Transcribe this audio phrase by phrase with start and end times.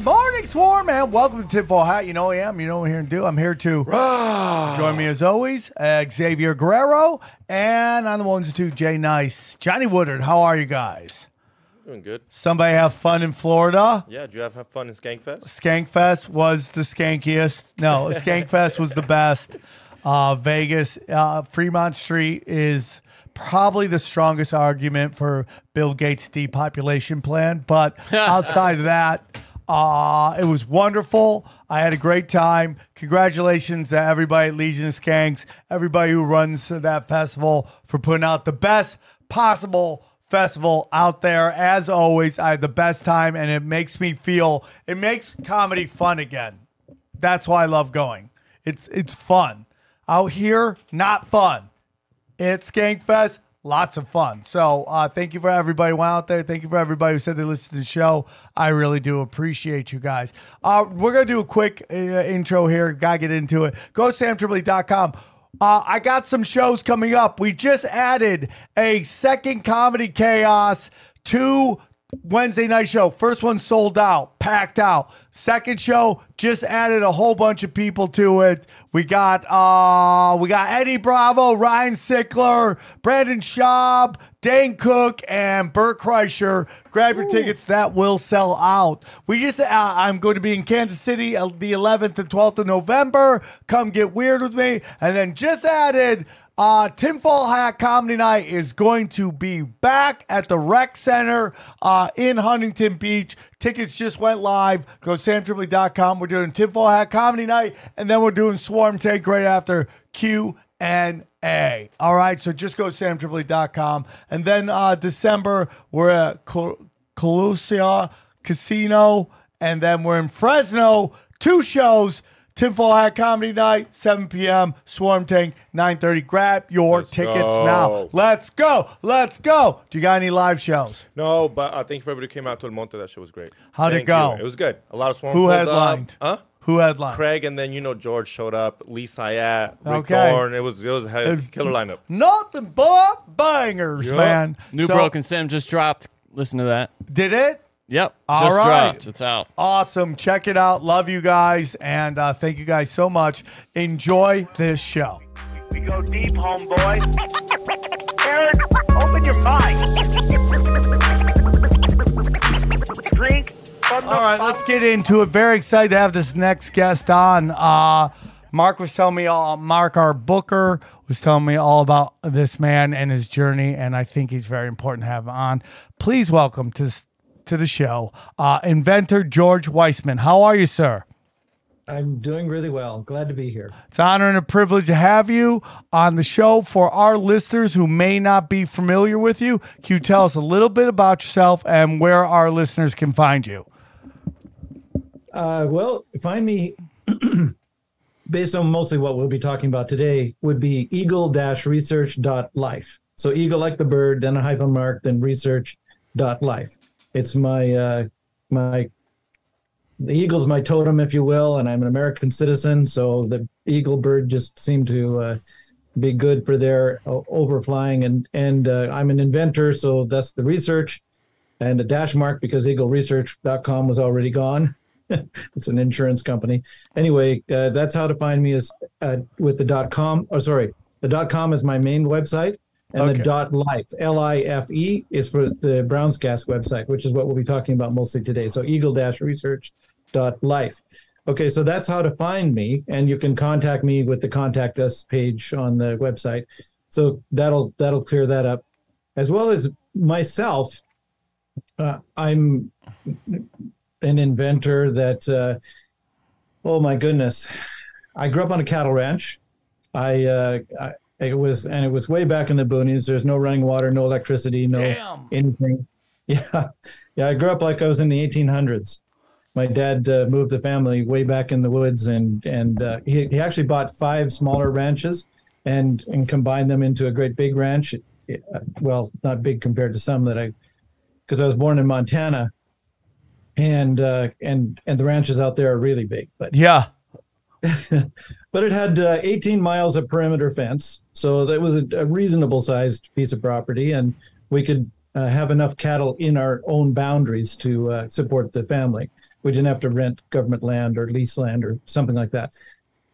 [0.00, 2.06] Good morning, Swarm, and welcome to Tinfoil Hat.
[2.06, 2.58] You know who I am.
[2.58, 3.24] You know what I'm here to do.
[3.26, 3.84] I'm here to
[4.74, 9.56] join me as always, uh, Xavier Guerrero, and on the ones and two, Jay Nice,
[9.56, 10.22] Johnny Woodard.
[10.22, 11.26] How are you guys?
[11.84, 12.22] Doing good.
[12.30, 14.06] Somebody have fun in Florida.
[14.08, 15.42] Yeah, did you have, have fun in Skankfest?
[15.42, 17.64] Skankfest was the skankiest.
[17.76, 19.58] No, Skankfest was the best.
[20.02, 23.02] Uh, Vegas, uh, Fremont Street is
[23.34, 27.64] probably the strongest argument for Bill Gates' depopulation plan.
[27.66, 29.36] But outside of that,
[29.70, 31.46] uh, it was wonderful.
[31.68, 32.76] I had a great time.
[32.96, 38.44] Congratulations to everybody at Legion of Skanks, everybody who runs that festival for putting out
[38.44, 38.96] the best
[39.28, 41.52] possible festival out there.
[41.52, 45.86] As always, I had the best time, and it makes me feel it makes comedy
[45.86, 46.66] fun again.
[47.16, 48.30] That's why I love going.
[48.64, 49.66] It's it's fun
[50.08, 51.70] out here, not fun.
[52.40, 54.44] It's Skankfest, lots of fun.
[54.44, 56.42] So uh, thank you for everybody who out there.
[56.42, 58.26] Thank you for everybody who said they listened to the show.
[58.56, 60.32] I really do appreciate you guys.
[60.62, 62.92] Uh, we're gonna do a quick uh, intro here.
[62.92, 63.74] Gotta get into it.
[63.92, 65.12] Go to samtripoli.com.
[65.60, 67.40] Uh, I got some shows coming up.
[67.40, 70.90] We just added a second comedy chaos
[71.24, 71.78] to
[72.22, 73.10] Wednesday night show.
[73.10, 75.12] First one sold out, packed out.
[75.32, 78.66] Second show just added a whole bunch of people to it.
[78.92, 86.00] We got uh we got Eddie Bravo, Ryan Sickler, Brandon Schaub, Dane Cook, and Bert
[86.00, 86.66] Kreischer.
[86.90, 89.04] Grab your tickets; that will sell out.
[89.28, 92.58] We just uh, I'm going to be in Kansas City uh, the 11th and 12th
[92.58, 93.40] of November.
[93.68, 96.26] Come get weird with me, and then just added.
[96.60, 102.10] Uh, Tinfoil Hat Comedy Night is going to be back at the Rec Center uh,
[102.16, 103.34] in Huntington Beach.
[103.58, 104.84] Tickets just went live.
[105.00, 106.20] Go to samtripoli.com.
[106.20, 110.54] We're doing Tinfoil Hat Comedy Night, and then we're doing Swarm Tank right after Q
[110.78, 111.88] and A.
[111.98, 114.04] All right, so just go to samtripoli.com.
[114.30, 118.10] And then uh, December, we're at Col- Colusa
[118.42, 119.30] Casino,
[119.62, 121.12] and then we're in Fresno.
[121.38, 122.20] Two shows.
[122.60, 124.74] Tinfoil Hat Comedy Night, 7 p.m.
[124.84, 126.26] Swarm Tank, 9:30.
[126.26, 127.64] Grab your Let's tickets go.
[127.64, 128.10] now.
[128.12, 128.86] Let's go.
[129.00, 129.80] Let's go.
[129.88, 131.06] Do you got any live shows?
[131.16, 132.98] No, but uh, thank you for everybody who came out to El Monte.
[132.98, 133.48] That show was great.
[133.72, 134.34] How'd it go?
[134.34, 134.40] you.
[134.40, 134.76] It was good.
[134.90, 135.32] A lot of swarm.
[135.34, 136.16] Who pulled headlined?
[136.20, 136.38] Up.
[136.40, 136.44] Huh?
[136.64, 137.16] Who headlined?
[137.16, 138.82] Craig and then you know George showed up.
[138.86, 140.30] Lee Syatt, Rick Okay.
[140.30, 140.52] Thorne.
[140.52, 142.00] It was it was a killer lineup.
[142.10, 144.16] Nothing but bangers, Yup.
[144.18, 144.56] man.
[144.70, 146.08] New So, Broken Sim just dropped.
[146.30, 146.90] Listen to that.
[147.10, 147.64] Did it?
[147.90, 148.14] Yep.
[148.28, 148.90] All just right.
[148.92, 149.06] dropped.
[149.08, 149.48] It's out.
[149.58, 150.14] Awesome.
[150.16, 150.82] Check it out.
[150.82, 151.74] Love you guys.
[151.74, 153.42] And uh, thank you guys so much.
[153.74, 155.18] Enjoy this show.
[155.72, 156.96] We go deep, homeboy.
[158.26, 158.54] Aaron,
[158.96, 160.80] open your mind.
[163.12, 163.52] Drink
[163.92, 165.28] All right, let's get into it.
[165.28, 167.50] Very excited to have this next guest on.
[167.50, 168.08] Uh,
[168.52, 169.56] Mark was telling me all.
[169.56, 174.04] Mark, our booker, was telling me all about this man and his journey, and I
[174.04, 175.62] think he's very important to have on.
[175.98, 177.06] Please welcome to s-
[177.50, 180.18] to the show, uh, inventor George Wiseman.
[180.18, 181.04] How are you, sir?
[181.88, 183.02] I'm doing really well.
[183.02, 183.72] Glad to be here.
[183.88, 185.60] It's an honor and a privilege to have you
[185.92, 186.62] on the show.
[186.62, 190.40] For our listeners who may not be familiar with you, can you tell us a
[190.40, 193.66] little bit about yourself and where our listeners can find you?
[195.32, 196.76] Uh, well, find me
[198.30, 203.00] based on mostly what we'll be talking about today would be eagle-research.life.
[203.16, 206.76] So eagle like the bird, then a hyphen mark, then research.life.
[207.14, 208.04] It's my uh,
[208.50, 208.88] my
[209.98, 213.98] the eagle's my totem, if you will, and I'm an American citizen, so the eagle
[213.98, 215.36] bird just seemed to uh,
[215.98, 220.44] be good for their o- overflying, and and uh, I'm an inventor, so that's the
[220.44, 221.02] research,
[221.60, 224.74] and a dash mark because eagleresearch.com was already gone.
[225.10, 226.62] it's an insurance company.
[226.96, 230.26] Anyway, uh, that's how to find me is uh, with the dot com.
[230.30, 232.56] Or sorry, the dot com is my main website,
[232.92, 233.12] and Okay.
[233.18, 237.12] the dot life L I F E is for the brown's gas website, which is
[237.12, 238.48] what we'll be talking about mostly today.
[238.48, 239.72] So eagle dash research
[240.12, 240.80] dot life.
[241.28, 244.78] Okay, so that's how to find me, and you can contact me with the contact
[244.78, 246.44] us page on the website.
[246.88, 248.64] So that'll that'll clear that up,
[249.16, 250.82] as well as myself.
[251.78, 252.72] Uh, I'm
[254.02, 255.58] an inventor that, uh,
[256.64, 257.50] oh my goodness,
[258.16, 259.40] I grew up on a cattle ranch.
[259.92, 263.06] I, uh, I it was and it was way back in the boonies.
[263.06, 265.28] There's no running water, no electricity, no Damn.
[265.32, 265.86] anything.
[266.26, 266.68] Yeah,
[267.16, 267.26] yeah.
[267.26, 269.00] I grew up like I was in the 1800s.
[269.56, 273.26] My dad uh, moved the family way back in the woods, and and uh, he
[273.26, 275.26] he actually bought five smaller ranches
[275.64, 277.94] and and combined them into a great big ranch.
[277.94, 280.52] Uh, Well, not big compared to some that I,
[281.26, 282.52] because I was born in Montana,
[283.56, 286.86] and uh, and and the ranches out there are really big, but Yeah.
[288.52, 292.60] but it had uh, 18 miles of perimeter fence, so that was a, a reasonable
[292.60, 294.14] sized piece of property, and
[294.50, 299.10] we could uh, have enough cattle in our own boundaries to uh, support the family.
[299.42, 302.54] We didn't have to rent government land or lease land or something like that.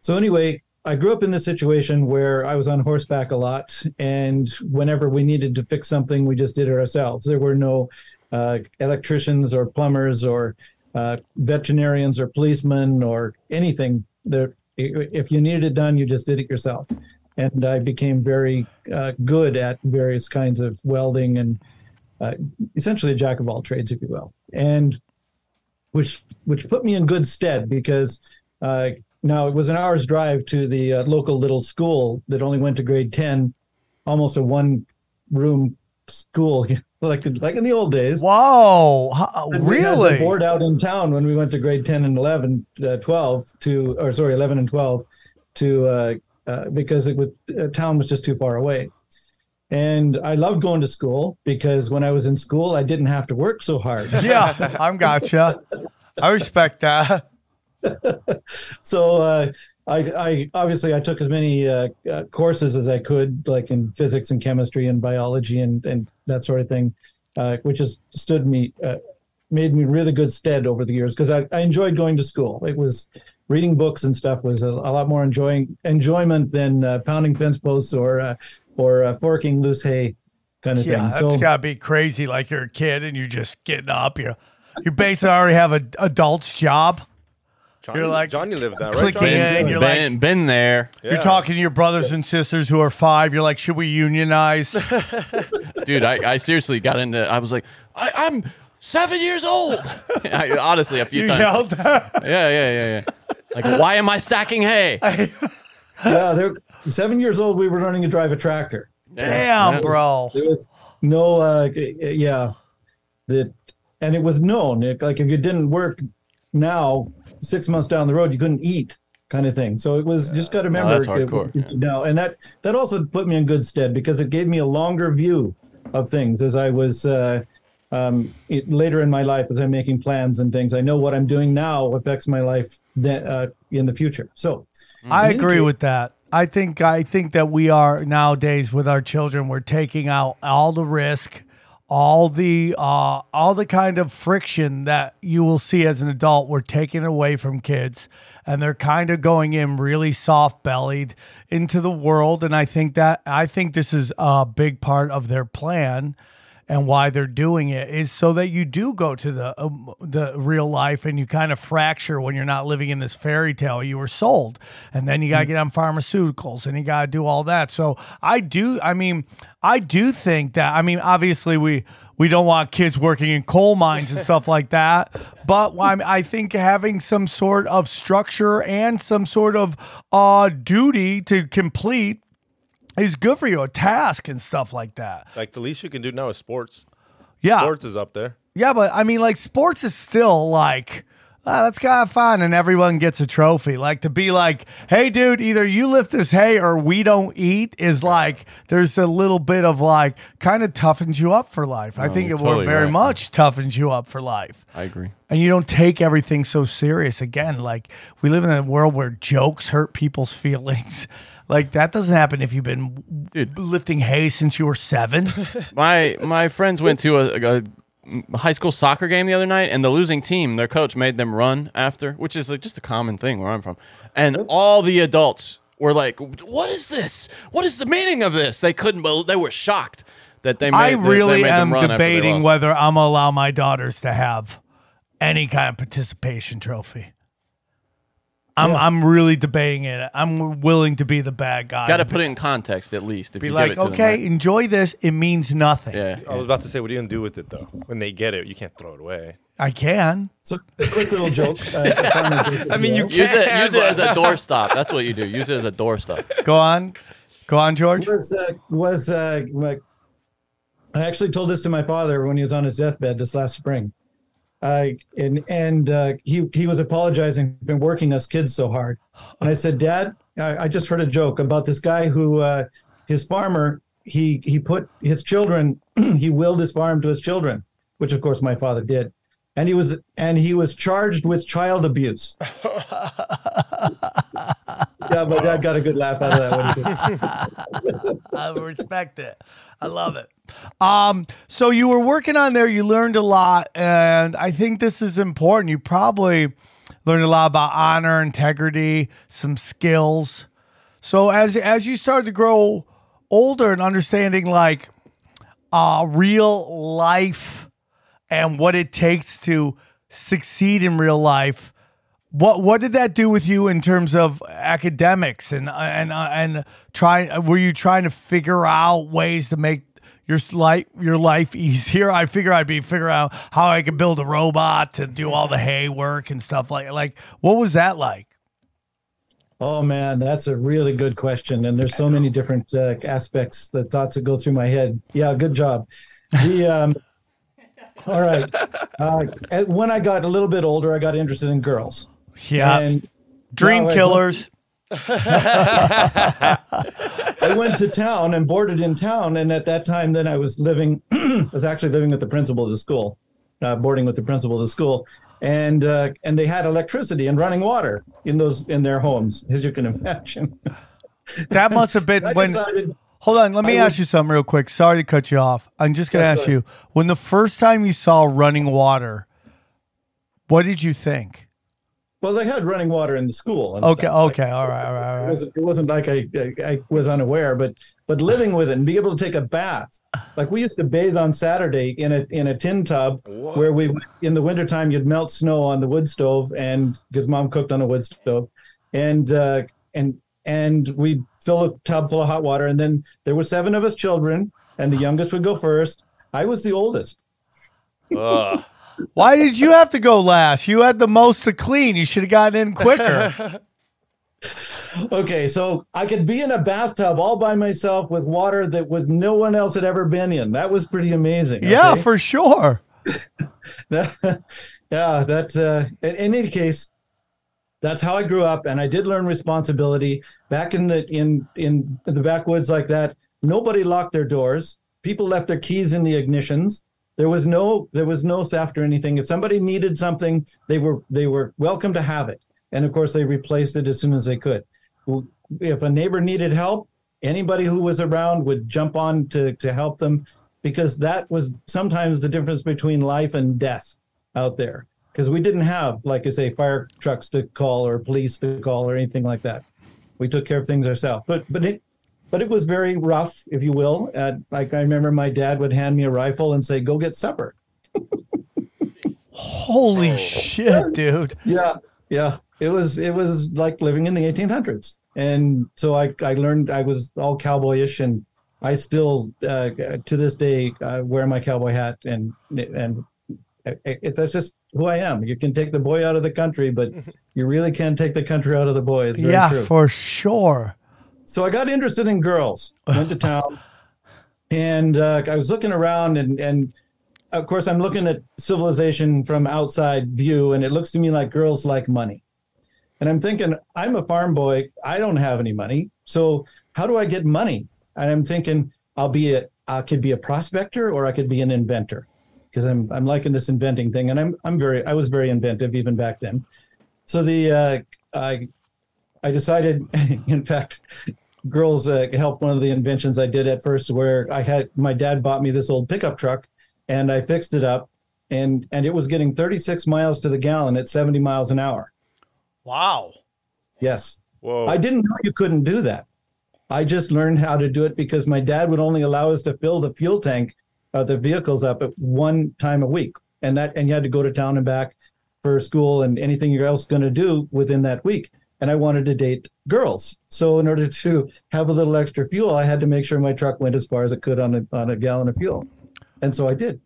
[0.01, 3.83] So anyway, I grew up in this situation where I was on horseback a lot,
[3.99, 7.25] and whenever we needed to fix something, we just did it ourselves.
[7.25, 7.89] There were no
[8.31, 10.55] uh, electricians or plumbers or
[10.95, 14.05] uh, veterinarians or policemen or anything.
[14.29, 16.87] There, if you needed it done, you just did it yourself.
[17.37, 21.59] And I became very uh, good at various kinds of welding and
[22.19, 22.33] uh,
[22.75, 24.33] essentially a jack of all trades, if you will.
[24.53, 24.99] And
[25.91, 28.19] which which put me in good stead because
[28.61, 28.89] uh,
[29.23, 32.77] now it was an hour's drive to the uh, local little school that only went
[32.77, 33.53] to grade ten,
[34.05, 34.85] almost a one
[35.31, 35.77] room
[36.07, 36.65] school
[37.01, 38.21] like like in the old days.
[38.21, 39.11] Whoa.
[39.13, 40.19] How- And we had the really?
[40.19, 43.95] board out in town when we went to grade 10 and 11, uh, 12 to,
[43.99, 45.03] or sorry, 11 and 12
[45.55, 46.13] to, uh,
[46.47, 48.89] uh, because it would, uh, town was just too far away.
[49.69, 53.27] And I loved going to school because when I was in school, I didn't have
[53.27, 54.09] to work so hard.
[54.23, 55.61] Yeah, I'm gotcha.
[56.21, 57.27] I respect that.
[58.81, 59.51] so uh,
[59.87, 63.91] I, I obviously I took as many uh, uh, courses as I could, like in
[63.93, 66.93] physics and chemistry and biology and and that sort of thing,
[67.37, 68.97] uh, which has stood me, uh,
[69.49, 72.65] made me really good stead over the years because I, I enjoyed going to school.
[72.65, 73.07] It was
[73.47, 77.57] reading books and stuff was a, a lot more enjoying enjoyment than uh, pounding fence
[77.57, 78.35] posts or uh,
[78.75, 80.15] or uh, forking loose hay
[80.63, 81.27] kind of Yeah, thing.
[81.27, 82.27] that's gotta be crazy.
[82.27, 84.19] Like you're a kid and you're just getting up.
[84.19, 84.35] You
[84.83, 87.01] you basically already have an adult's job.
[87.87, 89.13] Johnny, You're like Johnny lived that, right?
[89.13, 89.59] clicking Johnny?
[89.59, 89.67] in.
[89.69, 91.13] You're been, like been there, Yeah.
[91.13, 93.33] you're talking to your brothers and sisters who are five.
[93.33, 94.71] You're like, should we unionize?
[95.85, 96.03] dude.
[96.03, 97.25] I, I seriously got into.
[97.25, 97.63] I was like,
[97.95, 98.43] I, I'm
[98.81, 99.79] seven years old.
[100.25, 101.39] I, honestly, a few you times.
[101.39, 102.11] yelled that?
[102.23, 103.35] Yeah, yeah, yeah, yeah.
[103.55, 104.99] Like, why am I stacking hay?
[106.05, 106.55] yeah, they're
[106.89, 107.57] seven years old.
[107.57, 108.89] We were learning to drive a tractor.
[109.15, 109.79] Damn, Yeah.
[109.81, 110.29] bro.
[110.33, 110.67] There was
[111.01, 112.51] no, uh, yeah,
[113.27, 113.53] that,
[114.01, 114.83] and it was known.
[114.83, 116.01] It, like if you didn't work
[116.53, 117.11] now,
[117.41, 118.97] six months down the road, you couldn't eat,
[119.29, 119.77] kind of thing.
[119.77, 120.93] So it was just got to remember.
[120.93, 124.29] that's hardcore, it- Now, and that that also put me in good stead because it
[124.29, 125.53] gave me a longer view
[125.93, 127.05] of things as I was.
[127.05, 127.43] Uh,
[127.93, 131.15] um, it, later in my life, as I'm making plans and things, I know what
[131.15, 134.29] I'm doing now affects my life th- uh, in the future.
[134.35, 134.67] So,
[135.09, 136.11] I agree case- with that.
[136.33, 139.47] I think I think that we are nowadays with our children.
[139.47, 141.43] We're taking out all the risk,
[141.89, 146.49] all the uh, all the kind of friction that you will see as an adult.
[146.49, 148.09] were taken away from kids,
[148.45, 151.15] and they're kind of going in really soft bellied
[151.49, 152.43] into the world.
[152.43, 156.15] And I think that I think this is a big part of their plan
[156.69, 160.33] and why they're doing it is so that you do go to the um, the
[160.37, 163.81] real life and you kind of fracture when you're not living in this fairy tale.
[163.81, 164.59] You were sold.
[164.93, 167.71] And then you got to get on pharmaceuticals and you got to do all that.
[167.71, 169.25] So i do i mean
[169.61, 171.83] i do think that i mean obviously we
[172.17, 175.15] we don't want kids working in coal mines and stuff like that.
[175.45, 181.21] But I'm, i think having some sort of structure and some sort of uh duty
[181.23, 182.21] to complete
[182.97, 186.01] is good for you a task and stuff like that Like the least you can
[186.01, 186.85] do now is sports.
[187.41, 188.37] yeah Sports is up there.
[188.55, 191.05] yeah, but I mean, like, sports is still like,
[191.45, 193.77] ah, that's kind of fun, and everyone gets a trophy.
[193.77, 197.75] Like, to be like, hey, dude, either you lift this hay or we don't eat
[197.77, 201.99] is like, there's a little bit of like, kind of toughens you up for life.
[201.99, 202.91] I think you're it will totally very right.
[202.91, 204.65] much toughens you up for life.
[204.73, 205.11] I agree.
[205.29, 207.21] And you don't take everything so serious.
[207.21, 207.89] Again, like,
[208.21, 211.07] we live in a world where jokes hurt people's feelings.
[211.49, 213.57] Like, that doesn't happen if you've been Dude.
[213.57, 215.31] lifting hay since you were seven.
[215.73, 217.63] My my friends went to a, a
[218.37, 221.33] high school soccer game the other night, and the losing team, their coach made them
[221.33, 223.77] run after, which is like just a common thing where I'm from.
[224.15, 227.29] And all the adults were like, "What is this?
[227.51, 229.01] What is the meaning of this?" They couldn't.
[229.01, 230.03] bel They were shocked
[230.41, 230.77] that they made.
[230.77, 233.99] I that they really made them am run debating whether I'm gonna allow my daughters
[234.01, 234.61] to have
[235.19, 237.13] any kind of participation trophy.
[238.57, 238.77] I'm Yeah.
[238.77, 240.09] I'm really debating it.
[240.13, 241.87] I'm willing to be the bad guy.
[241.87, 243.35] Got to put it in context at least.
[243.35, 244.95] If be you like, give it to okay, them, enjoy this.
[245.01, 245.95] It means nothing.
[245.95, 246.19] right?
[246.21, 246.29] yeah.
[246.29, 247.69] I was about to say, what are you gonna do with it though?
[247.85, 249.37] When they get it, you can't throw it away.
[249.59, 250.29] I can.
[250.43, 251.57] So a quick little joke.
[251.73, 253.47] Uh, I mean, you Use it.
[253.47, 254.73] can, Use it as a doorstop.
[254.73, 255.25] That's what you do.
[255.25, 256.25] Use it as a doorstop.
[256.43, 256.93] Go on.
[257.47, 258.07] Go on, George.
[258.07, 259.81] was uh, was uh, like,
[260.93, 263.55] I actually told this to my father when he was on his deathbed this last
[263.55, 263.93] spring.
[264.61, 264.87] Uh,
[265.17, 268.97] and and uh, he he was apologizing for working us kids so hard.
[269.39, 272.65] And I said, Dad, I, I just heard a joke about this guy who uh,
[273.07, 275.79] his farmer he he put his children
[276.17, 277.63] he willed his farm to his children,
[277.99, 279.13] which of course my father did,
[279.55, 282.35] and he was and he was charged with child abuse.
[285.25, 287.93] my dad got a good laugh out of that.
[287.95, 289.41] Said, I respect it.
[289.79, 290.29] I love it.
[290.81, 295.01] Um, so you were working on there, you learned a lot, and I think this
[295.01, 295.69] is important.
[295.69, 296.53] You probably
[297.05, 300.47] learned a lot about honor, integrity, some skills.
[300.99, 302.85] So as as you started to grow
[303.29, 304.89] older and understanding like
[305.71, 307.69] uh real life
[308.29, 309.77] and what it takes to
[310.09, 311.73] succeed in real life,
[312.29, 316.65] what what did that do with you in terms of academics and and uh, and
[316.93, 317.37] try?
[317.39, 319.83] Were you trying to figure out ways to make
[320.25, 322.11] your life your life easier?
[322.11, 325.47] I figure I'd be figuring out how I could build a robot to do all
[325.47, 327.17] the hay work and stuff like like.
[327.39, 328.27] What was that like?
[329.59, 333.85] Oh man, that's a really good question, and there's so many different uh, aspects, the
[333.85, 335.01] thoughts that go through my head.
[335.13, 335.87] Yeah, good job.
[336.31, 336.93] The um,
[338.05, 338.53] all right.
[338.99, 342.09] Uh, when I got a little bit older, I got interested in girls.
[342.49, 343.07] Yeah, And
[343.53, 344.49] dream no, killers.
[344.91, 346.57] I
[347.57, 351.01] went to town and boarded in town, and at that time, then I was living,
[351.11, 353.17] I was actually living with the principal of the school,
[353.61, 355.05] uh, boarding with the principal of the school,
[355.41, 359.65] and uh, and they had electricity and running water in those in their homes, as
[359.65, 360.57] you can imagine.
[361.49, 362.47] That must have been when.
[362.47, 364.69] decided, Hold on, let me I ask you something real quick.
[364.69, 365.69] Sorry to cut you off.
[365.79, 366.63] I'm just gonna ask go you
[366.93, 369.27] when the first time you saw running water,
[370.47, 371.46] what did you think?
[372.27, 373.77] Well, they had running water in the school.
[373.77, 374.31] and Okay, stuff.
[374.31, 377.07] okay, all right, all right, all It wasn't, it wasn't like I, I I was
[377.07, 379.97] unaware, but but living with it and be able to take a bath.
[380.35, 383.93] Like we used to bathe on Saturday in a in a tin tub where we
[384.21, 387.81] in the wintertime you'd melt snow on the wood stove and because mom cooked on
[387.81, 388.49] a wood stove
[388.91, 393.35] and uh, and and we'd fill a tub full of hot water and then there
[393.35, 396.03] were seven of us children and the youngest would go first.
[396.33, 397.19] I was the oldest.
[398.15, 398.63] Ugh.
[399.13, 400.67] Why did you have to go last?
[400.67, 401.95] You had the most to clean.
[401.95, 403.59] You should have gotten in quicker.
[405.11, 409.07] Okay, so I could be in a bathtub all by myself with water that was
[409.07, 410.51] no one else had ever been in.
[410.51, 411.63] That was pretty amazing.
[411.63, 412.81] yeah, for sure.
[413.89, 414.07] yeah,
[414.89, 416.87] that uh, in, in any case,
[417.81, 421.99] that's how I grew up, and I did learn responsibility back in the in in
[422.05, 423.15] the backwoods like that.
[423.43, 424.77] Nobody locked their doors.
[425.03, 426.81] People left their keys in the ignitions.
[427.17, 429.17] There was no there was no theft or anything.
[429.17, 433.11] If somebody needed something, they were they were welcome to have it, and of course
[433.11, 434.63] they replaced it as soon as they could.
[435.59, 436.87] If a neighbor needed help,
[437.23, 440.25] anybody who was around would jump on to to help them,
[440.61, 443.95] because that was sometimes the difference between life and death
[444.35, 444.85] out there
[445.17, 448.87] because we didn't have, like I say, fire trucks to call or police to call
[448.87, 449.63] or anything like that.
[450.19, 451.23] We took care of things ourselves.
[451.25, 451.81] But but it
[452.31, 454.11] but it was very rough, if you will.
[454.15, 457.15] Uh, like I remember, my dad would hand me a rifle and say, "Go get
[457.15, 457.55] supper."
[459.31, 461.35] Holy shit, dude.
[461.45, 461.75] Yeah,
[462.09, 462.37] yeah.
[462.59, 466.81] It was it was like living in the 1800s, and so I I learned I
[466.81, 468.25] was all cowboyish, and
[468.63, 469.69] I still uh,
[470.05, 473.03] to this day uh, wear my cowboy hat, and and
[473.65, 475.23] it, it, that's just who I am.
[475.23, 476.91] You can take the boy out of the country, but
[477.35, 479.07] you really can't take the country out of the boy.
[479.07, 479.63] It's very Yeah, true.
[479.63, 480.75] for sure.
[481.27, 482.73] So I got interested in girls.
[482.87, 483.59] Went to town,
[484.49, 486.73] and uh, I was looking around, and and
[487.33, 491.29] of course I'm looking at civilization from outside view, and it looks to me like
[491.29, 492.23] girls like money.
[492.99, 494.69] And I'm thinking, I'm a farm boy.
[494.83, 497.67] I don't have any money, so how do I get money?
[497.95, 501.41] And I'm thinking, I'll be a I could be a prospector, or I could be
[501.41, 502.07] an inventor,
[502.49, 505.75] because I'm I'm liking this inventing thing, and I'm I'm very I was very inventive
[505.75, 506.45] even back then.
[507.05, 507.79] So the uh,
[508.13, 508.47] I
[509.23, 509.87] I decided,
[510.27, 510.81] in fact,
[511.49, 514.93] girls uh, helped one of the inventions I did at first, where I had my
[514.93, 516.47] dad bought me this old pickup truck,
[516.87, 517.89] and I fixed it up,
[518.29, 521.91] and and it was getting 36 miles to the gallon at 70 miles an hour.
[522.63, 523.13] Wow.
[523.79, 524.65] Yes, Whoa.
[524.65, 526.05] I didn't know you couldn't do that.
[526.69, 529.57] I just learned how to do it because my dad would only allow us to
[529.57, 530.53] fill the fuel tank
[530.93, 534.09] of the vehicles up at one time a week, and that and you had to
[534.09, 534.95] go to town and back
[535.41, 538.31] for school and anything you're else going to do within that week.
[538.59, 540.17] And I wanted to date girls.
[540.29, 543.33] So in order to have a little extra fuel, I had to make sure my
[543.33, 545.67] truck went as far as it could on a on a gallon of fuel,
[546.21, 546.81] and so I did.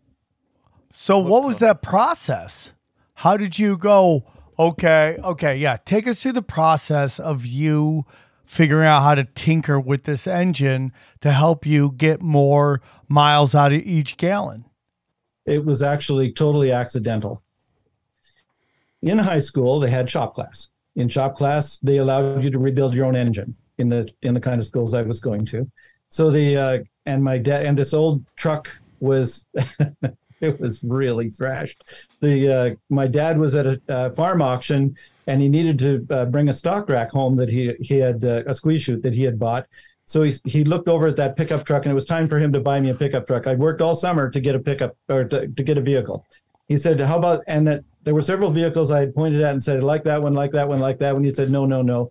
[0.93, 2.71] So what was that process?
[3.15, 4.25] How did you go?
[4.59, 5.77] Okay, okay, yeah.
[5.85, 8.05] Take us through the process of you
[8.45, 13.71] figuring out how to tinker with this engine to help you get more miles out
[13.71, 14.65] of each gallon.
[15.45, 17.41] It was actually totally accidental.
[19.01, 20.70] In high school, they had shop class.
[20.95, 24.39] In shop class, they allowed you to rebuild your own engine in the in the
[24.39, 25.69] kind of schools I was going to.
[26.09, 28.69] So the uh, and my dad and this old truck
[28.99, 29.45] was
[30.41, 31.83] it was really thrashed.
[32.19, 34.95] The uh, my dad was at a farm auction
[35.27, 38.43] and he needed to uh, bring a stock rack home that he he had uh,
[38.45, 39.67] a squeeze chute that he had bought.
[40.05, 42.51] So he he looked over at that pickup truck and it was time for him
[42.53, 43.47] to buy me a pickup truck.
[43.47, 46.25] I'd worked all summer to get a pickup or to, to get a vehicle.
[46.67, 49.63] He said, "How about?" And that there were several vehicles I had pointed at and
[49.63, 52.09] said, "Like that one, like that one, like that one." He said, "No, no, no."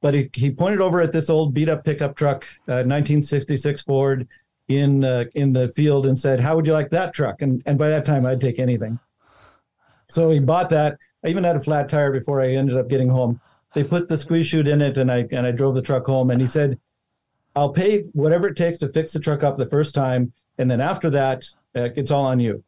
[0.00, 4.28] But he, he pointed over at this old beat up pickup truck, uh, 1966 Ford,
[4.68, 7.78] in uh, in the field and said, "How would you like that truck?" And and
[7.78, 8.98] by that time, I'd take anything.
[10.08, 10.98] So he bought that.
[11.24, 13.40] I even had a flat tire before I ended up getting home.
[13.74, 16.30] They put the squeeze chute in it, and I and I drove the truck home.
[16.30, 16.78] And he said,
[17.54, 20.80] "I'll pay whatever it takes to fix the truck up the first time, and then
[20.80, 21.44] after that,
[21.74, 22.64] uh, it's all on you."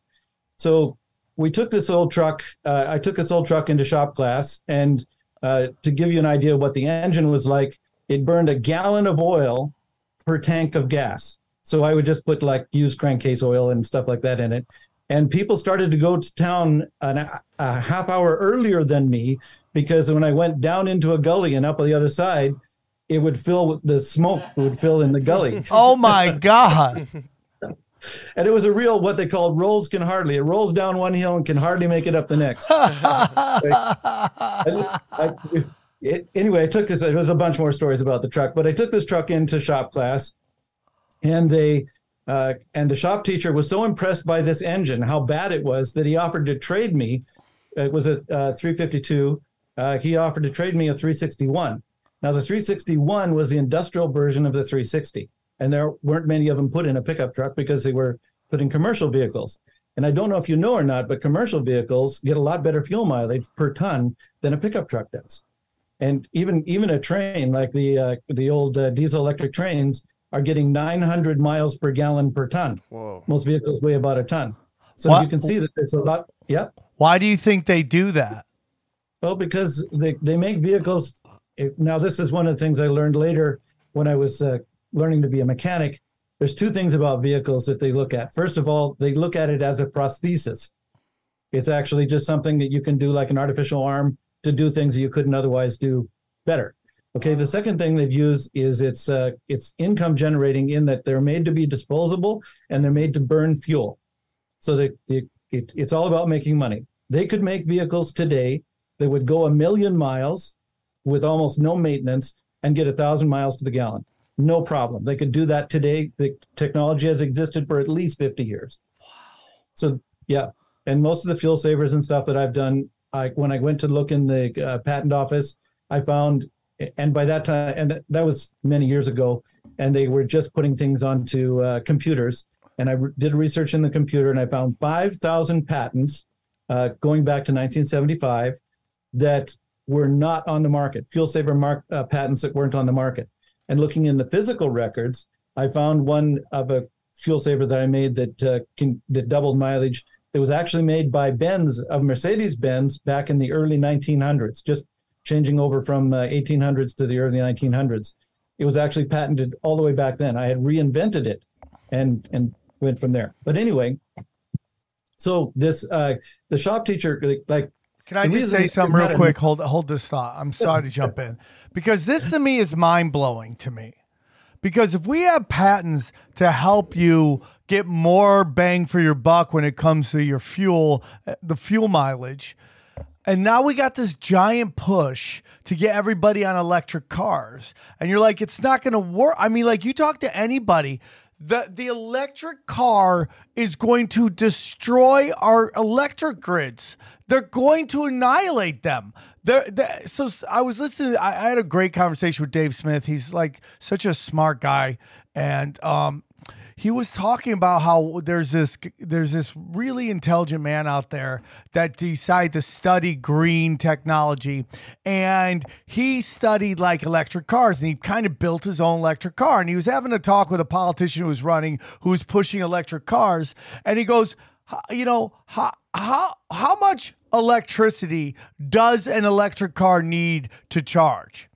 [0.59, 0.98] So
[1.39, 2.43] we took this old truck.
[2.65, 5.07] Uh, I took this old truck into shop class, and
[5.43, 7.79] uh, to give you an idea of what the engine was like,
[8.09, 9.73] it burned a gallon of oil
[10.27, 11.39] per tank of gas.
[11.63, 14.67] So I would just put like used crankcase oil and stuff like that in it.
[15.11, 19.39] And people started to go to town an, a half hour earlier than me
[19.73, 22.55] because when I went down into a gully and up on the other side,
[23.09, 25.63] it would fill with the smoke would fill in the gully.
[25.71, 27.07] Oh my god!
[28.37, 30.37] and it was a real what they called rolls can hardly.
[30.37, 32.67] It rolls down one hill and can hardly make it up the next.
[32.71, 35.35] I- I-
[36.01, 37.01] it- anyway, I took this.
[37.01, 39.59] There was a bunch more stories about the truck, but I took this truck into
[39.59, 40.35] shop class,
[41.23, 41.87] and they
[42.29, 45.93] uh, and the shop teacher was so impressed by this engine, how bad it was,
[45.95, 47.25] that he offered to trade me.
[47.77, 49.41] It was a uh, 352.
[49.77, 51.83] Uh, he offered to trade me a 361.
[52.23, 55.29] Now the 361 was the industrial version of the 360,
[55.61, 58.19] and there weren't many of them put in a pickup truck because they were
[58.51, 59.59] put in commercial vehicles.
[59.97, 62.63] And I don't know if you know or not, but commercial vehicles get a lot
[62.63, 65.43] better fuel mileage per ton than a pickup truck does.
[66.01, 70.41] And even even a train like the uh, the old uh, diesel electric trains are
[70.41, 72.81] getting 900 miles per gallon per ton.
[72.91, 73.25] Whoa.
[73.27, 74.55] Most vehicles weigh about a ton.
[74.97, 76.31] So What- you can see that there's a lot.
[76.49, 76.75] Yep.
[76.97, 78.45] Why do you think they do that?
[79.23, 81.21] Well, because they, they make vehicles.
[81.77, 83.61] Now, this is one of the things I learned later
[83.93, 84.59] when I was uh,
[84.93, 86.01] learning to be a mechanic.
[86.39, 88.33] There's two things about vehicles that they look at.
[88.35, 90.71] First of all, they look at it as a prosthesis.
[91.53, 94.95] It's actually just something that you can do like an artificial arm to do things
[94.95, 96.09] that you couldn't otherwise do
[96.47, 96.75] better.
[97.17, 97.35] Okay.
[97.35, 101.45] The second thing they've used is it's uh, it's income generating in that they're made
[101.47, 103.99] to be disposable and they're made to burn fuel.
[104.61, 106.87] So it, it's all about making money.
[107.11, 108.63] They could make vehicles today
[108.99, 110.55] that would go a million miles
[111.05, 114.05] with almost no maintenance and get a thousand miles to the gallon.
[114.39, 115.05] No problem.
[115.05, 116.13] They could do that today.
[116.17, 118.79] The technology has existed for at least 50 years.
[119.01, 119.07] Wow.
[119.75, 120.51] So, yeah.
[120.87, 123.81] And most of the fuel savers and stuff that I've done, I, when I went
[123.81, 125.57] to look in the uh, patent office,
[125.91, 126.49] I found,
[126.97, 129.43] and by that time, and that was many years ago,
[129.79, 132.47] and they were just putting things onto uh, computers.
[132.79, 136.27] And I re- did research in the computer and I found 5,000 patents
[136.69, 138.55] uh, going back to 1975
[139.15, 139.55] that
[139.89, 143.29] were not on the market, fuel saver mark, uh, patents that weren't on the market.
[143.69, 145.27] And looking in the physical records,
[145.57, 149.59] I found one of a fuel saver that I made that uh, can, that doubled
[149.59, 150.05] mileage.
[150.33, 154.85] That was actually made by Benz of Mercedes Benz back in the early 1900s, just
[155.25, 158.13] changing over from uh, 1800s to the early 1900s.
[158.59, 160.37] It was actually patented all the way back then.
[160.37, 161.43] I had reinvented it,
[161.91, 163.35] and and went from there.
[163.45, 163.99] But anyway,
[165.17, 166.15] so this uh,
[166.49, 167.71] the shop teacher like, like
[168.09, 169.37] Can I The just say something real not a- quick?
[169.37, 170.35] Hold hold this thought.
[170.39, 171.37] I'm sorry to jump in
[171.75, 173.93] because this to me is mind blowing to me.
[174.63, 179.63] Because if we have patents to help you get more bang for your buck when
[179.63, 182.57] it comes to your fuel, uh, the fuel mileage,
[183.27, 187.75] and now we got this giant push to get everybody on electric cars.
[188.01, 189.37] And you're like, it's not going to work.
[189.39, 190.99] I mean, like, you talk to anybody,
[191.39, 196.97] the, the electric car is going to destroy our electric grids.
[197.29, 199.13] They're going to annihilate them.
[199.45, 201.17] They're, they so I was listening.
[201.17, 203.07] I, I had a great conversation with Dave Smith.
[203.07, 204.99] He's like such a smart guy.
[205.35, 206.25] And, um,
[206.79, 211.97] he was talking about how there's this there's this really intelligent man out there that
[211.97, 214.65] decided to study green technology
[215.05, 219.61] and he studied like electric cars and he kind of built his own electric car
[219.61, 222.61] and he was having a talk with a politician who was running who was pushing
[222.61, 224.37] electric cars and he goes
[224.89, 228.35] you know how how how much electricity
[228.69, 231.49] does an electric car need to charge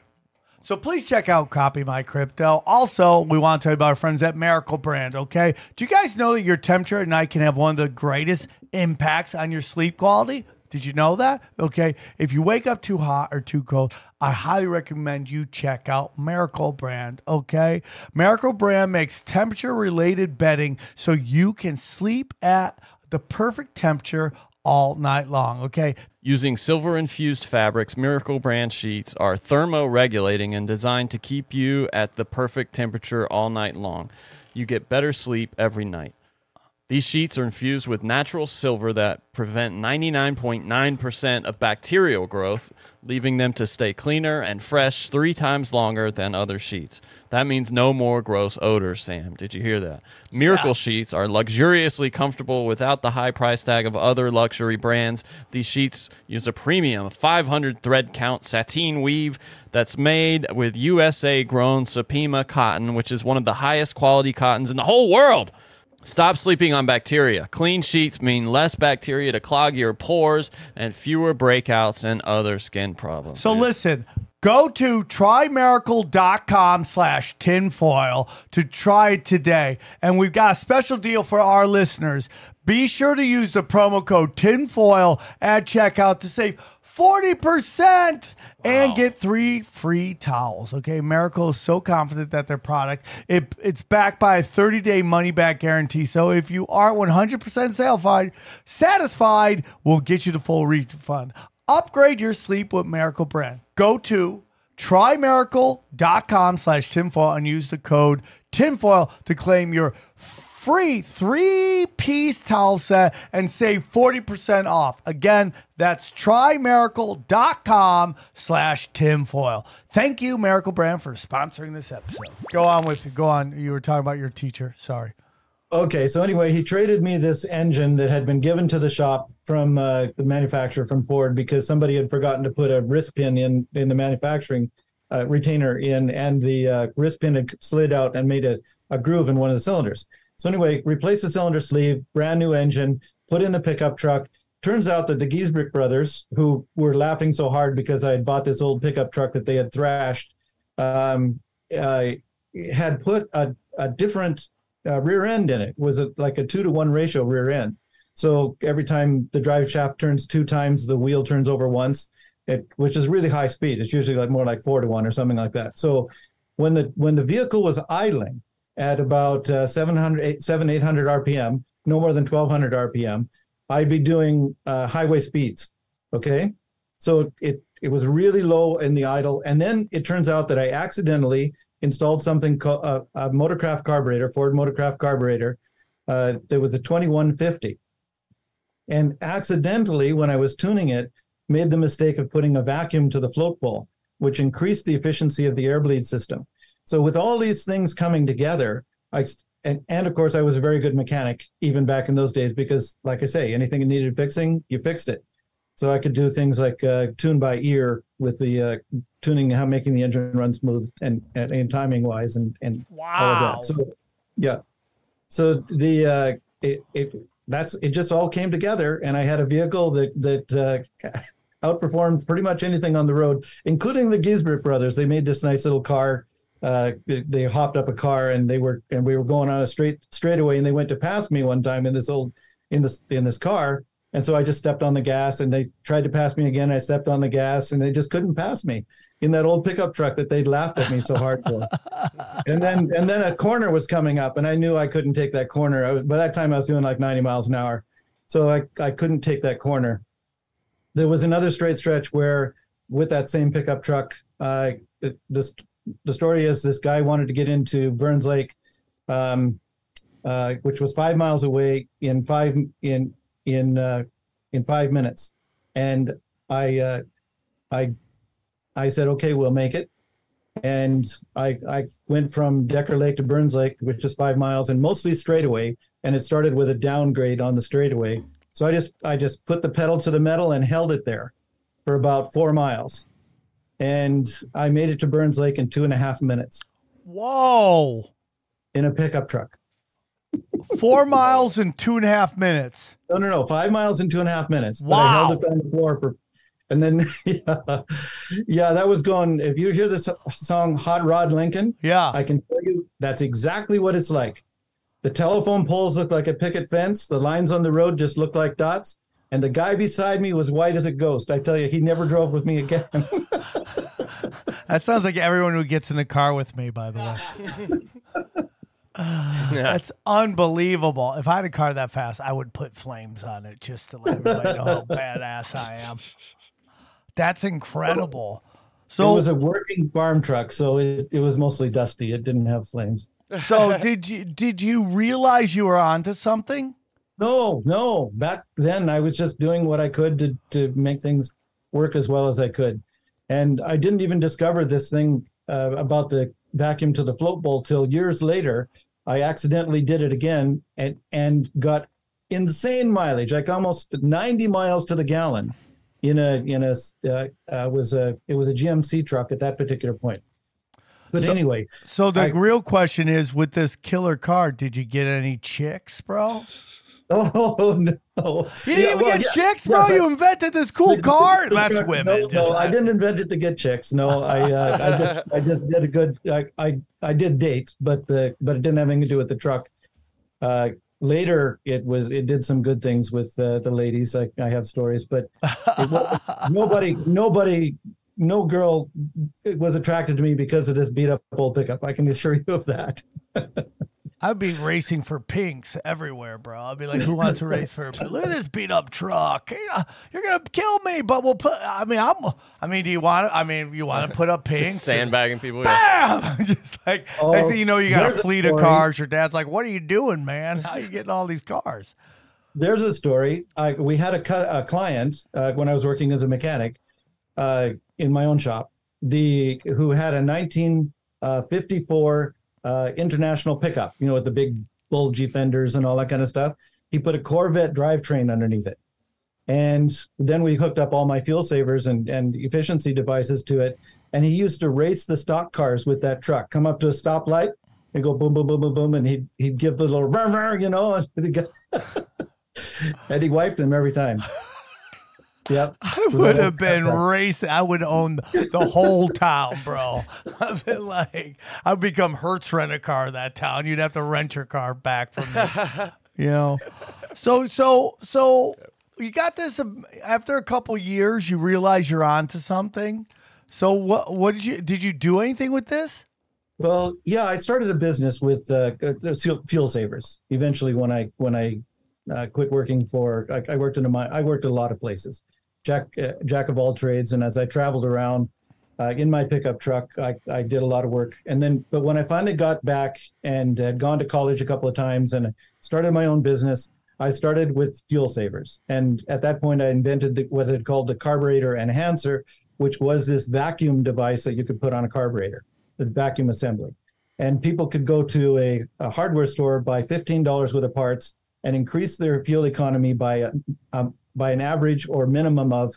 [0.61, 2.63] So please check out Copy My Crypto.
[2.65, 5.53] Also, we want to tell you about our friends at Miracle Brand, okay?
[5.75, 8.47] Do you guys know that your temperature at night can have one of the greatest
[8.71, 10.45] impacts on your sleep quality?
[10.69, 11.41] Did you know that?
[11.59, 11.95] Okay.
[12.17, 16.17] If you wake up too hot or too cold, I highly recommend you check out
[16.17, 17.21] Miracle Brand.
[17.27, 17.81] Okay.
[18.13, 24.95] Miracle Brand makes temperature related bedding so you can sleep at the perfect temperature all
[24.95, 25.61] night long.
[25.61, 25.95] Okay.
[26.21, 32.17] Using silver infused fabrics, Miracle Brand sheets are thermoregulating and designed to keep you at
[32.17, 34.11] the perfect temperature all night long.
[34.53, 36.13] You get better sleep every night.
[36.89, 42.71] These sheets are infused with natural silver that prevent 99.9% of bacterial growth,
[43.03, 47.01] leaving them to stay cleaner and fresh three times longer than other sheets.
[47.29, 49.35] That means no more gross odors, Sam.
[49.35, 50.01] Did you hear that?
[50.31, 55.25] Miracle sheets are luxuriously comfortable without the high price tag of other luxury brands.
[55.51, 59.37] These sheets use a premium 500 thread count sateen weave
[59.71, 64.71] that's made with USA grown Supima cotton, which is one of the highest quality cottons
[64.71, 65.51] in the whole world.
[66.07, 67.49] Stop sleeping on bacteria.
[67.51, 72.95] Clean sheets mean less bacteria to clog your pores and fewer breakouts and other skin
[72.95, 73.41] problems.
[73.41, 74.05] So listen,
[74.39, 79.79] go to trymiracle.com slash tinfoil to try it today.
[80.01, 82.29] And we've got a special deal for our listeners.
[82.63, 88.29] Be sure to use the promo code tinfoil at checkout to save 40%
[88.67, 90.73] and get three free towels.
[90.73, 91.01] Okay.
[91.01, 95.31] Miracle is so confident that their product, it, it's backed by a 30 day money
[95.31, 96.05] back guarantee.
[96.05, 98.33] So if you aren't 100% satisfied,
[98.65, 101.33] satisfied, we'll get you the full refund.
[101.67, 103.61] Upgrade your sleep with Miracle Brand.
[103.75, 104.43] Go to
[104.77, 109.93] trymiracle.com slash tinfoil and use the code tinfoil to claim your
[110.67, 115.01] free three piece towel set and save 40% off.
[115.05, 119.65] Again, that's trymiracle.com slash tinfoil.
[119.93, 122.19] Thank you, Miracle Brand, for sponsoring this episode.
[122.51, 123.15] Go on with it.
[123.15, 123.57] Go on.
[123.57, 124.75] You were talking about your teacher.
[124.77, 125.13] Sorry.
[125.71, 129.31] Okay, so anyway, he traded me this engine that had been given to the shop
[129.45, 133.37] from uh, the manufacturer from Ford because somebody had forgotten to put a wrist pin
[133.37, 134.69] in in the manufacturing
[135.13, 138.57] uh, retainer in, and the uh, wrist pin had slid out and made a,
[138.89, 140.05] a groove in one of the cylinders.
[140.37, 144.27] So anyway, replace the cylinder sleeve, brand new engine, put in the pickup truck.
[144.61, 148.45] Turns out that the Giesbrick brothers, who were laughing so hard because I had bought
[148.45, 150.33] this old pickup truck that they had thrashed,
[150.77, 151.39] um,
[151.75, 152.11] uh,
[152.71, 154.49] had put a, a different
[154.87, 155.75] uh, rear end in it.
[155.77, 157.77] Was it like a two to one ratio rear end?
[158.13, 162.09] So every time the drive shaft turns two times, the wheel turns over once.
[162.47, 163.79] It, which is really high speed.
[163.79, 165.77] It's usually like more like four to one or something like that.
[165.77, 166.09] So
[166.55, 168.41] when the when the vehicle was idling
[168.77, 173.27] at about uh, 700, 800 RPM, no more than 1200 RPM,
[173.69, 175.71] I'd be doing uh, highway speeds.
[176.13, 176.53] Okay,
[176.99, 180.57] so it it was really low in the idle, and then it turns out that
[180.57, 185.57] I accidentally installed something called uh, a Motorcraft carburetor, Ford Motorcraft carburetor.
[186.07, 187.77] Uh, there was a 2150,
[188.87, 191.11] and accidentally when I was tuning it,
[191.49, 193.87] made the mistake of putting a vacuum to the float bowl,
[194.17, 196.47] which increased the efficiency of the air bleed system.
[196.87, 199.25] So with all these things coming together, I
[199.65, 202.53] and, and of course I was a very good mechanic even back in those days
[202.53, 205.21] because, like I say, anything that needed fixing, you fixed it.
[205.75, 208.75] So I could do things like uh, tune by ear with the uh,
[209.21, 212.85] tuning, how making the engine run smooth and and, and timing wise and and
[213.19, 213.65] all of that.
[213.65, 213.93] So
[214.37, 214.59] yeah,
[215.27, 217.13] so the uh, it, it
[217.49, 221.19] that's it just all came together, and I had a vehicle that that uh,
[221.63, 224.95] outperformed pretty much anything on the road, including the Gisbert brothers.
[224.95, 226.26] They made this nice little car.
[226.61, 229.61] Uh, they, they hopped up a car and they were and we were going on
[229.61, 232.33] a straight straightaway, and they went to pass me one time in this old
[232.71, 233.83] in this in this car.
[234.13, 236.71] And so I just stepped on the gas, and they tried to pass me again.
[236.71, 238.85] I stepped on the gas, and they just couldn't pass me
[239.21, 241.67] in that old pickup truck that they'd laughed at me so hard for.
[242.47, 245.31] and then and then a corner was coming up, and I knew I couldn't take
[245.33, 245.85] that corner.
[245.85, 247.83] I by that time, I was doing like 90 miles an hour,
[248.27, 250.01] so I I couldn't take that corner.
[250.95, 252.55] There was another straight stretch where,
[252.89, 255.53] with that same pickup truck, uh, it, this
[256.05, 258.55] the story is this guy wanted to get into Burns Lake,
[259.07, 259.59] um,
[260.25, 263.13] uh, which was five miles away in five in
[263.45, 264.03] in uh,
[264.53, 265.33] in five minutes,
[265.75, 266.13] and
[266.49, 267.01] I uh,
[267.71, 267.91] I
[268.75, 269.89] I said okay, we'll make it,
[270.63, 274.81] and I I went from Decker Lake to Burns Lake, which is five miles, and
[274.81, 278.23] mostly straightaway, and it started with a downgrade on the straightaway.
[278.53, 281.33] So I just I just put the pedal to the metal and held it there
[281.85, 283.05] for about four miles,
[283.79, 286.61] and I made it to Burns Lake in two and a half minutes
[287.03, 288.13] Whoa.
[288.73, 289.57] in a pickup truck.
[290.79, 292.95] Four miles in two and a half minutes.
[293.09, 293.47] No, no, no.
[293.47, 294.81] Five miles in two and a half minutes.
[294.81, 296.15] But I held it on the floor for,
[296.69, 297.81] And then, yeah,
[298.47, 299.39] yeah, that was going.
[299.39, 302.11] If you hear this song, Hot Rod Lincoln, Yeah.
[302.13, 304.43] I can tell you that's exactly what it's like.
[305.03, 307.07] The telephone poles look like a picket fence.
[307.07, 308.97] The lines on the road just look like dots.
[309.31, 311.29] And the guy beside me was white as a ghost.
[311.31, 312.85] I tell you, he never drove with me again.
[314.67, 318.47] That sounds like everyone who gets in the car with me, by the way.
[319.51, 321.13] That's unbelievable.
[321.13, 323.97] If I had a car that fast, I would put flames on it just to
[323.97, 325.99] let everybody know how badass I am.
[327.15, 328.43] That's incredible.
[328.89, 332.13] So, it was a working farm truck, so it, it was mostly dusty.
[332.13, 333.09] It didn't have flames.
[333.45, 336.73] so did you did you realize you were onto something?
[337.19, 338.11] No, no.
[338.13, 341.33] Back then, I was just doing what I could to to make things
[341.71, 342.81] work as well as I could,
[343.29, 347.61] and I didn't even discover this thing uh, about the vacuum to the float bowl
[347.61, 348.69] till years later.
[349.07, 351.87] I accidentally did it again and and got
[352.29, 355.53] insane mileage, like almost ninety miles to the gallon,
[356.03, 356.75] in a in a
[357.09, 360.19] uh, uh, was a it was a GMC truck at that particular point.
[361.09, 365.07] But anyway, So the I- real question is, with this killer car, did you get
[365.07, 366.43] any chicks, bro?
[367.09, 369.79] oh no, You didn't even get yeah, chicks, bro.
[369.79, 371.43] yes, I- you invented this cool car.
[371.43, 372.21] and That's No, women.
[372.21, 373.93] No, just I didn't invent it to get chicks.
[373.93, 376.17] No, I, uh, I just, I just did a good.
[376.29, 379.29] I, I, I did date, but the, but it didn't have anything to do with
[379.29, 379.69] the truck.
[380.41, 384.13] Uh, later, it was, it did some good things with uh, the ladies.
[384.15, 385.29] I, I have stories, but
[386.49, 387.75] nobody, nobody,
[388.17, 388.89] no girl
[389.45, 391.83] was attracted to me because of this beat up old pickup.
[391.83, 393.01] I can assure you of that.
[394.19, 396.59] I'd be racing for pinks everywhere, bro.
[396.59, 397.89] I'd be like, "Who wants to race for?
[397.89, 399.51] a Look at this beat up truck.
[400.11, 401.53] You're gonna kill me, but we'll put.
[401.61, 402.15] I mean, I'm.
[402.59, 403.29] I mean, do you want?
[403.31, 404.69] I mean, you want to put up pinks?
[404.73, 405.63] Just sandbagging people.
[405.63, 406.35] yeah.
[406.35, 406.45] Bam!
[406.45, 408.97] Just like Oh, next thing you know, you got a there's a fleet of cars.
[408.97, 410.63] Your dad's like, "What are you doing, man?
[410.63, 411.93] How you getting all these cars?"
[412.59, 413.45] there's a story.
[413.55, 416.77] I, we had a, cu- a client uh, when I was working as a mechanic
[417.37, 418.71] uh, in my own shop,
[419.03, 422.35] the who had a 1954
[422.67, 424.53] uh, international pickup, you know, with the big
[424.89, 426.53] bulgy fenders and all that kind of stuff.
[426.91, 428.77] He put a Corvette drivetrain underneath it.
[429.47, 433.79] And then we hooked up all my fuel savers and, and efficiency devices to it.
[434.11, 436.91] And he used to race the stock cars with that truck, come up to a
[436.91, 437.51] stoplight
[437.93, 438.93] and go boom, boom, boom, boom, boom.
[438.95, 440.93] And he'd, he'd give the little, rah, rah, you know,
[443.09, 444.21] and he wiped them every time.
[445.49, 445.77] Yep.
[445.81, 447.49] I would have been racing.
[447.49, 450.03] I would own the whole town, bro.
[450.39, 453.65] I've been like, I'd become Hertz rent a car that town.
[453.65, 455.41] You'd have to rent your car back from me.
[456.17, 456.57] you know.
[457.13, 458.55] So so so
[458.97, 461.29] you got this um, after a couple years.
[461.29, 463.05] You realize you're onto something.
[463.49, 466.05] So what what did you did you do anything with this?
[466.59, 470.19] Well, yeah, I started a business with uh, uh, fuel fuel savers.
[470.31, 471.59] Eventually, when I when I
[472.13, 474.71] uh, quit working for, I, I worked in a mi- I worked at a lot
[474.71, 475.21] of places,
[475.67, 477.11] jack uh, jack of all trades.
[477.11, 478.29] And as I traveled around
[478.79, 481.15] uh, in my pickup truck, I, I did a lot of work.
[481.25, 484.69] And then, but when I finally got back and had gone to college a couple
[484.69, 488.61] of times and started my own business, I started with fuel savers.
[488.69, 492.23] And at that point, I invented the, what it called the carburetor enhancer,
[492.57, 495.43] which was this vacuum device that you could put on a carburetor,
[495.77, 496.71] the vacuum assembly.
[497.19, 501.55] And people could go to a, a hardware store, buy $15 worth of parts, and
[501.55, 503.29] increase their fuel economy by,
[503.73, 505.75] um, by an average or minimum of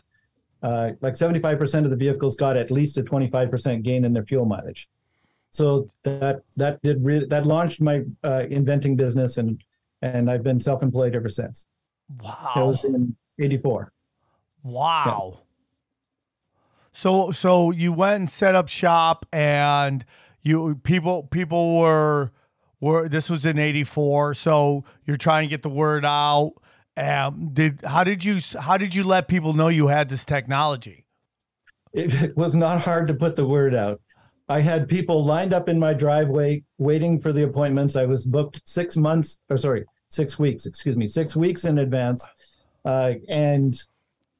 [0.63, 4.45] uh, like 75% of the vehicles got at least a 25% gain in their fuel
[4.45, 4.89] mileage.
[5.51, 9.61] So that that did really that launched my uh, inventing business and
[10.01, 11.65] and I've been self-employed ever since.
[12.21, 12.53] Wow.
[12.55, 13.91] It was in '84.
[14.63, 15.41] Wow.
[16.93, 20.05] So so you went and set up shop and
[20.41, 22.31] you people people were
[22.79, 26.53] were this was in 84 so you're trying to get the word out
[27.01, 31.05] um did how did you how did you let people know you had this technology
[31.93, 33.99] It, it was not hard to put the word out.
[34.47, 37.95] I had people lined up in my driveway waiting for the appointments.
[37.95, 42.25] I was booked six months, or sorry, six weeks, excuse me, six weeks in advance.
[42.83, 43.81] Uh, and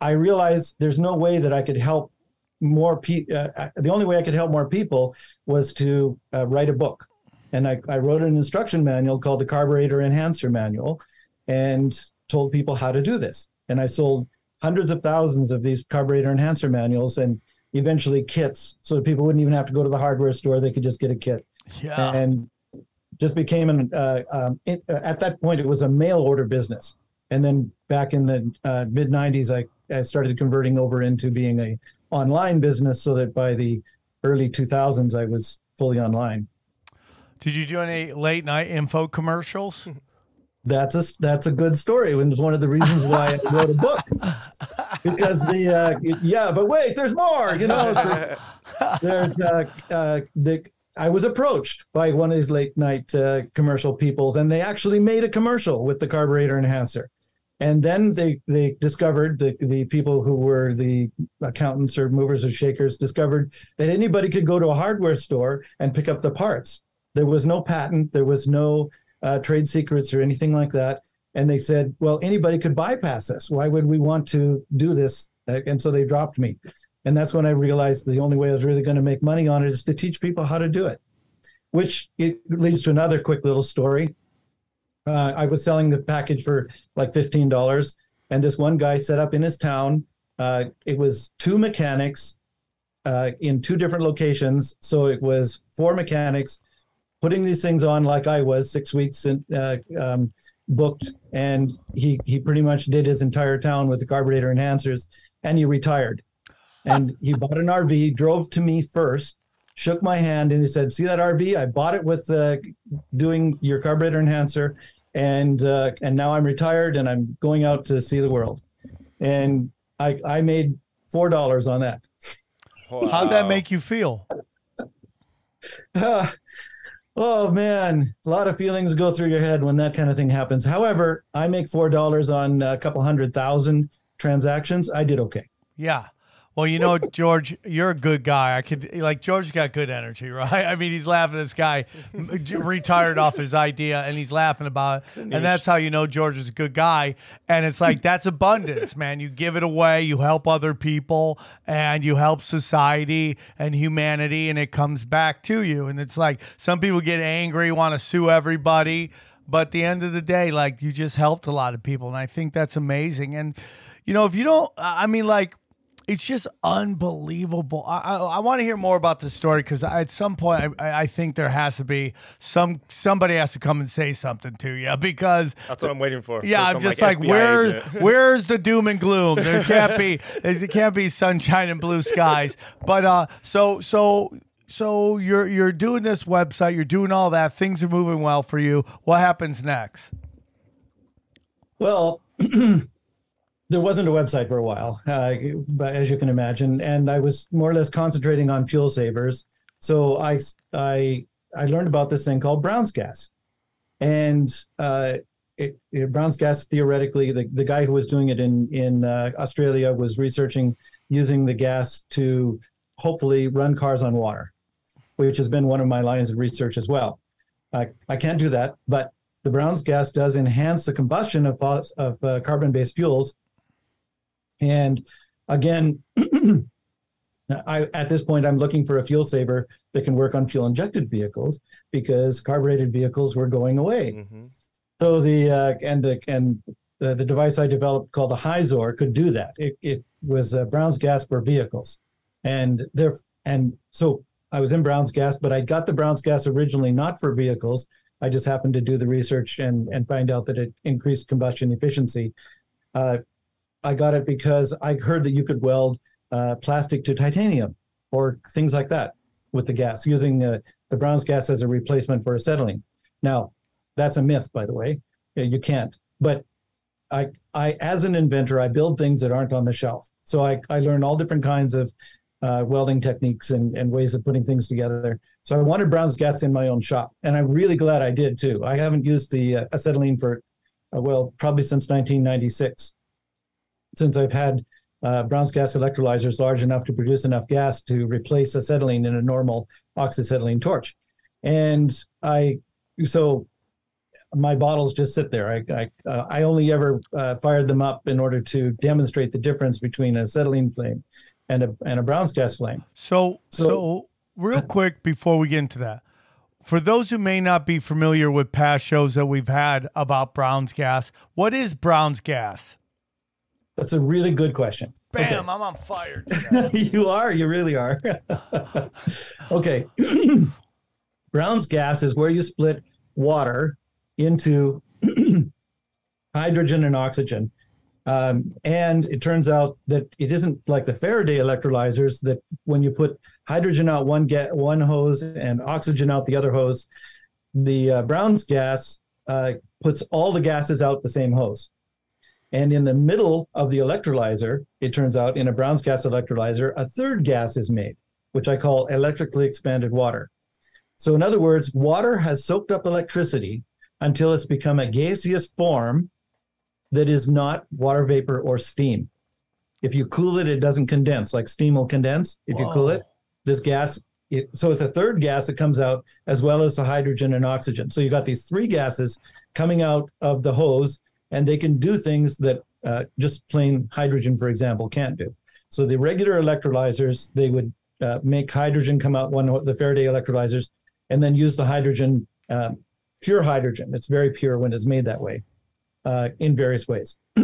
[0.02, 2.12] I realized there's no way that I could help
[2.60, 3.38] more people.
[3.38, 7.06] Uh, the only way I could help more people was to uh, write a book.
[7.54, 11.02] And I, I wrote an instruction manual called the Carburetor Enhancer Manual
[11.48, 12.00] and
[12.32, 13.50] told people how to do this.
[13.70, 14.28] And I sold
[14.62, 17.40] hundreds of thousands of these carburetor enhancer manuals and
[17.74, 20.60] eventually kits so that people wouldn't even have to go to the hardware store.
[20.60, 21.46] They could just get a kit.
[21.82, 22.12] Yeah.
[22.14, 22.50] And
[23.20, 26.46] just became an uh, um, it, uh, at that point it was a mail order
[26.46, 26.96] business.
[27.30, 31.60] And then back in the uh, mid 90s I, I started converting over into being
[31.60, 31.78] a
[32.10, 33.82] online business so that by the
[34.24, 36.48] early 2000s i was fully online.
[37.40, 39.88] Did you do any late night info commercials
[40.64, 43.72] that's a that's a good story and it's one of the reasons why i wrote
[43.72, 44.02] a book
[45.04, 47.56] because the uh, yeah, but wait, there's more.
[47.56, 48.36] You know, so
[49.02, 50.64] there's uh, uh, the.
[50.98, 55.00] I was approached by one of these late night uh, commercial peoples, and they actually
[55.00, 57.10] made a commercial with the carburetor enhancer.
[57.60, 61.10] And then they they discovered the the people who were the
[61.42, 65.94] accountants or movers or shakers discovered that anybody could go to a hardware store and
[65.94, 66.82] pick up the parts.
[67.14, 68.90] There was no patent, there was no
[69.22, 71.04] uh, trade secrets or anything like that.
[71.34, 73.50] And they said, well, anybody could bypass this.
[73.50, 75.30] Why would we want to do this?
[75.48, 76.58] Uh, And so they dropped me.
[77.06, 79.48] And that's when I realized the only way I was really going to make money
[79.48, 81.02] on it is to teach people how to do it,
[81.72, 84.14] which it leads to another quick little story.
[85.08, 87.96] Uh, I was selling the package for like fifteen dollars,
[88.30, 90.06] and this one guy set up in his town.
[90.38, 92.36] Uh, it was two mechanics
[93.06, 96.62] uh, in two different locations, so it was four mechanics
[97.22, 100.34] putting these things on like I was six weeks in, uh, um,
[100.68, 105.06] booked, and he he pretty much did his entire town with the carburetor enhancers,
[105.44, 106.24] and he retired.
[106.86, 109.38] And he bought an RV, drove to me first,
[109.76, 111.56] shook my hand, and he said, "See that RV?
[111.56, 112.58] I bought it with uh,
[113.16, 114.76] doing your carburetor enhancer,
[115.14, 118.62] and uh, and now I'm retired and I'm going out to see the world."
[119.20, 120.78] And I I made
[121.12, 122.02] four dollars on that.
[122.90, 124.28] How'd that make you feel?
[127.22, 130.30] oh man, a lot of feelings go through your head when that kind of thing
[130.30, 130.66] happens.
[130.66, 134.90] However, I make four dollars on a couple hundred thousand transactions.
[134.90, 135.48] I did okay.
[135.76, 136.08] Yeah.
[136.54, 138.58] Well, you know, George, you're a good guy.
[138.58, 140.66] I could like George's got good energy, right?
[140.66, 141.38] I mean, he's laughing.
[141.38, 145.90] This guy retired off his idea, and he's laughing about it, and that's how you
[145.90, 147.16] know George is a good guy.
[147.48, 149.22] And it's like that's abundance, man.
[149.22, 154.60] You give it away, you help other people, and you help society and humanity, and
[154.60, 155.88] it comes back to you.
[155.88, 159.12] And it's like some people get angry, want to sue everybody,
[159.48, 162.10] but at the end of the day, like you just helped a lot of people,
[162.10, 163.38] and I think that's amazing.
[163.38, 163.58] And
[164.06, 165.56] you know, if you don't, I mean, like
[166.08, 167.84] it's just unbelievable.
[167.88, 171.02] I I, I want to hear more about this story because at some point I,
[171.02, 174.72] I think there has to be some somebody has to come and say something to
[174.72, 176.42] you because That's what I'm waiting for.
[176.44, 179.36] yeah, I'm just like, FBI where where's the doom and gloom?
[179.36, 182.58] There can't be it can't be sunshine and blue skies.
[182.86, 184.38] But uh, so so
[184.68, 187.58] so you're you're doing this website, you're doing all that.
[187.58, 188.86] Things are moving well for you.
[189.04, 190.12] What happens next?
[191.80, 192.22] Well,
[193.72, 195.34] there wasn't a website for a while, uh,
[195.68, 199.46] but as you can imagine, and I was more or less concentrating on fuel savers.
[199.80, 200.40] So I
[200.74, 203.30] I I learned about this thing called Brown's gas,
[204.02, 205.20] and uh,
[205.58, 209.32] it, it, Brown's gas theoretically, the, the guy who was doing it in in uh,
[209.38, 210.76] Australia was researching
[211.10, 212.60] using the gas to
[212.98, 214.52] hopefully run cars on water,
[215.16, 217.20] which has been one of my lines of research as well.
[217.74, 219.12] I, I can't do that, but
[219.44, 223.34] the Brown's gas does enhance the combustion of, of uh, carbon-based fuels.
[224.62, 225.06] And
[225.48, 226.02] again,
[227.68, 231.10] I, at this point, I'm looking for a fuel saver that can work on fuel-injected
[231.10, 231.60] vehicles
[231.92, 234.14] because carbureted vehicles were going away.
[234.14, 234.50] Mhm.
[235.02, 236.62] So the uh, and the and
[237.00, 239.52] the, the device I developed called the Hyzor could do that.
[239.58, 241.98] It, it was uh, Brown's gas for vehicles,
[242.44, 246.46] and there and so I was in Brown's gas, but I got the Brown's gas
[246.46, 247.88] originally not for vehicles.
[248.22, 251.72] I just happened to do the research and and find out that it increased combustion
[251.72, 252.34] efficiency.
[252.94, 253.18] Uh,
[253.84, 256.00] I got it because I heard that you could weld
[256.32, 257.76] uh, plastic to titanium
[258.12, 259.14] or things like that
[259.52, 260.60] with the gas using uh,
[260.90, 262.84] the Brown's gas as a replacement for acetylene.
[263.24, 263.52] Now,
[263.96, 265.00] that's a myth, by the way.
[265.36, 265.96] You can't.
[266.20, 266.46] But
[267.10, 270.08] I, I, as an inventor, I build things that aren't on the shelf.
[270.24, 271.92] So I, I learn all different kinds of
[272.42, 275.20] uh, welding techniques and, and ways of putting things together.
[275.44, 278.40] So I wanted Brown's gas in my own shop, and I'm really glad I did
[278.40, 278.64] too.
[278.66, 280.42] I haven't used the uh, acetylene for,
[280.96, 282.94] uh, well, probably since 1996,
[283.96, 284.64] since I've had
[285.04, 289.22] uh, Brown's gas electrolyzers large enough to produce enough gas to replace acetylene in a
[289.22, 289.68] normal
[289.98, 290.96] oxyacetylene torch.
[291.44, 292.60] And I,
[293.06, 293.48] so
[294.36, 295.52] my bottles just sit there.
[295.52, 299.38] I I, uh, I only ever uh, fired them up in order to demonstrate the
[299.40, 301.04] difference between a acetylene flame
[301.50, 302.84] and a and a Brown's gas flame.
[302.94, 306.04] So, so, So- real quick before we get into that,
[306.64, 310.74] for those who may not be familiar with past shows that we've had about Brown's
[310.74, 312.78] gas, what is Brown's gas?
[313.78, 314.94] That's a really good question.
[315.12, 316.24] Bam, I'm on fire.
[316.74, 317.32] you are.
[317.32, 318.00] You really are.
[319.52, 319.86] okay.
[321.32, 322.84] Brown's gas is where you split
[323.16, 323.78] water
[324.18, 324.82] into
[326.36, 327.52] hydrogen and oxygen.
[328.06, 332.92] Um, and it turns out that it isn't like the Faraday electrolyzers that when you
[332.92, 336.88] put hydrogen out one get one hose and oxygen out the other hose,
[337.54, 339.54] the uh, Brown's gas uh,
[339.84, 341.70] puts all the gases out the same hose.
[342.52, 346.74] And in the middle of the electrolyzer, it turns out in a Brown's gas electrolyzer,
[346.76, 347.96] a third gas is made,
[348.34, 350.30] which I call electrically expanded water.
[350.98, 353.64] So, in other words, water has soaked up electricity
[354.02, 356.10] until it's become a gaseous form
[356.92, 359.10] that is not water vapor or steam.
[359.82, 362.38] If you cool it, it doesn't condense like steam will condense.
[362.46, 363.04] If you cool it,
[363.46, 366.84] this gas, it, so it's a third gas that comes out as well as the
[366.84, 367.90] hydrogen and oxygen.
[367.90, 369.20] So you've got these three gases
[369.56, 371.00] coming out of the hose,
[371.32, 375.34] and they can do things that uh, just plain hydrogen, for example, can't do.
[375.70, 377.72] So the regular electrolyzers, they would
[378.02, 380.70] uh, make hydrogen come out one of the Faraday electrolyzers,
[381.10, 382.72] and then use the hydrogen, uh,
[383.22, 383.92] pure hydrogen.
[383.94, 385.44] It's very pure when it's made that way,
[386.06, 387.16] uh, in various ways.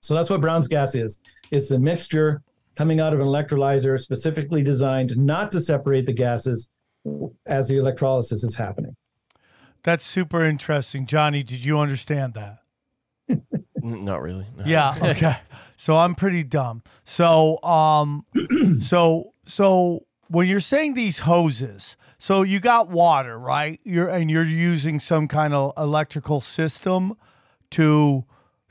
[0.00, 1.20] so that's what Brown's gas is.
[1.50, 2.42] It's the mixture
[2.74, 6.68] coming out of an electrolyzer specifically designed not to separate the gases
[7.46, 8.96] as the electrolysis is happening.
[9.82, 11.06] That's super interesting.
[11.06, 12.63] Johnny, did you understand that?
[13.82, 14.46] Not really.
[14.56, 14.64] no.
[14.64, 14.96] Yeah.
[15.00, 15.36] Okay.
[15.76, 16.82] so I'm pretty dumb.
[17.04, 18.24] So um,
[18.80, 23.78] so so when you're saying these hoses, so you got water, right?
[23.84, 27.16] You're and you're using some kind of electrical system
[27.72, 28.24] to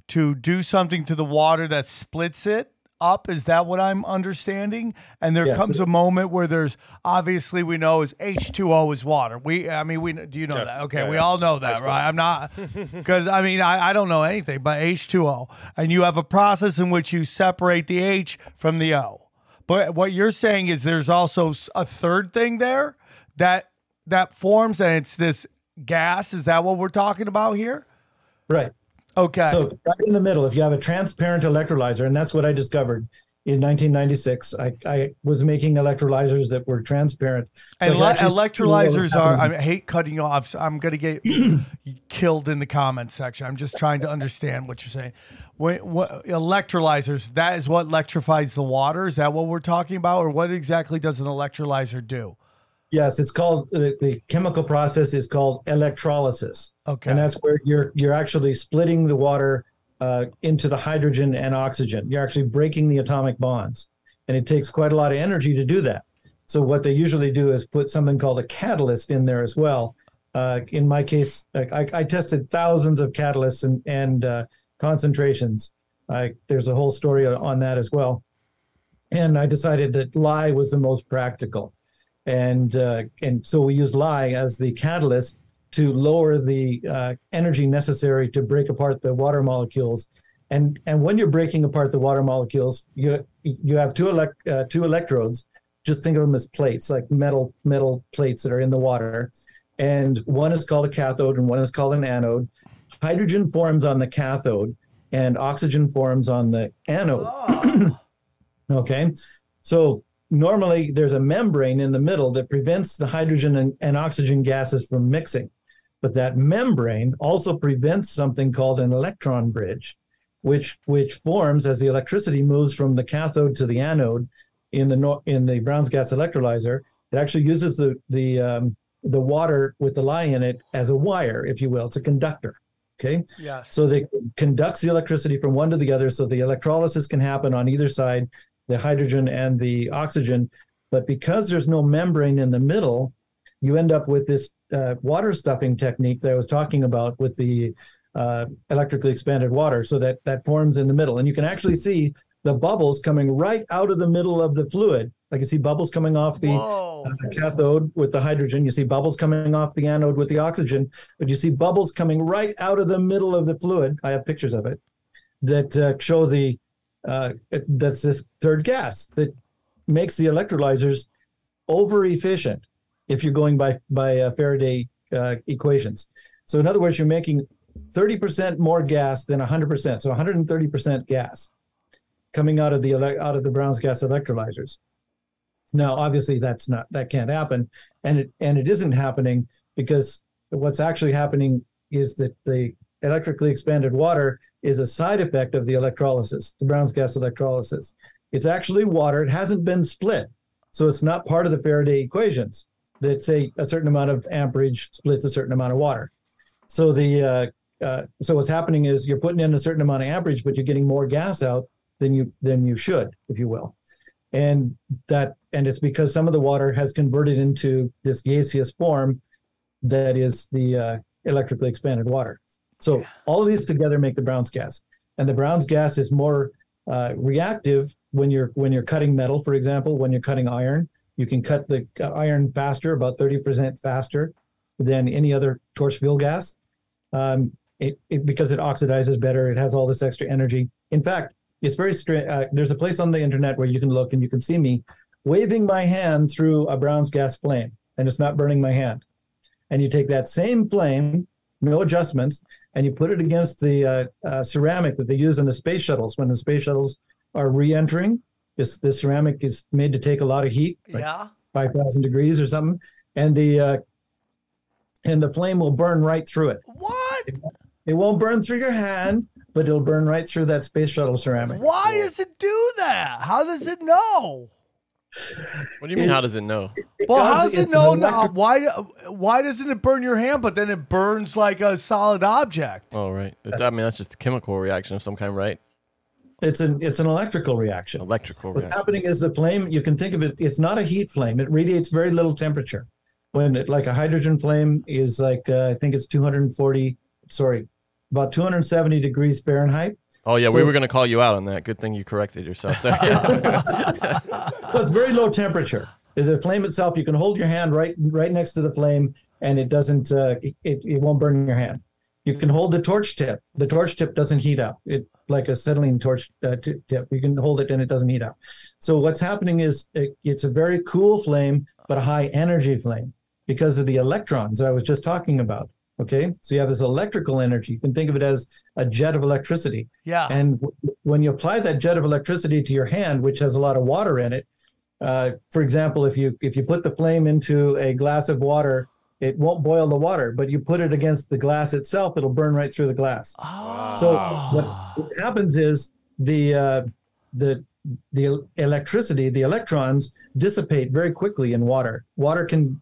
[0.09, 3.29] to do something to the water that splits it up.
[3.29, 4.93] Is that what I'm understanding?
[5.21, 5.57] And there Yes.
[5.57, 9.37] comes a moment where there's obviously we know is H2O is water.
[9.37, 10.67] We I mean we do you know Yes.
[10.67, 10.81] that?
[10.83, 11.23] Okay, Yeah, we yeah.
[11.23, 12.07] all know that, right?
[12.07, 12.51] I'm not
[12.91, 16.79] because I mean I, I don't know anything but H2O, and you have a process
[16.79, 19.27] in which you separate the H from the O.
[19.67, 22.97] But what you're saying is there's also a third thing there
[23.37, 23.69] that
[24.05, 25.45] that forms, and it's this
[25.85, 26.33] gas.
[26.33, 27.87] Is that what we're talking about here?
[28.49, 28.73] Right.
[29.15, 29.47] Okay.
[29.51, 32.51] So right in the middle, if you have a transparent electrolyzer, and that's what I
[32.51, 33.07] discovered
[33.45, 37.49] in 1996, I, I was making electrolyzers that were transparent.
[37.81, 39.37] So and le- could actually see what was electrolyzers are.
[39.37, 40.47] I hate cutting you off.
[40.47, 41.23] So I'm gonna get
[42.09, 43.45] killed in the comment section.
[43.45, 45.11] I'm just trying to understand what you're saying.
[45.55, 47.33] When, what electrolyzers?
[47.33, 49.07] That is what electrifies the water.
[49.07, 52.37] Is that what we're talking about, or what exactly does an electrolyzer do?
[52.93, 56.73] Yes, it's called the, the chemical process is called electrolysis.
[56.87, 57.09] Okay.
[57.09, 59.65] And that's where you're you're actually splitting the water
[59.99, 62.07] uh, into the hydrogen and oxygen.
[62.07, 63.87] You're actually breaking the atomic bonds,
[64.27, 66.03] and it takes quite a lot of energy to do that.
[66.45, 69.95] So what they usually do is put something called a catalyst in there as well.
[70.35, 74.45] Uh, in my case, I, I, I tested thousands of catalysts and and uh,
[74.77, 75.71] concentrations.
[76.09, 78.21] I, there's a whole story on that as well.
[79.09, 81.73] And I decided that lye was the most practical
[82.25, 85.37] and uh, and so we use lye as the catalyst
[85.71, 90.07] to lower the uh, energy necessary to break apart the water molecules.
[90.49, 94.65] And and when you're breaking apart the water molecules, you you have two elect uh,
[94.69, 95.47] two electrodes.
[95.83, 99.31] Just think of them as plates, like metal metal plates that are in the water.
[99.79, 102.47] And one is called a cathode, and one is called an anode.
[103.01, 104.77] Hydrogen forms on the cathode,
[105.11, 107.27] and oxygen forms on the anode.
[108.71, 109.11] Okay.
[109.61, 110.03] So
[110.33, 114.87] normally there's a membrane in the middle that prevents the hydrogen and, and oxygen gases
[114.87, 115.49] from mixing.
[116.01, 119.95] But that membrane also prevents something called an electron bridge,
[120.41, 124.27] which which forms as the electricity moves from the cathode to the anode
[124.73, 126.81] in the in the Brown's gas electrolyzer.
[127.11, 130.95] It actually uses the the um, the water with the lye in it as a
[130.95, 131.85] wire, if you will.
[131.85, 132.55] It's a conductor.
[132.99, 133.23] Okay.
[133.39, 133.63] Yeah.
[133.63, 134.05] So they
[134.35, 137.87] conducts the electricity from one to the other, so the electrolysis can happen on either
[137.87, 138.29] side,
[138.67, 140.49] the hydrogen and the oxygen.
[140.91, 143.13] But because there's no membrane in the middle,
[143.61, 147.35] you end up with this uh, water stuffing technique that I was talking about with
[147.35, 147.73] the
[148.15, 149.83] uh, electrically expanded water.
[149.83, 153.31] So that that forms in the middle, and you can actually see the bubbles coming
[153.31, 155.11] right out of the middle of the fluid.
[155.31, 158.65] Like you see bubbles coming off the uh, cathode with the hydrogen.
[158.65, 162.21] You see bubbles coming off the anode with the oxygen, but you see bubbles coming
[162.21, 163.97] right out of the middle of the fluid.
[164.03, 164.79] I have pictures of it
[165.41, 166.57] that uh, show the
[167.07, 167.33] uh,
[167.67, 169.33] that's this third gas that
[169.87, 171.07] makes the electrolyzers
[171.67, 172.65] over efficient
[173.07, 176.07] if you're going by by uh, Faraday uh, equations.
[176.45, 177.45] So in other words, you're making
[177.91, 180.01] 30% more gas than 100%.
[180.01, 181.49] So 130% gas
[182.33, 184.77] coming out of the ele- out of the Brown's gas electrolyzers.
[185.71, 187.69] Now, obviously, that's not that can't happen,
[188.03, 193.91] and it and it isn't happening because what's actually happening is that the electrically expanded
[193.91, 197.93] water is a side effect of the electrolysis, the Brown's gas electrolysis.
[198.31, 199.21] It's actually water.
[199.21, 200.29] It hasn't been split,
[200.71, 202.65] so it's not part of the Faraday equations
[203.01, 206.11] that say a certain amount of amperage splits a certain amount of water.
[206.67, 210.09] So the uh, uh, so what's happening is you're putting in a certain amount of
[210.09, 211.65] amperage, but you're getting more gas out
[211.99, 213.75] than you than you should, if you will
[214.33, 214.75] and
[215.07, 219.21] that and it's because some of the water has converted into this gaseous form
[219.83, 222.41] that is the uh, electrically expanded water
[222.83, 224.81] so all of these together make the brown's gas
[225.17, 226.51] and the Brown's gas is more
[226.87, 230.89] uh, reactive when you're when you're cutting metal, for example, when you're cutting iron.
[231.17, 234.33] You can cut the uh, iron faster, about 30% faster
[234.79, 236.55] than any other torch fuel gas.
[237.13, 239.51] Um, it, it because it oxidizes better.
[239.51, 240.69] It has all this extra energy.
[240.89, 242.27] In fact, it's very strange.
[242.27, 244.57] Uh, there's a place on the internet where you can look and you can see
[244.57, 244.83] me
[245.23, 249.05] waving my hand through a Brown's gas flame, and it's not burning my hand.
[249.69, 251.27] And you take that same flame,
[251.61, 252.41] no adjustments,
[252.75, 255.81] and you put it against the uh, uh, ceramic that they use in the space
[255.81, 256.97] shuttles when the space shuttles
[257.35, 258.21] are re-entering.
[258.57, 261.27] This this ceramic is made to take a lot of heat, like Yeah.
[261.53, 262.79] five thousand degrees or something,
[263.15, 263.77] and the uh,
[265.05, 266.59] and the flame will burn right through it.
[266.65, 267.25] What?
[267.85, 271.61] It won't burn through your hand, but it'll burn right through that space shuttle ceramic.
[271.61, 273.21] Why does it do that?
[273.21, 274.49] How does it know?
[275.79, 276.09] What do you mean?
[276.09, 276.71] how does it know?
[276.77, 278.27] Well, Because how does it it's know now?
[278.27, 278.65] Why?
[279.07, 282.93] Why doesn't it burn your hand, but then it burns like a solid object?
[282.93, 283.35] Oh, right.
[283.43, 285.59] It's, I mean, that's just a chemical reaction of some kind, right?
[286.41, 288.01] It's an it's an electrical reaction.
[288.01, 288.77] Electrical What's reaction.
[288.77, 289.67] happening is the flame.
[289.69, 290.35] You can think of it.
[290.39, 291.39] It's not a heat flame.
[291.39, 292.87] It radiates very little temperature.
[293.31, 296.97] When it, like a hydrogen flame is like uh, I think it's 240.
[297.29, 297.67] Sorry,
[298.11, 299.97] about 270 degrees Fahrenheit.
[300.25, 301.63] Oh yeah, we were gonna call you out on that.
[301.63, 302.97] Good thing you corrected yourself there.
[304.73, 305.87] So it's very low temperature.
[306.15, 309.59] The flame itself, you can hold your hand right right next to the flame, and
[309.59, 310.11] it doesn't.
[310.11, 311.81] Uh, it it won't burn your hand.
[312.25, 313.39] You can hold the torch tip.
[313.53, 314.79] The torch tip doesn't heat up.
[314.87, 317.07] It like a acetylene torch uh, t- tip.
[317.11, 318.35] You can hold it and it doesn't heat up.
[318.79, 323.13] So what's happening is it, it's a very cool flame, but a high energy flame
[323.45, 325.69] because of the electrons I was just talking about.
[326.03, 327.73] Okay, so you have this electrical energy.
[327.73, 329.87] You can think of it as a jet of electricity.
[330.05, 330.27] Yeah.
[330.29, 333.59] And w- when you apply that jet of electricity to your hand, which has a
[333.59, 334.45] lot of water in it,
[335.01, 338.87] uh, for example, if you if you put the flame into a glass of water,
[339.19, 342.53] it won't boil the water, but you put it against the glass itself, it'll burn
[342.53, 343.33] right through the glass.
[343.99, 344.13] So
[344.53, 344.65] what,
[344.97, 346.81] what happens is the uh,
[347.33, 347.63] the
[348.13, 348.25] the
[348.57, 352.05] electricity, the electrons dissipate very quickly in water.
[352.15, 352.81] Water can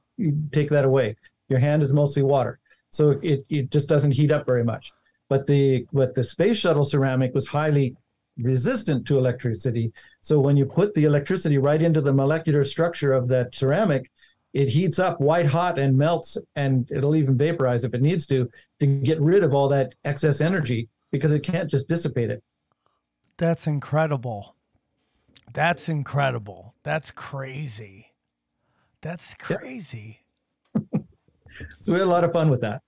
[0.52, 1.16] take that away.
[1.50, 2.60] Your hand is mostly water,
[2.92, 4.92] so it, it just doesn't heat up very much.
[5.30, 7.96] But the but the space shuttle ceramic was highly
[8.38, 9.92] resistant to electricity.
[10.22, 14.12] So when you put the electricity right into the molecular structure of that ceramic,
[14.54, 18.50] it heats up white hot and melts, and it'll even vaporize if it needs to
[18.80, 22.44] to get rid of all that excess energy because it can't just dissipate it.
[23.38, 24.56] That's incredible.
[25.54, 26.76] That's incredible.
[26.84, 28.14] That's crazy.
[29.02, 30.21] That's crazy.
[31.80, 32.82] So we had a lot of fun with that.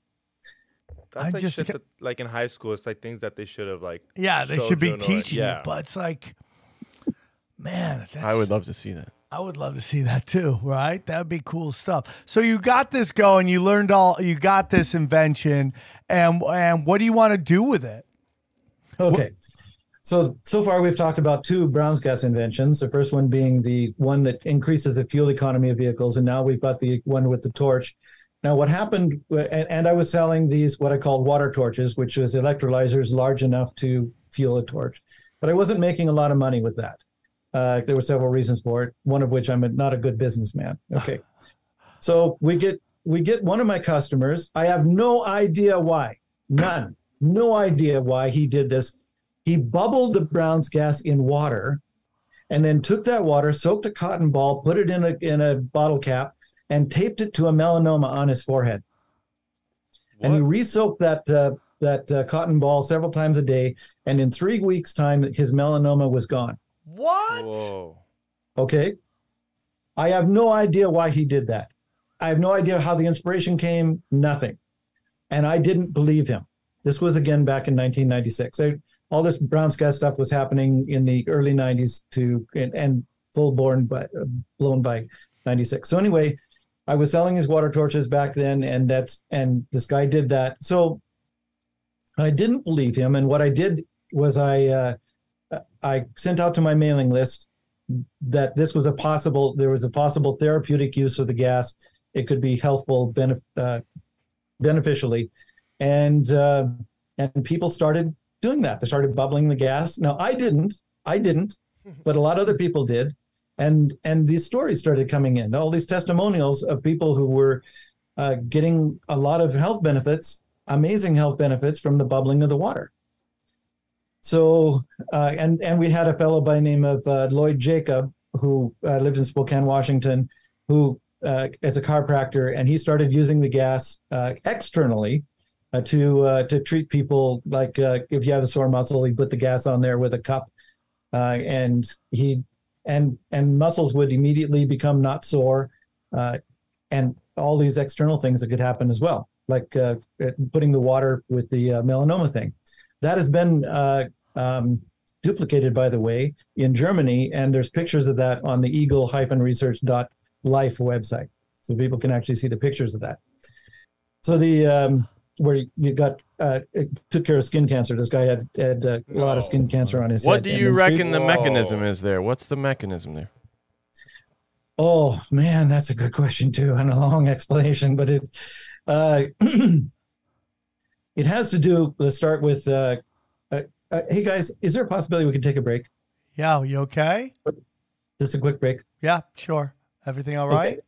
[1.11, 2.73] That's I like just shit ca- that, like in high school.
[2.73, 4.01] It's like things that they should have like.
[4.15, 5.13] Yeah, they should be you and all that.
[5.15, 5.59] teaching yeah.
[5.59, 6.35] it, but it's like,
[7.57, 9.09] man, that's, I would love to see that.
[9.31, 11.03] I would love to see that too, right?
[11.05, 12.23] That'd be cool stuff.
[12.27, 15.73] So you got this going, you learned all, you got this invention,
[16.07, 18.05] and and what do you want to do with it?
[18.99, 19.31] Okay.
[20.03, 22.79] So so far we've talked about two Brown's gas inventions.
[22.79, 26.43] The first one being the one that increases the fuel economy of vehicles, and now
[26.43, 27.95] we've got the one with the torch.
[28.43, 29.21] Now what happened?
[29.29, 33.41] And, and I was selling these what I called water torches, which was electrolyzers large
[33.41, 35.01] enough to fuel a torch,
[35.39, 36.97] but I wasn't making a lot of money with that.
[37.53, 38.95] Uh, there were several reasons for it.
[39.03, 40.77] One of which I'm a, not a good businessman.
[40.95, 41.19] Okay.
[41.99, 44.51] So we get we get one of my customers.
[44.55, 46.17] I have no idea why.
[46.49, 46.97] None.
[47.21, 48.95] No idea why he did this.
[49.45, 51.79] He bubbled the Brown's gas in water
[52.49, 55.55] and then took that water, soaked a cotton ball, put it in a in a
[55.55, 56.32] bottle cap,
[56.69, 58.83] and taped it to a melanoma on his forehead.
[60.21, 61.51] And he re-soaked that uh,
[61.81, 66.09] that uh, cotton ball several times a day, and in three weeks' time, his melanoma
[66.09, 66.57] was gone.
[66.85, 67.45] What?
[67.45, 67.97] Whoa.
[68.57, 68.93] Okay.
[69.97, 71.71] I have no idea why he did that.
[72.19, 74.57] I have no idea how the inspiration came, nothing.
[75.29, 76.45] And I didn't believe him.
[76.83, 78.59] This was again back in 1996.
[78.59, 78.75] I,
[79.09, 83.51] all this brown gas stuff was happening in the early 90s to and, and full
[83.51, 84.25] born by uh,
[84.57, 85.05] blown by
[85.45, 85.87] 96.
[85.89, 86.37] So anyway,
[86.87, 90.57] I was selling his water torches back then and that's and this guy did that.
[90.61, 91.01] So
[92.17, 94.93] I didn't believe him and what I did was I uh,
[95.81, 97.47] I sent out to my mailing list
[98.21, 101.73] that this was a possible there was a possible therapeutic use of the gas.
[102.13, 103.79] It could be healthful benef- uh,
[104.59, 105.31] beneficially.
[105.79, 106.67] And uh,
[107.17, 108.79] and people started doing that.
[108.79, 109.97] They started bubbling the gas.
[109.97, 110.75] Now i didn't
[111.05, 111.57] i didn't
[112.03, 113.15] but a lot of other people did
[113.57, 115.53] and and these stories started coming in.
[115.55, 117.63] All these testimonials of people who were
[118.17, 122.57] uh, getting a lot of health benefits amazing health benefits from the bubbling of the
[122.57, 122.91] water.
[124.21, 128.73] So, uh, and and we had a fellow by name of uh, Lloyd Jacob who
[128.85, 130.29] uh, lives in Spokane, Washington,
[130.67, 135.23] who uh, is a chiropractor, and he started using the gas uh, externally
[135.73, 139.11] uh, to uh, to treat people like uh, if you have a sore muscle, he
[139.11, 140.49] put the gas on there with a cup,
[141.11, 142.43] uh, and he
[142.85, 145.69] and and muscles would immediately become not sore,
[146.15, 146.37] uh,
[146.91, 149.95] and all these external things that could happen as well, like uh,
[150.51, 152.53] putting the water with the uh, melanoma thing.
[153.01, 154.81] That has been uh, um,
[155.23, 161.29] duplicated, by the way, in Germany, and there's pictures of that on the eagle-research.life website,
[161.61, 163.17] so people can actually see the pictures of that.
[164.21, 165.07] So the um,
[165.37, 166.59] where you got uh,
[167.09, 167.95] took care of skin cancer.
[167.95, 170.43] This guy had had uh, a lot of skin cancer on his What head.
[170.43, 171.27] do you reckon the Whoa.
[171.27, 172.21] mechanism is there?
[172.21, 173.29] What's the mechanism there?
[174.77, 177.95] Oh man, that's a good question too, and a long explanation.
[177.95, 178.29] But it,
[178.87, 179.23] uh,
[181.15, 181.93] it has to do.
[181.97, 182.67] Let's start with.
[182.67, 182.97] Uh,
[183.51, 183.61] uh,
[183.91, 185.85] uh, hey guys, is there a possibility we can take a break?
[186.35, 187.33] Yeah, you okay?
[188.19, 188.81] Just a quick break.
[189.01, 189.75] Yeah, sure.
[190.05, 190.79] Everything all right?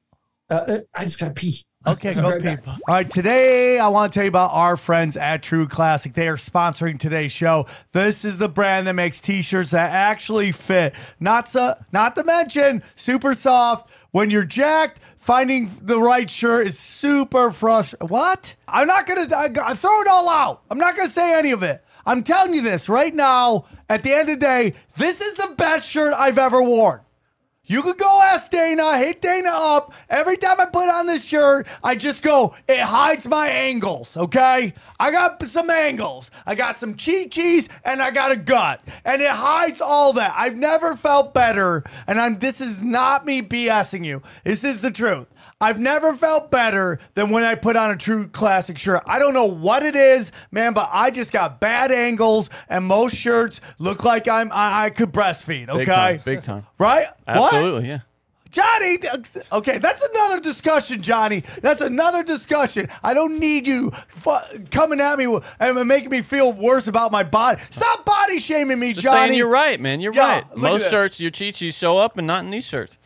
[0.50, 1.64] Uh, Uh, I just gotta pee.
[1.88, 2.66] Okay, go right back.
[2.68, 6.14] All right, today I want to tell you about our friends at True Classic.
[6.14, 7.68] They are sponsoring today's show.
[7.92, 10.96] This is the brand that makes t-shirts that actually fit.
[11.20, 13.90] Not so, not to mention super soft.
[14.12, 18.08] When you're jacked, finding the right shirt is super frustrating.
[18.08, 18.56] What?
[18.68, 20.64] I'm not gonna I, I throw it all out.
[20.72, 21.84] I'm not gonna say any of it.
[22.06, 23.66] I'm telling you this right now.
[23.88, 27.02] At the end of the day, this is the best shirt I've ever worn.
[27.68, 29.94] You could go ask Dana, I hit Dana up.
[30.10, 34.74] Every time I put on this shirt, I just go, it hides my angles, okay?
[35.00, 36.30] I got some angles.
[36.46, 38.82] I got some cheat cheese and I got a gut.
[39.04, 40.34] And it hides all that.
[40.36, 41.84] I've never felt better.
[42.08, 44.22] And I'm this is not me BSing you.
[44.44, 45.28] This is the truth.
[45.62, 49.04] I've never felt better than when I put on a true classic shirt.
[49.06, 53.16] I don't know what it is, man, but I just got bad angles, and most
[53.16, 55.70] shirts look like I'm I, I could breastfeed.
[55.70, 56.22] Okay, Big time.
[56.26, 56.66] Big time.
[56.78, 57.08] right?
[57.26, 57.54] What?
[57.54, 58.00] Absolutely, yeah.
[58.52, 58.98] Johnny,
[59.52, 61.44] okay, that's another discussion, Johnny.
[61.62, 62.88] That's another discussion.
[63.04, 64.38] I don't need you fu-
[64.72, 67.62] coming at me and making me feel worse about my body.
[67.70, 69.18] Stop body shaming me, Just Johnny.
[69.28, 70.00] saying you're right, man.
[70.00, 70.56] You're Yeah, right.
[70.56, 72.98] Most shirts, your cheat sheets show up and not in these shirts.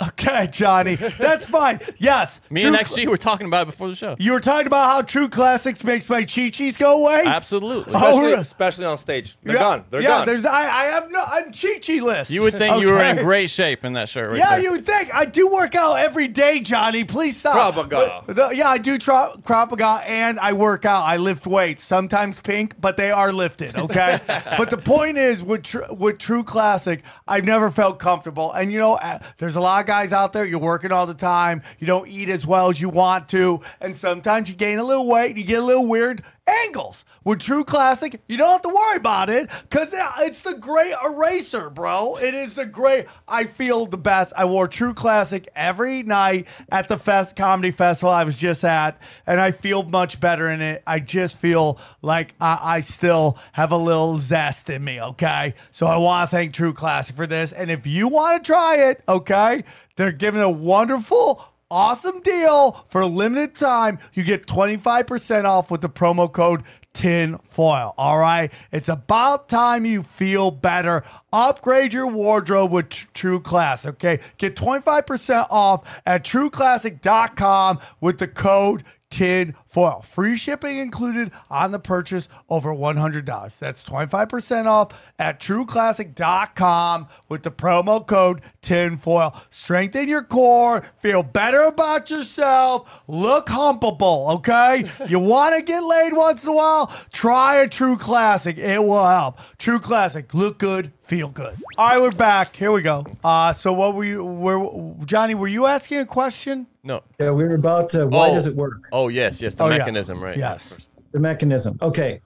[0.00, 1.80] Okay, Johnny, that's fine.
[1.98, 4.14] Yes, Me True and XG were talking about it before the show.
[4.20, 7.24] You were talking about how True Classics makes my chi chis go away.
[7.26, 7.92] Absolutely.
[7.92, 8.34] Oh, Especially, really?
[8.40, 9.36] especially on stage.
[9.42, 9.84] They're yeah, gone.
[9.90, 10.26] They're yeah, gone.
[10.26, 12.30] there's I, I have no I'm chi chi list.
[12.30, 13.24] You would think you were in Okay?
[13.24, 14.60] great shape in that shirt right Yeah, there.
[14.60, 15.12] you would think.
[15.12, 17.02] I do work out every day, Johnny.
[17.02, 17.74] Please stop.
[17.74, 21.02] Krav But the- yeah, I do tra- Krav Maga and I work out.
[21.06, 24.20] I lift weights, sometimes pink, but they are lifted, okay?
[24.56, 28.52] but the point is, with, tr- with True Classic, I've never felt comfortable.
[28.52, 31.14] And, you know, uh, there's a lot of guys out there, you're working all the
[31.14, 34.84] time, you don't eat as well as you want to, and sometimes you gain a
[34.84, 37.04] little weight you get a little weird angles.
[37.24, 40.94] With True Classic, you don't have to worry about it because uh, it's the great
[41.04, 42.16] eraser, bro.
[42.16, 43.06] It is the great.
[43.26, 44.32] I feel the best.
[44.36, 49.00] I wore True Classic every night at the fest comedy festival I was just at,
[49.26, 50.82] and I feel much better in it.
[50.86, 55.00] I just feel like I, I still have a little zest in me.
[55.00, 58.46] Okay, so I want to thank True Classic for this, and if you want to
[58.46, 59.64] try it, okay,
[59.96, 63.98] they're giving a wonderful awesome deal for a limited time.
[64.14, 66.62] You get 25% off with the promo code
[66.94, 67.94] TINFOIL.
[67.96, 68.52] All right.
[68.72, 71.04] It's about time you feel better.
[71.32, 73.86] Upgrade your wardrobe with Tr- True Class.
[73.86, 74.20] Okay.
[74.38, 80.02] Get 25% off at trueclassic.com with the code tin foil.
[80.06, 83.58] Free shipping included on the purchase over $100.
[83.58, 89.34] That's 25% off at trueclassic.com with the promo code tinfoil.
[89.50, 94.84] Strengthen your core, feel better about yourself, look humpable, okay?
[95.08, 96.92] you want to get laid once in a while?
[97.12, 98.56] Try a True Classic.
[98.58, 99.38] It will help.
[99.58, 101.56] True Classic, look good, feel good.
[101.76, 102.54] All right, we're back.
[102.54, 103.04] Here we go.
[103.22, 106.66] Uh, so what were you, were, Johnny, were you asking a question?
[106.88, 107.02] No.
[107.20, 108.34] Yeah, we were about uh, why Oh.
[108.34, 108.88] does it work?
[108.92, 109.52] Oh, yes, yes.
[109.52, 109.76] The Oh, yeah.
[109.78, 110.38] mechanism, right.
[110.38, 110.74] Yes.
[111.12, 111.76] The mechanism.
[111.82, 112.20] Okay.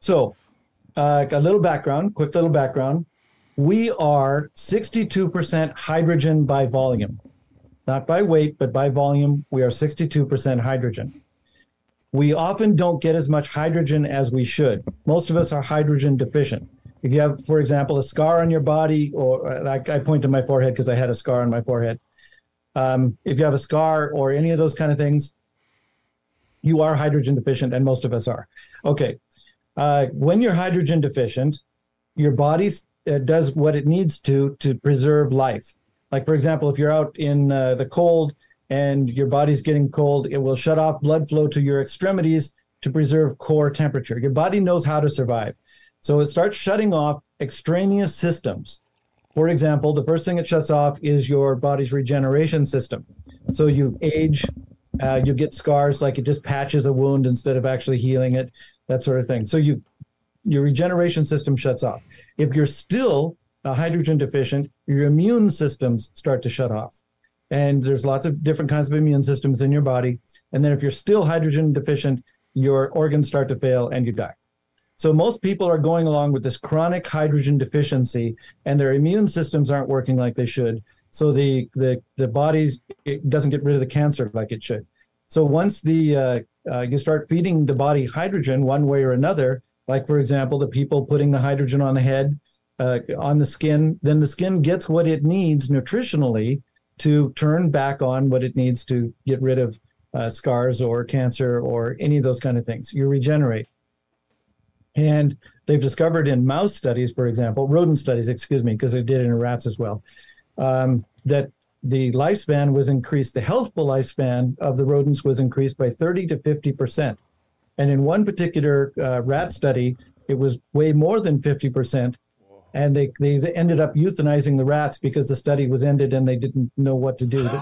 [0.00, 0.36] So,
[0.94, 3.06] uh, a little background, quick little background.
[3.56, 7.18] We are 62% hydrogen by volume,
[7.86, 9.46] not by weight, but by volume.
[9.50, 11.22] We are 62% hydrogen.
[12.12, 14.84] We often don't get as much hydrogen as we should.
[15.06, 16.68] Most of us are hydrogen deficient.
[17.02, 20.28] If you have, for example, a scar on your body, or like I point to
[20.28, 21.98] my forehead because I had a scar on my forehead.
[22.78, 25.34] Um, if you have a scar or any of those kind of things,
[26.62, 28.48] you are hydrogen deficient, and most of us are.
[28.84, 29.12] Okay.
[29.76, 31.60] Uh, when you're hydrogen deficient,
[32.16, 32.70] your body
[33.10, 35.74] uh, does what it needs to to preserve life.
[36.12, 38.32] Like, for example, if you're out in uh, the cold
[38.70, 42.52] and your body's getting cold, it will shut off blood flow to your extremities
[42.82, 44.18] to preserve core temperature.
[44.18, 45.54] Your body knows how to survive.
[46.00, 48.80] So it starts shutting off extraneous systems.
[49.34, 53.06] For example, the first thing it shuts off is your body's regeneration system.
[53.52, 54.44] So you age
[55.00, 58.50] Uh, you get scars like it just patches a wound instead of actually healing it,
[58.88, 59.46] that sort of thing.
[59.46, 59.80] So you
[60.44, 62.02] your regeneration system shuts off.
[62.36, 66.98] If you're still uh, hydrogen deficient, your immune systems start to shut off.
[67.48, 70.18] And there's lots of different kinds of immune systems in your body.
[70.52, 72.24] And then if you're still hydrogen deficient,
[72.54, 74.34] your organs start to fail and you die.
[74.98, 79.70] So most people are going along with this chronic hydrogen deficiency, and their immune systems
[79.70, 80.82] aren't working like they should.
[81.10, 82.70] So the the the body
[83.04, 84.86] it doesn't get rid of the cancer like it should.
[85.28, 86.38] So once the uh,
[86.70, 90.66] uh, you start feeding the body hydrogen one way or another, like for example the
[90.66, 92.38] people putting the hydrogen on the head,
[92.80, 96.60] uh, on the skin, then the skin gets what it needs nutritionally
[96.98, 99.78] to turn back on what it needs to get rid of
[100.14, 102.92] uh, scars or cancer or any of those kind of things.
[102.92, 103.68] You regenerate.
[104.98, 105.36] And
[105.66, 109.26] they've discovered in mouse studies, for example, rodent studies, excuse me, because they did it
[109.26, 110.02] in rats as well,
[110.58, 111.52] um, that
[111.84, 116.36] the lifespan was increased, the healthful lifespan of the rodents was increased by 30 to
[116.38, 117.16] 50%.
[117.78, 119.96] And in one particular uh, rat study,
[120.26, 122.16] it was way more than 50%.
[122.74, 126.36] And they, they ended up euthanizing the rats because the study was ended and they
[126.36, 127.48] didn't know what to do.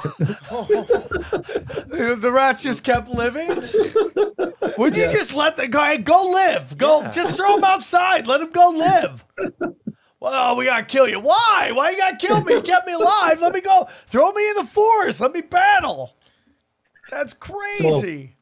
[1.96, 3.48] The, the rats just kept living.
[4.78, 5.82] Would you just let them go?
[5.82, 6.76] Hey, go live.
[6.76, 8.26] Go, just throw him outside.
[8.26, 9.24] Let him go live.
[10.18, 11.20] Well, we gotta kill you.
[11.20, 11.72] Why?
[11.74, 12.54] Why you gotta kill me?
[12.54, 13.40] You kept me alive.
[13.40, 13.86] Let me go.
[14.06, 15.20] Throw me in the forest.
[15.20, 16.16] Let me battle.
[17.10, 18.34] That's crazy.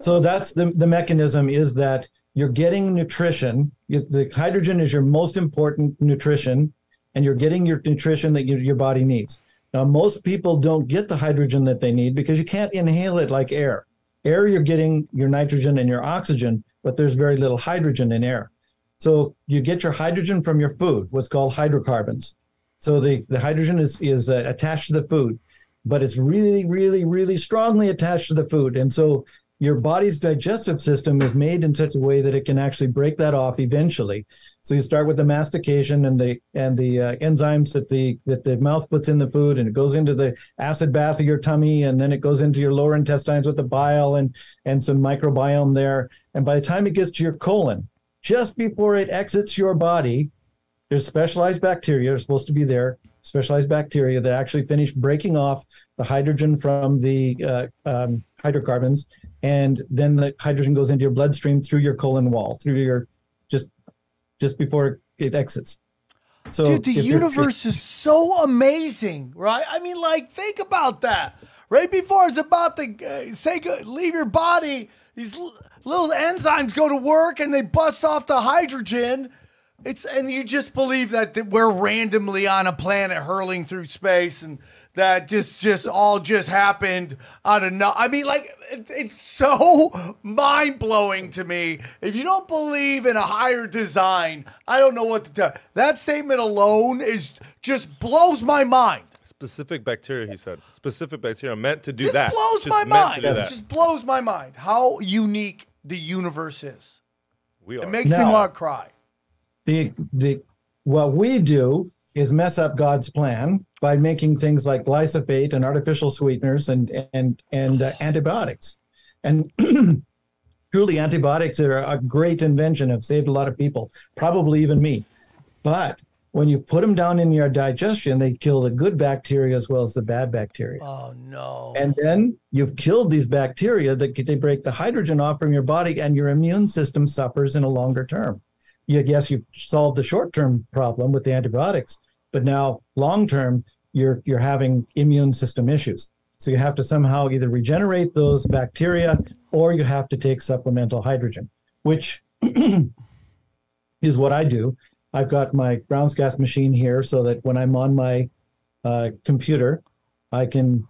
[0.00, 3.72] So that's the, the mechanism is that you're getting nutrition.
[3.88, 6.72] You, the hydrogen is your most important nutrition,
[7.14, 9.40] and you're getting your nutrition that your, your body needs.
[9.74, 13.30] Now, most people don't get the hydrogen that they need because you can't inhale it
[13.30, 13.86] like air.
[14.24, 18.50] Air, you're getting your nitrogen and your oxygen, but there's very little hydrogen in air.
[18.98, 22.36] So you get your hydrogen from your food, what's called hydrocarbons.
[22.78, 25.38] So the, the hydrogen is, is uh, attached to the food,
[25.84, 28.76] but it's really, really, really strongly attached to the food.
[28.76, 29.24] And so
[29.62, 33.16] your body's digestive system is made in such a way that it can actually break
[33.16, 34.26] that off eventually.
[34.62, 38.42] So you start with the mastication and the and the uh, enzymes that the that
[38.42, 41.38] the mouth puts in the food, and it goes into the acid bath of your
[41.38, 44.34] tummy, and then it goes into your lower intestines with the bile and
[44.64, 46.10] and some microbiome there.
[46.34, 47.88] And by the time it gets to your colon,
[48.20, 50.32] just before it exits your body,
[50.90, 55.64] there's specialized bacteria are supposed to be there, specialized bacteria that actually finish breaking off
[55.98, 59.06] the hydrogen from the uh, um, hydrocarbons,
[59.42, 63.08] and then the hydrogen goes into your bloodstream through your colon wall, through your
[63.50, 63.68] just
[64.40, 65.78] just before it exits.
[66.50, 69.64] So, Dude, the universe is so amazing, right?
[69.68, 71.38] I mean, like, think about that.
[71.70, 76.74] Right before it's about to uh, say go, leave your body, these l- little enzymes
[76.74, 79.30] go to work and they bust off the hydrogen.
[79.84, 84.42] It's and you just believe that, that we're randomly on a planet hurling through space
[84.42, 84.58] and
[84.94, 87.92] that just just all just happened out of no.
[87.96, 91.80] I mean, like it, it's so mind blowing to me.
[92.00, 95.52] If you don't believe in a higher design, I don't know what to tell.
[95.74, 97.32] That statement alone is
[97.62, 99.04] just blows my mind.
[99.24, 100.60] Specific bacteria, he said.
[100.76, 102.32] Specific bacteria meant to do Just that.
[102.32, 103.24] blows Just my mind.
[103.24, 107.00] It just blows my mind how unique the universe is.
[107.64, 107.82] we are.
[107.84, 108.88] It makes me Now- want to cry.
[109.64, 110.42] the the
[110.84, 116.10] what we do is mess up God's plan by making things like glyphosate and artificial
[116.10, 118.78] sweeteners and and and uh, antibiotics.
[119.24, 119.50] And
[120.72, 122.90] truly, antibiotics are a great invention.
[122.90, 125.04] Have saved a lot of people, probably even me.
[125.62, 126.00] But
[126.32, 129.82] when you put them down in your digestion, they kill the good bacteria as well
[129.82, 130.82] as the bad bacteria.
[130.82, 131.74] Oh no.
[131.76, 136.00] And then you've killed these bacteria that they break the hydrogen off from your body,
[136.00, 138.40] and your immune system suffers in a longer term.
[138.86, 141.98] Yes, you've solved the short term problem with the antibiotics,
[142.32, 146.08] but now long term, you're you're having immune system issues.
[146.38, 149.18] So you have to somehow either regenerate those bacteria,
[149.52, 151.48] or you have to take supplemental hydrogen,
[151.82, 152.22] which
[154.02, 154.76] is what I do.
[155.14, 158.28] I've got my Brown's gas machine here, so that when I'm on my
[158.84, 159.82] uh, computer,
[160.32, 160.88] I can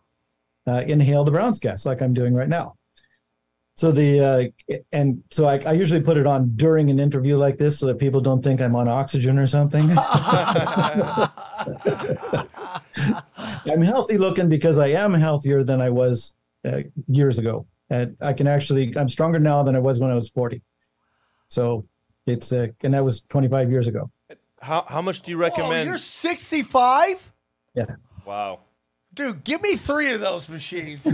[0.66, 2.76] uh, inhale the brown's gas like I'm doing right now.
[3.74, 7.56] So the uh, and so I, I usually put it on during an interview like
[7.56, 9.88] this so that people don't think I'm on oxygen or something.
[13.66, 18.32] I'm healthy looking because I am healthier than I was uh, years ago, and I
[18.34, 20.60] can actually I'm stronger now than I was when I was 40.
[21.48, 21.86] So
[22.26, 24.10] it's uh, and that was 25 years ago.
[24.60, 25.88] How, how much do you Oh, recommend?
[25.88, 27.32] you're 65?
[27.74, 27.86] Yeah.
[28.24, 28.60] wow.
[29.14, 31.06] Dude, give me three of those machines.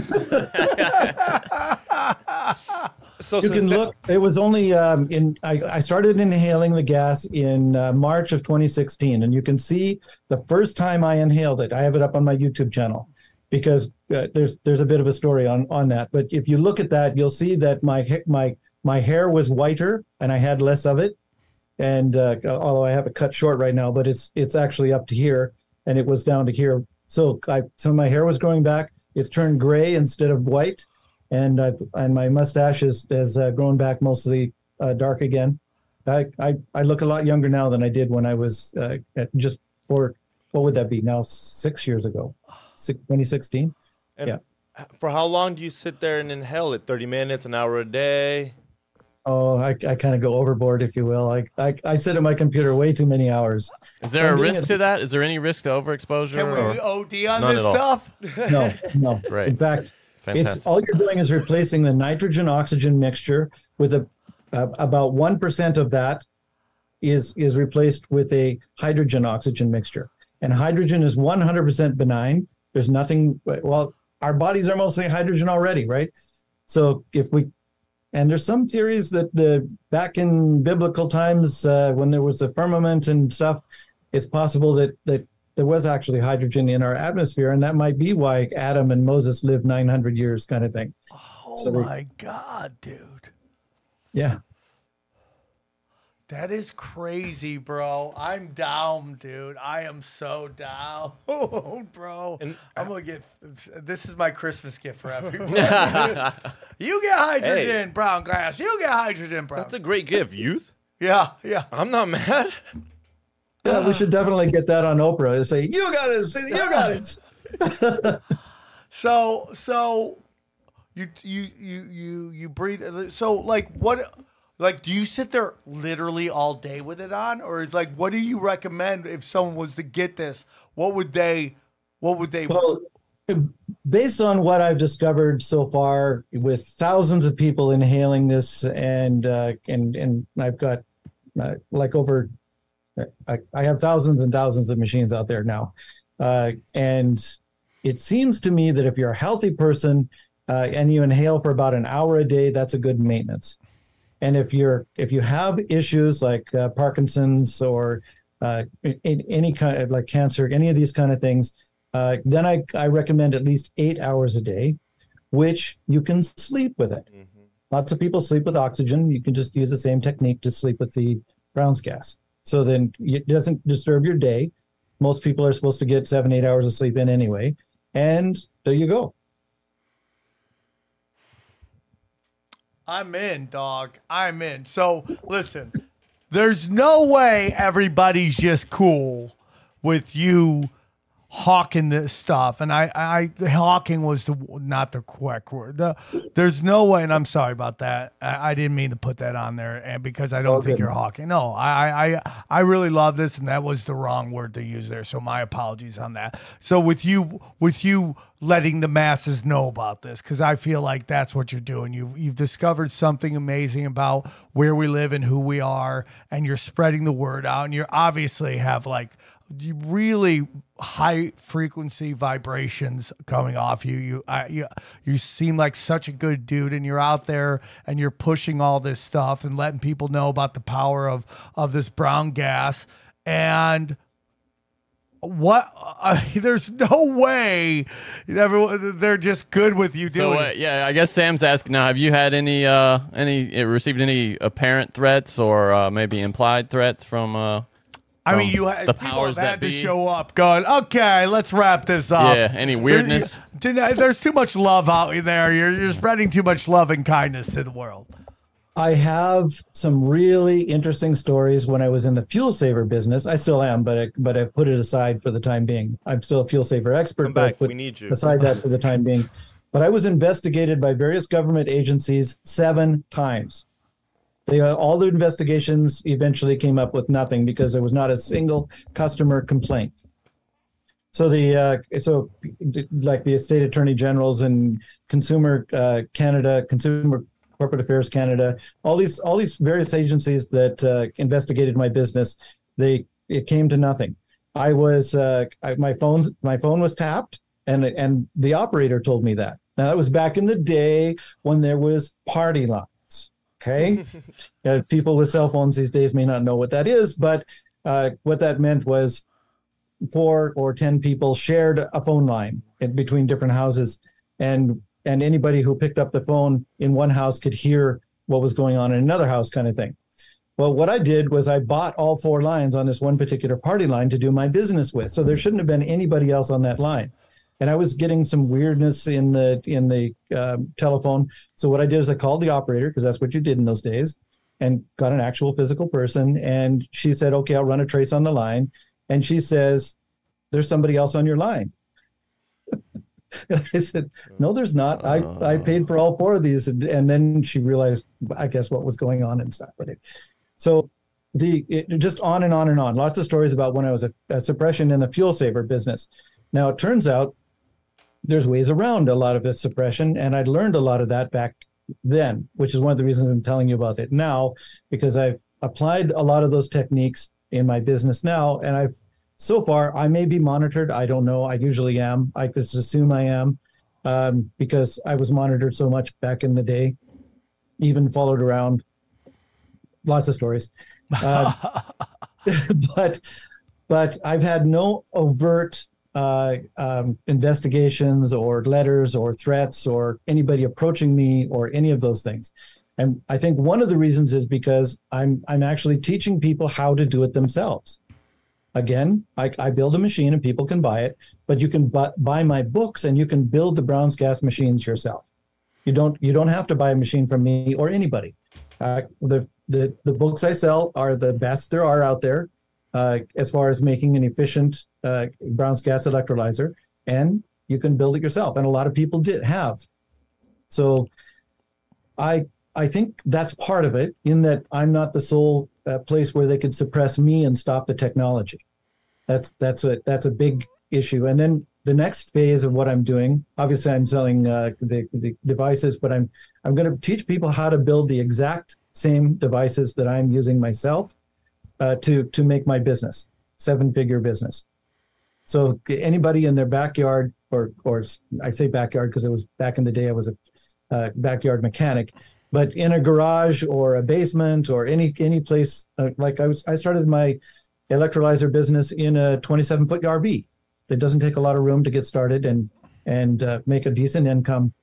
[3.21, 3.95] So You can since- look.
[4.07, 5.37] It was only um, in.
[5.43, 9.99] I, I started inhaling the gas in uh, March of 2016, and you can see
[10.29, 11.73] the first time I inhaled it.
[11.73, 13.09] I have it up on my YouTube channel.
[13.49, 16.09] because uh, there's there's a bit of a story on on that.
[16.13, 20.05] But if you look at that, you'll see that my my my hair was whiter
[20.21, 21.17] and I had less of it.
[21.77, 25.07] And uh, although I have it cut short right now, but it's it's actually up
[25.07, 25.53] to here,
[25.85, 26.83] and it was down to here.
[27.09, 28.93] So I so my hair was growing back.
[29.15, 30.85] It's turned gray instead of white,
[31.31, 35.59] and I and my mustache is has uh, grown back mostly uh, dark again.
[36.07, 38.97] I, I I look a lot younger now than I did when I was uh,
[39.17, 40.15] at just for
[40.51, 42.33] what would that be now six years ago,
[42.75, 43.73] six, 2016.
[44.17, 44.85] And Yeah.
[44.99, 46.87] for how long do you sit there and inhale it?
[46.87, 48.53] 30 minutes, an hour a day?
[49.31, 51.29] Oh, I, I kind of go overboard, if you will.
[51.29, 53.69] I, I I sit at my computer way too many hours.
[54.01, 55.01] Is there I'm a risk a- to that?
[55.01, 56.33] Is there any risk to overexposure?
[56.33, 57.73] Can we or- OD on None this all.
[57.75, 58.11] stuff?
[58.49, 59.21] No, no.
[59.29, 59.47] Right.
[59.49, 60.57] In fact, Fantastic.
[60.57, 64.07] it's all you're doing is replacing the nitrogen oxygen mixture with a
[64.51, 66.23] uh, about one percent of that
[67.01, 70.09] is is replaced with a hydrogen oxygen mixture,
[70.41, 72.47] and hydrogen is 100% benign.
[72.73, 73.39] There's nothing.
[73.45, 76.09] Well, our bodies are mostly hydrogen already, right?
[76.65, 77.45] So if we
[78.13, 82.53] and there's some theories that the back in biblical times uh, when there was the
[82.53, 83.61] firmament and stuff,
[84.11, 88.13] it's possible that that there was actually hydrogen in our atmosphere, and that might be
[88.13, 90.93] why Adam and Moses lived 900 years, kind of thing.
[91.11, 93.29] Oh So my god, dude.
[94.13, 94.39] Yeah.
[96.29, 98.13] That is crazy, bro.
[98.15, 99.57] I'm down, dude.
[99.57, 101.13] I am so down,
[101.93, 102.37] bro.
[102.39, 103.23] And- I'm gonna get.
[103.41, 105.53] This is my Christmas gift for everybody.
[106.79, 108.59] you get hydrogen, brown glass.
[108.59, 109.61] You get hydrogen, brown.
[109.61, 110.71] That's a great gift, youth.
[110.99, 111.63] yeah, yeah.
[111.71, 112.51] I'm not mad.
[113.65, 116.69] Yeah, we should definitely get that on Oprah and say, "You got it, Cindy, you
[116.69, 118.21] got it."
[118.91, 120.23] So, so
[120.93, 123.09] you you you you you breathe.
[123.09, 124.13] So, like, what?
[124.59, 128.11] Like, do you sit there literally all day with it on, or is like, what
[128.11, 130.43] do you recommend if someone was to get this?
[130.75, 131.55] What would they?
[132.01, 132.45] What would they?
[132.45, 132.81] Well,
[133.89, 139.53] based on what I've discovered so far, with thousands of people inhaling this, and uh,
[139.69, 140.79] and and I've got
[141.41, 142.29] uh, like over,
[143.27, 145.73] I, have thousands and thousands of machines out there now,
[146.19, 147.25] uh, and
[147.85, 150.09] it seems to me that if you're a healthy person
[150.49, 153.57] uh, and you inhale for about an hour a day, that's a good maintenance.
[154.21, 158.01] And if you're if you have issues like uh, Parkinson's or
[158.41, 161.53] uh, in, any kind of like cancer, any of these kind of things,
[161.93, 164.75] uh, then I, I recommend at least eight hours a day,
[165.31, 167.07] which you can sleep with it.
[167.71, 169.11] Lots of people sleep with oxygen.
[169.11, 171.21] You can just use the same technique to sleep with the
[171.53, 172.17] Brown's gas.
[172.43, 174.51] So then it doesn't disturb your day.
[174.99, 177.55] Most people are supposed to get seven, eight hours of sleep in anyway.
[177.93, 179.13] And there you go.
[182.89, 183.91] I'm in, dog.
[184.09, 184.65] I'm in.
[184.65, 185.71] So listen,
[186.31, 189.35] there's no way everybody's just cool
[189.83, 190.63] with you
[191.31, 192.59] hawking this stuff.
[192.59, 195.77] And I, I, hawking was the not the correct word.
[195.77, 195.95] The,
[196.33, 198.13] there's no way, and I'm sorry about that.
[198.19, 200.79] I, I didn't mean to put that on there, and because I don't All think
[200.79, 201.27] you're hawking.
[201.27, 204.89] No, I, I, I really love this, and that was the wrong word to use
[204.89, 205.03] there.
[205.03, 206.39] So my apologies on that.
[206.59, 211.05] So with you, with you letting the masses know about this, because I feel like
[211.05, 211.93] that's what you're doing.
[211.93, 217.03] You've—you've discovered something amazing about where we live and who we are, and you're spreading
[217.03, 219.11] the word out, and you obviously have like
[219.49, 220.47] really
[220.79, 223.97] high frequency vibrations coming off you.
[223.97, 224.67] You, I, you,
[225.03, 228.79] you seem like such a good dude, and you're out there and you're pushing all
[228.79, 231.25] this stuff and letting people know about the power of
[231.55, 232.85] of this brown gas.
[233.25, 233.97] And
[235.21, 235.73] what?
[235.75, 237.85] Uh, there's no way
[238.27, 240.39] everyone they're just good with you So doing.
[240.39, 241.87] uh, yeah, I guess Sam's asking now.
[241.87, 246.69] Have you had any uh any uh, received any apparent threats or uh, maybe implied
[246.69, 247.61] threats from uh
[248.25, 249.81] I mean, you ha- the people powers have had that to be?
[249.81, 252.35] show up, going, okay, let's wrap this up.
[252.35, 253.37] Yeah, any weirdness?
[253.59, 255.51] There- There's too much love out there.
[255.51, 258.07] You're, you're spreading too much love and kindness to the world.
[258.75, 263.25] I have some really interesting stories when I was in the fuel saver business.
[263.25, 265.97] I still am, but I, but I've put it aside for the time being.
[266.05, 267.57] I'm still a fuel saver expert, Come but I back.
[267.57, 268.09] put We need you.
[268.11, 269.29] aside that for the time being.
[269.73, 273.65] But I was investigated by various government agencies seven times.
[274.49, 278.17] They uh, all the investigations eventually came up with nothing because there was not a
[278.17, 279.93] single customer complaint.
[281.13, 282.31] So the uh, so
[282.91, 287.23] like the state attorney generals and consumer uh, Canada, consumer
[287.57, 292.35] corporate affairs Canada, all these all these various agencies that uh, investigated my business,
[292.77, 294.15] they it came to nothing.
[294.55, 299.23] I was uh, I, my phone's my phone was tapped, and and the operator told
[299.23, 299.57] me that.
[299.77, 302.87] Now that was back in the day when there was party lines.
[303.61, 304.05] Okay,
[304.65, 307.45] uh, people with cell phones these days may not know what that is, but
[307.85, 309.25] uh, what that meant was
[310.13, 313.99] four or ten people shared a phone line in between different houses,
[314.39, 318.53] and and anybody who picked up the phone in one house could hear what was
[318.53, 319.95] going on in another house, kind of thing.
[320.57, 323.87] Well, what I did was I bought all four lines on this one particular party
[323.87, 325.09] line to do my business with.
[325.09, 327.13] So there shouldn't have been anybody else on that line.
[327.59, 331.27] And I was getting some weirdness in the in the um, telephone.
[331.55, 333.65] So what I did is I called the operator because that's what you did in
[333.65, 334.15] those days,
[334.59, 336.37] and got an actual physical person.
[336.37, 338.71] And she said, "Okay, I'll run a trace on the line."
[339.09, 339.95] And she says,
[340.51, 341.73] "There's somebody else on your line."
[343.73, 345.05] I said, "No, there's not.
[345.05, 348.05] I, I paid for all four of these." And, and then she realized,
[348.37, 349.71] I guess, what was going on and stuff.
[349.77, 349.99] But it,
[350.57, 350.89] so
[351.33, 352.95] the it, just on and on and on.
[352.95, 356.07] Lots of stories about when I was a, a suppression in the fuel saver business.
[356.51, 357.35] Now it turns out
[358.29, 361.31] there's ways around a lot of this suppression, and I'd learned a lot of that
[361.31, 361.55] back
[362.03, 364.53] then, which is one of the reasons I'm telling you about it now,
[364.91, 368.95] because I've applied a lot of those techniques in my business now, and I've
[369.37, 370.91] so far I may be monitored.
[370.91, 371.43] I don't know.
[371.43, 372.31] I usually am.
[372.35, 373.57] I just assume I am
[374.05, 376.95] um, because I was monitored so much back in the day,
[377.79, 378.83] even followed around.
[380.05, 380.69] Lots of stories,
[381.11, 381.51] uh,
[382.95, 383.19] but
[383.87, 391.15] but I've had no overt uh, um, investigations or letters or threats or anybody approaching
[391.15, 392.51] me or any of those things.
[392.97, 396.95] And I think one of the reasons is because I'm I'm actually teaching people how
[396.95, 397.99] to do it themselves.
[398.75, 402.11] Again, I, I build a machine and people can buy it, but you can bu-
[402.17, 405.23] buy my books and you can build the Brown's gas machines yourself.
[405.85, 408.35] You don't you don't have to buy a machine from me or anybody.
[408.81, 412.49] Uh, the, the the books I sell are the best there are out there
[412.93, 416.73] uh, as far as making an efficient uh, Brown's gas electrolyzer,
[417.07, 418.57] and you can build it yourself.
[418.57, 419.79] And a lot of people did have.
[420.69, 421.07] So,
[422.17, 424.15] I I think that's part of it.
[424.23, 427.87] In that I'm not the sole uh, place where they could suppress me and stop
[427.87, 428.59] the technology.
[429.27, 431.27] That's that's a that's a big issue.
[431.27, 435.35] And then the next phase of what I'm doing, obviously, I'm selling uh, the the
[435.45, 436.29] devices, but I'm
[436.63, 440.59] I'm going to teach people how to build the exact same devices that I'm using
[440.59, 441.15] myself
[441.79, 443.27] uh, to to make my business
[443.57, 444.65] seven figure business.
[445.45, 448.03] So anybody in their backyard, or or
[448.43, 450.35] I say backyard because it was back in the day I was a
[450.95, 452.13] uh, backyard mechanic,
[452.51, 456.63] but in a garage or a basement or any any place uh, like I was
[456.67, 457.39] I started my
[457.91, 460.45] electrolyzer business in a 27 foot RV
[460.87, 462.69] that doesn't take a lot of room to get started and
[463.05, 464.73] and uh, make a decent income.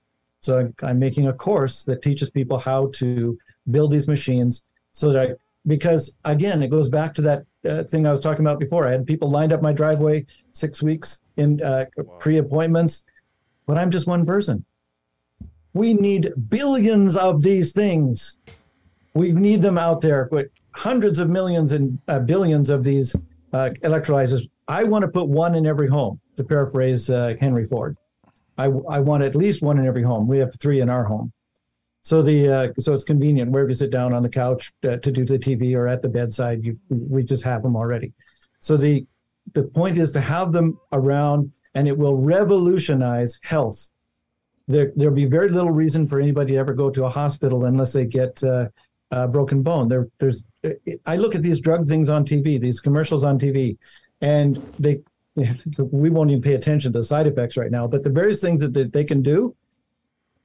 [0.40, 3.38] So I'm making a course that teaches people how to
[3.70, 5.34] build these machines so that I
[5.66, 8.86] because again, it goes back to that uh, thing I was talking about before.
[8.86, 11.86] I had people lined up my driveway six weeks in uh,
[12.18, 13.04] pre appointments,
[13.66, 14.64] but I'm just one person.
[15.74, 18.38] We need billions of these things.
[19.14, 23.14] We need them out there, but hundreds of millions and uh, billions of these
[23.52, 24.48] uh, electrolyzers.
[24.68, 27.96] I want to put one in every home, to paraphrase uh, Henry Ford.
[28.58, 30.26] I, I want at least one in every home.
[30.26, 31.32] We have three in our home.
[32.06, 35.10] So the uh, so it's convenient wherever you sit down on the couch uh, to
[35.10, 36.64] do the TV or at the bedside.
[36.64, 38.12] You we just have them already.
[38.60, 39.04] So the
[39.54, 43.90] the point is to have them around, and it will revolutionize health.
[44.68, 47.92] There there'll be very little reason for anybody to ever go to a hospital unless
[47.92, 48.68] they get uh,
[49.10, 49.88] a broken bone.
[49.88, 50.44] There there's
[51.06, 53.78] I look at these drug things on TV, these commercials on TV,
[54.20, 55.00] and they
[55.78, 57.88] we won't even pay attention to the side effects right now.
[57.88, 59.56] But the various things that they can do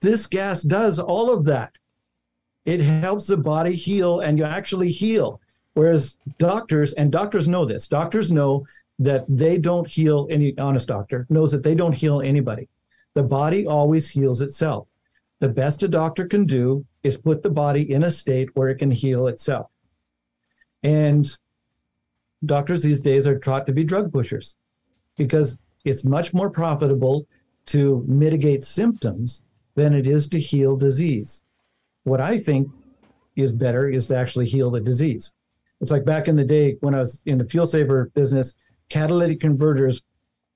[0.01, 1.71] this gas does all of that.
[2.65, 5.41] It helps the body heal and you actually heal.
[5.73, 8.65] Whereas doctors, and doctors know this, doctors know
[8.99, 12.67] that they don't heal any honest doctor knows that they don't heal anybody.
[13.15, 14.87] The body always heals itself.
[15.39, 18.77] The best a doctor can do is put the body in a state where it
[18.77, 19.71] can heal itself.
[20.83, 21.35] And
[22.45, 24.55] doctors these days are taught to be drug pushers
[25.17, 27.25] because it's much more profitable
[27.67, 29.41] to mitigate symptoms
[29.75, 31.43] than it is to heal disease.
[32.03, 32.69] What I think
[33.35, 35.33] is better is to actually heal the disease.
[35.79, 38.55] It's like back in the day when I was in the fuel saver business,
[38.89, 40.01] catalytic converters,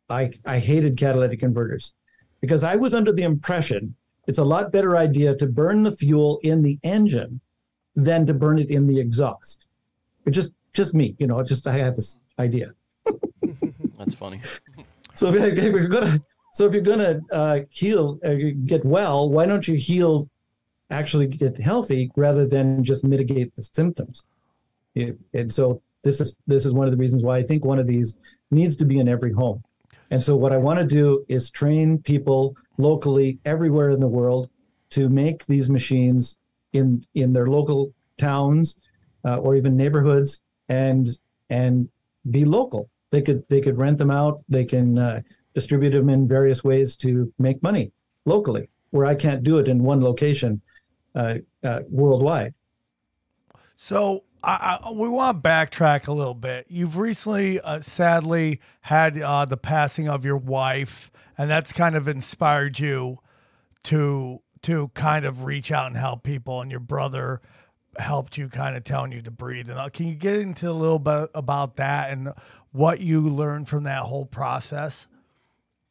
[0.10, 1.94] I, I hated catalytic converters
[2.42, 3.96] because I was under the impression
[4.28, 7.42] it's a lot better idea to burn the fuel in the engine
[7.96, 9.68] than to burn it in the exhaust.
[10.26, 12.74] It just just me, you know, just I have this idea.
[13.98, 14.42] That's funny.
[15.14, 16.22] So if you're gonna
[16.56, 20.30] so if you're going to uh, heal, uh, get well, why don't you heal,
[20.90, 24.24] actually get healthy rather than just mitigate the symptoms?
[24.96, 27.78] It, and so this is this is one of the reasons why I think one
[27.78, 28.16] of these
[28.52, 29.66] needs to be in every home.
[30.12, 34.50] And so what I want to do is train people locally everywhere in the world
[34.92, 36.38] to make these machines
[36.72, 38.78] in in their local towns
[39.26, 41.20] uh, or even neighborhoods and
[41.50, 41.90] and
[42.32, 44.44] be local they could they could rent them out.
[44.50, 45.22] They can uh,
[45.56, 47.92] distribute them in various ways to make money
[48.26, 50.62] locally, where I can't do it in one location
[51.16, 52.54] uh, uh, worldwide.
[53.76, 56.68] So I, I, we want to backtrack a little bit.
[56.70, 62.08] You've recently, uh, sadly, had uh, the passing of your wife, and that's kind of
[62.08, 63.20] inspired you
[63.84, 66.62] to to kind of reach out and help people.
[66.62, 67.42] And your brother
[67.98, 69.70] helped you, kind of telling you to breathe.
[69.70, 72.34] And uh, can you get into a little bit about that and
[72.72, 75.08] what you learned from that whole process?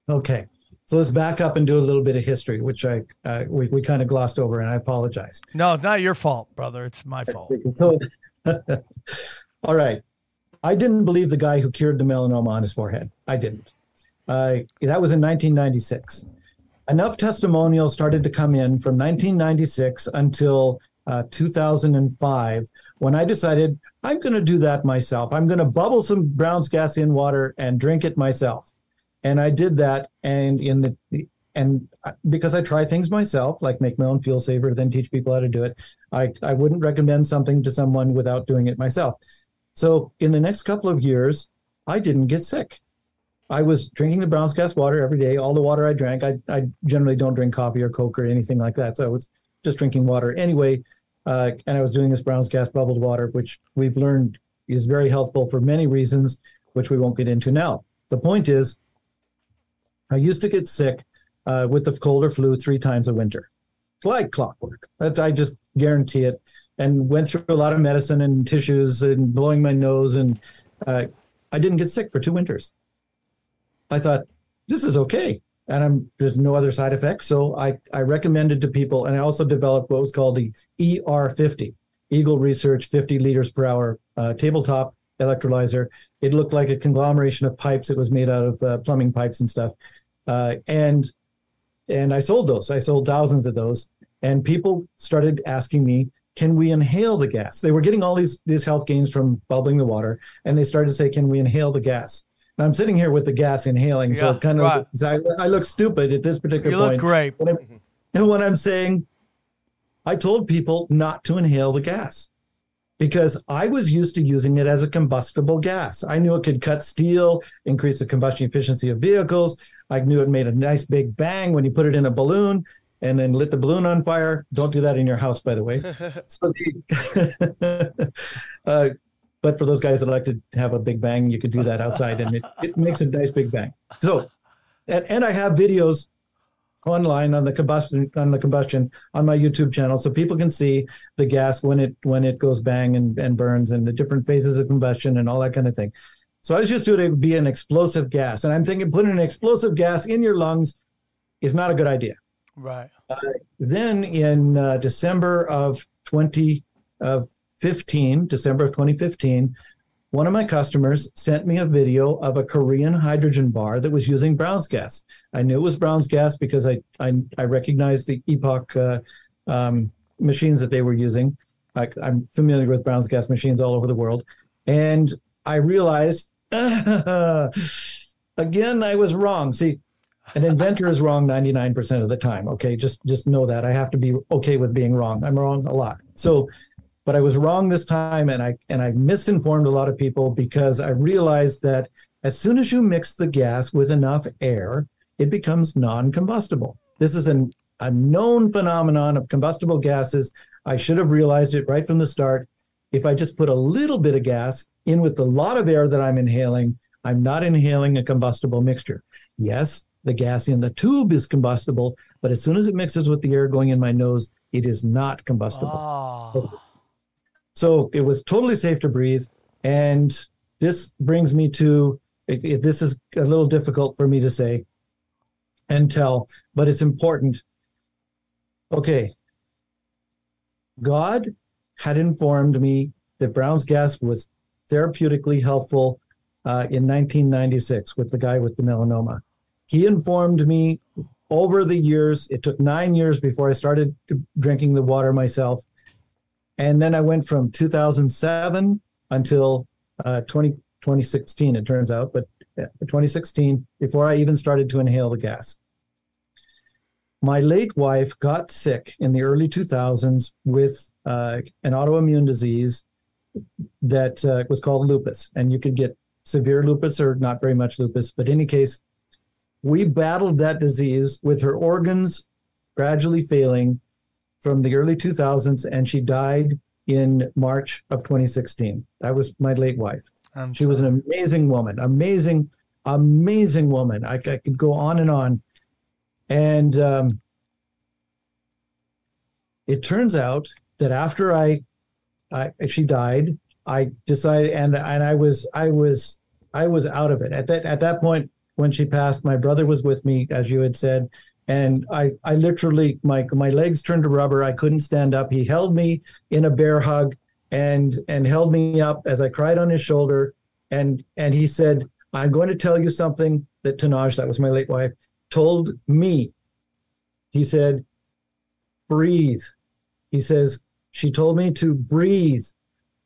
[0.09, 0.47] Okay.
[0.87, 3.69] So let's back up and do a little bit of history, which I uh, we,
[3.69, 5.41] we kind of glossed over, and I apologize.
[5.55, 6.85] No, it's not your fault, brother.
[6.85, 7.53] It's my fault.
[7.77, 7.99] So,
[9.63, 10.03] all right.
[10.63, 13.11] I didn't believe the guy who cured the melanoma on his forehead.
[13.29, 13.73] I didn't.
[14.27, 16.25] Uh, that was in 1996.
[16.89, 24.21] Enough testimonials started to come in from 1996 until uh, 2005 when I decided I'm
[24.21, 25.33] going to do that myself.
[25.33, 28.71] I'm going to bubble some Brown's gas in water and drink it myself.
[29.25, 30.11] And I did that.
[30.23, 31.89] And in the and
[32.29, 35.41] because I try things myself, like make my own fuel saver, then teach people how
[35.41, 35.79] to do it,
[36.11, 39.15] I, I wouldn't recommend something to someone without doing it myself.
[39.75, 41.49] So in the next couple of years,
[41.87, 42.81] I didn't get sick.
[43.51, 45.37] I was drinking the Brown's gas water every day.
[45.37, 48.59] All the water I drank, I, I generally don't drink coffee or Coke or anything
[48.59, 48.97] like that.
[48.97, 49.29] So I was
[49.63, 50.83] just drinking water anyway.
[51.27, 55.09] Uh, and I was doing this Brown's gas bubbled water, which we've learned is very
[55.09, 56.39] helpful for many reasons,
[56.73, 57.85] which we won't get into now.
[58.09, 58.77] The point is,
[60.11, 61.05] I used to get sick
[61.47, 63.51] uh, with the cold or flu three times a winter,
[64.05, 64.89] like clockwork.
[64.99, 66.41] That's, I just guarantee it.
[66.79, 70.41] And went through a lot of medicine and tissues and blowing my nose, and
[70.87, 71.05] uh,
[71.53, 72.73] I didn't get sick for two winters.
[73.91, 74.23] I thought
[74.67, 77.27] this is okay, and I'm there's no other side effects.
[77.27, 80.51] So I I recommended to people, and I also developed what was called the
[80.81, 81.75] ER50,
[82.11, 85.87] Eagle Research 50 liters per hour uh, tabletop electrolyzer.
[86.21, 87.91] It looked like a conglomeration of pipes.
[87.91, 89.73] It was made out of uh, plumbing pipes and stuff,
[90.27, 91.11] uh, and
[91.89, 92.71] and I sold those.
[92.71, 93.89] I sold thousands of those,
[94.23, 98.41] and people started asking me, "Can we inhale the gas?" They were getting all these
[98.47, 101.73] these health gains from bubbling the water, and they started to say, "Can we inhale
[101.73, 102.25] the gas?"
[102.57, 104.87] And I'm sitting here with the gas inhaling, so kind of right.
[104.95, 106.93] so I, I look stupid at this particular You point.
[106.93, 107.35] look great.
[107.39, 107.81] When I'm,
[108.15, 109.07] and when I'm saying,
[110.07, 112.29] I told people not to inhale the gas
[112.99, 116.05] because I was used to using it as a combustible gas.
[116.05, 119.57] I knew it could cut steel, increase the combustion efficiency of vehicles.
[119.91, 122.65] I knew it made a nice big bang when you put it in a balloon
[123.03, 124.47] and then lit the balloon on fire.
[124.53, 125.81] Don't do that in your house, by the way.
[126.29, 128.13] so the,
[128.67, 128.89] uh,
[129.43, 131.81] but for those guys that like to have a big bang, you could do that
[131.81, 133.75] outside and it, it makes a nice big bang.
[134.01, 134.31] So,
[134.87, 136.07] and, and I have videos
[136.87, 140.87] online on the combustion on the combustion on my YouTube channel, so people can see
[141.17, 144.59] the gas when it when it goes bang and, and burns and the different phases
[144.59, 145.93] of combustion and all that kind of thing.
[146.43, 149.11] So I was just doing it to be an explosive gas, and I'm thinking putting
[149.11, 150.75] an explosive gas in your lungs
[151.41, 152.15] is not a good idea.
[152.57, 152.91] Right.
[153.59, 159.55] Then in uh, December of 2015, December of 2015,
[160.15, 164.07] one of my customers sent me a video of a Korean hydrogen bar that was
[164.07, 165.03] using Brown's gas.
[165.33, 169.01] I knew it was Brown's gas because I I, I recognized the Epoch uh,
[169.49, 171.37] um, machines that they were using.
[171.75, 174.23] I, I'm familiar with Brown's gas machines all over the world,
[174.69, 175.13] and
[175.45, 177.51] I realized again
[178.85, 179.53] I was wrong.
[179.53, 179.81] See,
[180.37, 183.91] an inventor is wrong 99% of the time okay just just know that i have
[183.91, 186.49] to be okay with being wrong i'm wrong a lot so
[187.05, 190.31] but i was wrong this time and i and i misinformed a lot of people
[190.31, 191.89] because i realized that
[192.23, 194.87] as soon as you mix the gas with enough air
[195.19, 197.51] it becomes non-combustible this is an
[197.81, 200.33] a known phenomenon of combustible gases
[200.65, 202.49] i should have realized it right from the start
[202.93, 205.89] if i just put a little bit of gas in with the lot of air
[205.89, 209.03] that i'm inhaling i'm not inhaling a combustible mixture
[209.37, 213.23] yes the gas in the tube is combustible, but as soon as it mixes with
[213.23, 215.73] the air going in my nose, it is not combustible.
[215.75, 216.61] Oh.
[217.55, 219.25] So it was totally safe to breathe.
[219.63, 220.19] And
[220.61, 224.65] this brings me to it, it- this is a little difficult for me to say
[225.69, 227.43] and tell, but it's important.
[228.73, 229.13] Okay.
[230.83, 231.35] God
[231.77, 234.29] had informed me that Brown's gas was
[234.71, 236.01] therapeutically helpful
[236.45, 239.21] uh, in 1996 with the guy with the melanoma.
[239.67, 240.81] He informed me
[241.31, 242.29] over the years.
[242.31, 243.95] It took nine years before I started
[244.39, 245.65] drinking the water myself.
[246.59, 249.67] And then I went from 2007 until
[250.05, 255.11] uh, 20, 2016, it turns out, but yeah, 2016, before I even started to inhale
[255.11, 255.57] the gas.
[257.23, 262.85] My late wife got sick in the early 2000s with uh, an autoimmune disease
[263.83, 265.31] that uh, was called lupus.
[265.35, 268.81] And you could get severe lupus or not very much lupus, but in any case,
[269.63, 272.29] we battled that disease with her organs
[272.77, 273.81] gradually failing
[274.45, 278.87] from the early 2000s, and she died in March of 2016.
[279.01, 280.05] That was my late wife.
[280.37, 282.51] I'm She was an amazing woman, amazing,
[282.85, 284.05] amazing woman.
[284.05, 285.43] I, I could go on and on.
[286.29, 287.21] And um,
[289.67, 290.47] it turns out
[290.79, 291.63] that after I,
[292.31, 296.19] I she died, I decided, and and I was I was
[296.53, 299.25] I was out of it at that at that point when she passed.
[299.25, 301.09] My brother was with me, as you had said,
[301.49, 304.43] and I I literally my my legs turned to rubber.
[304.43, 305.31] I couldn't stand up.
[305.33, 307.15] He held me in a bear hug
[307.51, 310.35] and and held me up as I cried on his shoulder,
[310.71, 314.49] and and he said, "I'm going to tell you something that Tanaj, that was my
[314.49, 314.93] late wife,
[315.31, 316.33] told me."
[317.31, 317.85] He said,
[318.89, 319.43] "Breathe."
[320.11, 320.61] He says
[320.93, 322.45] she told me to breathe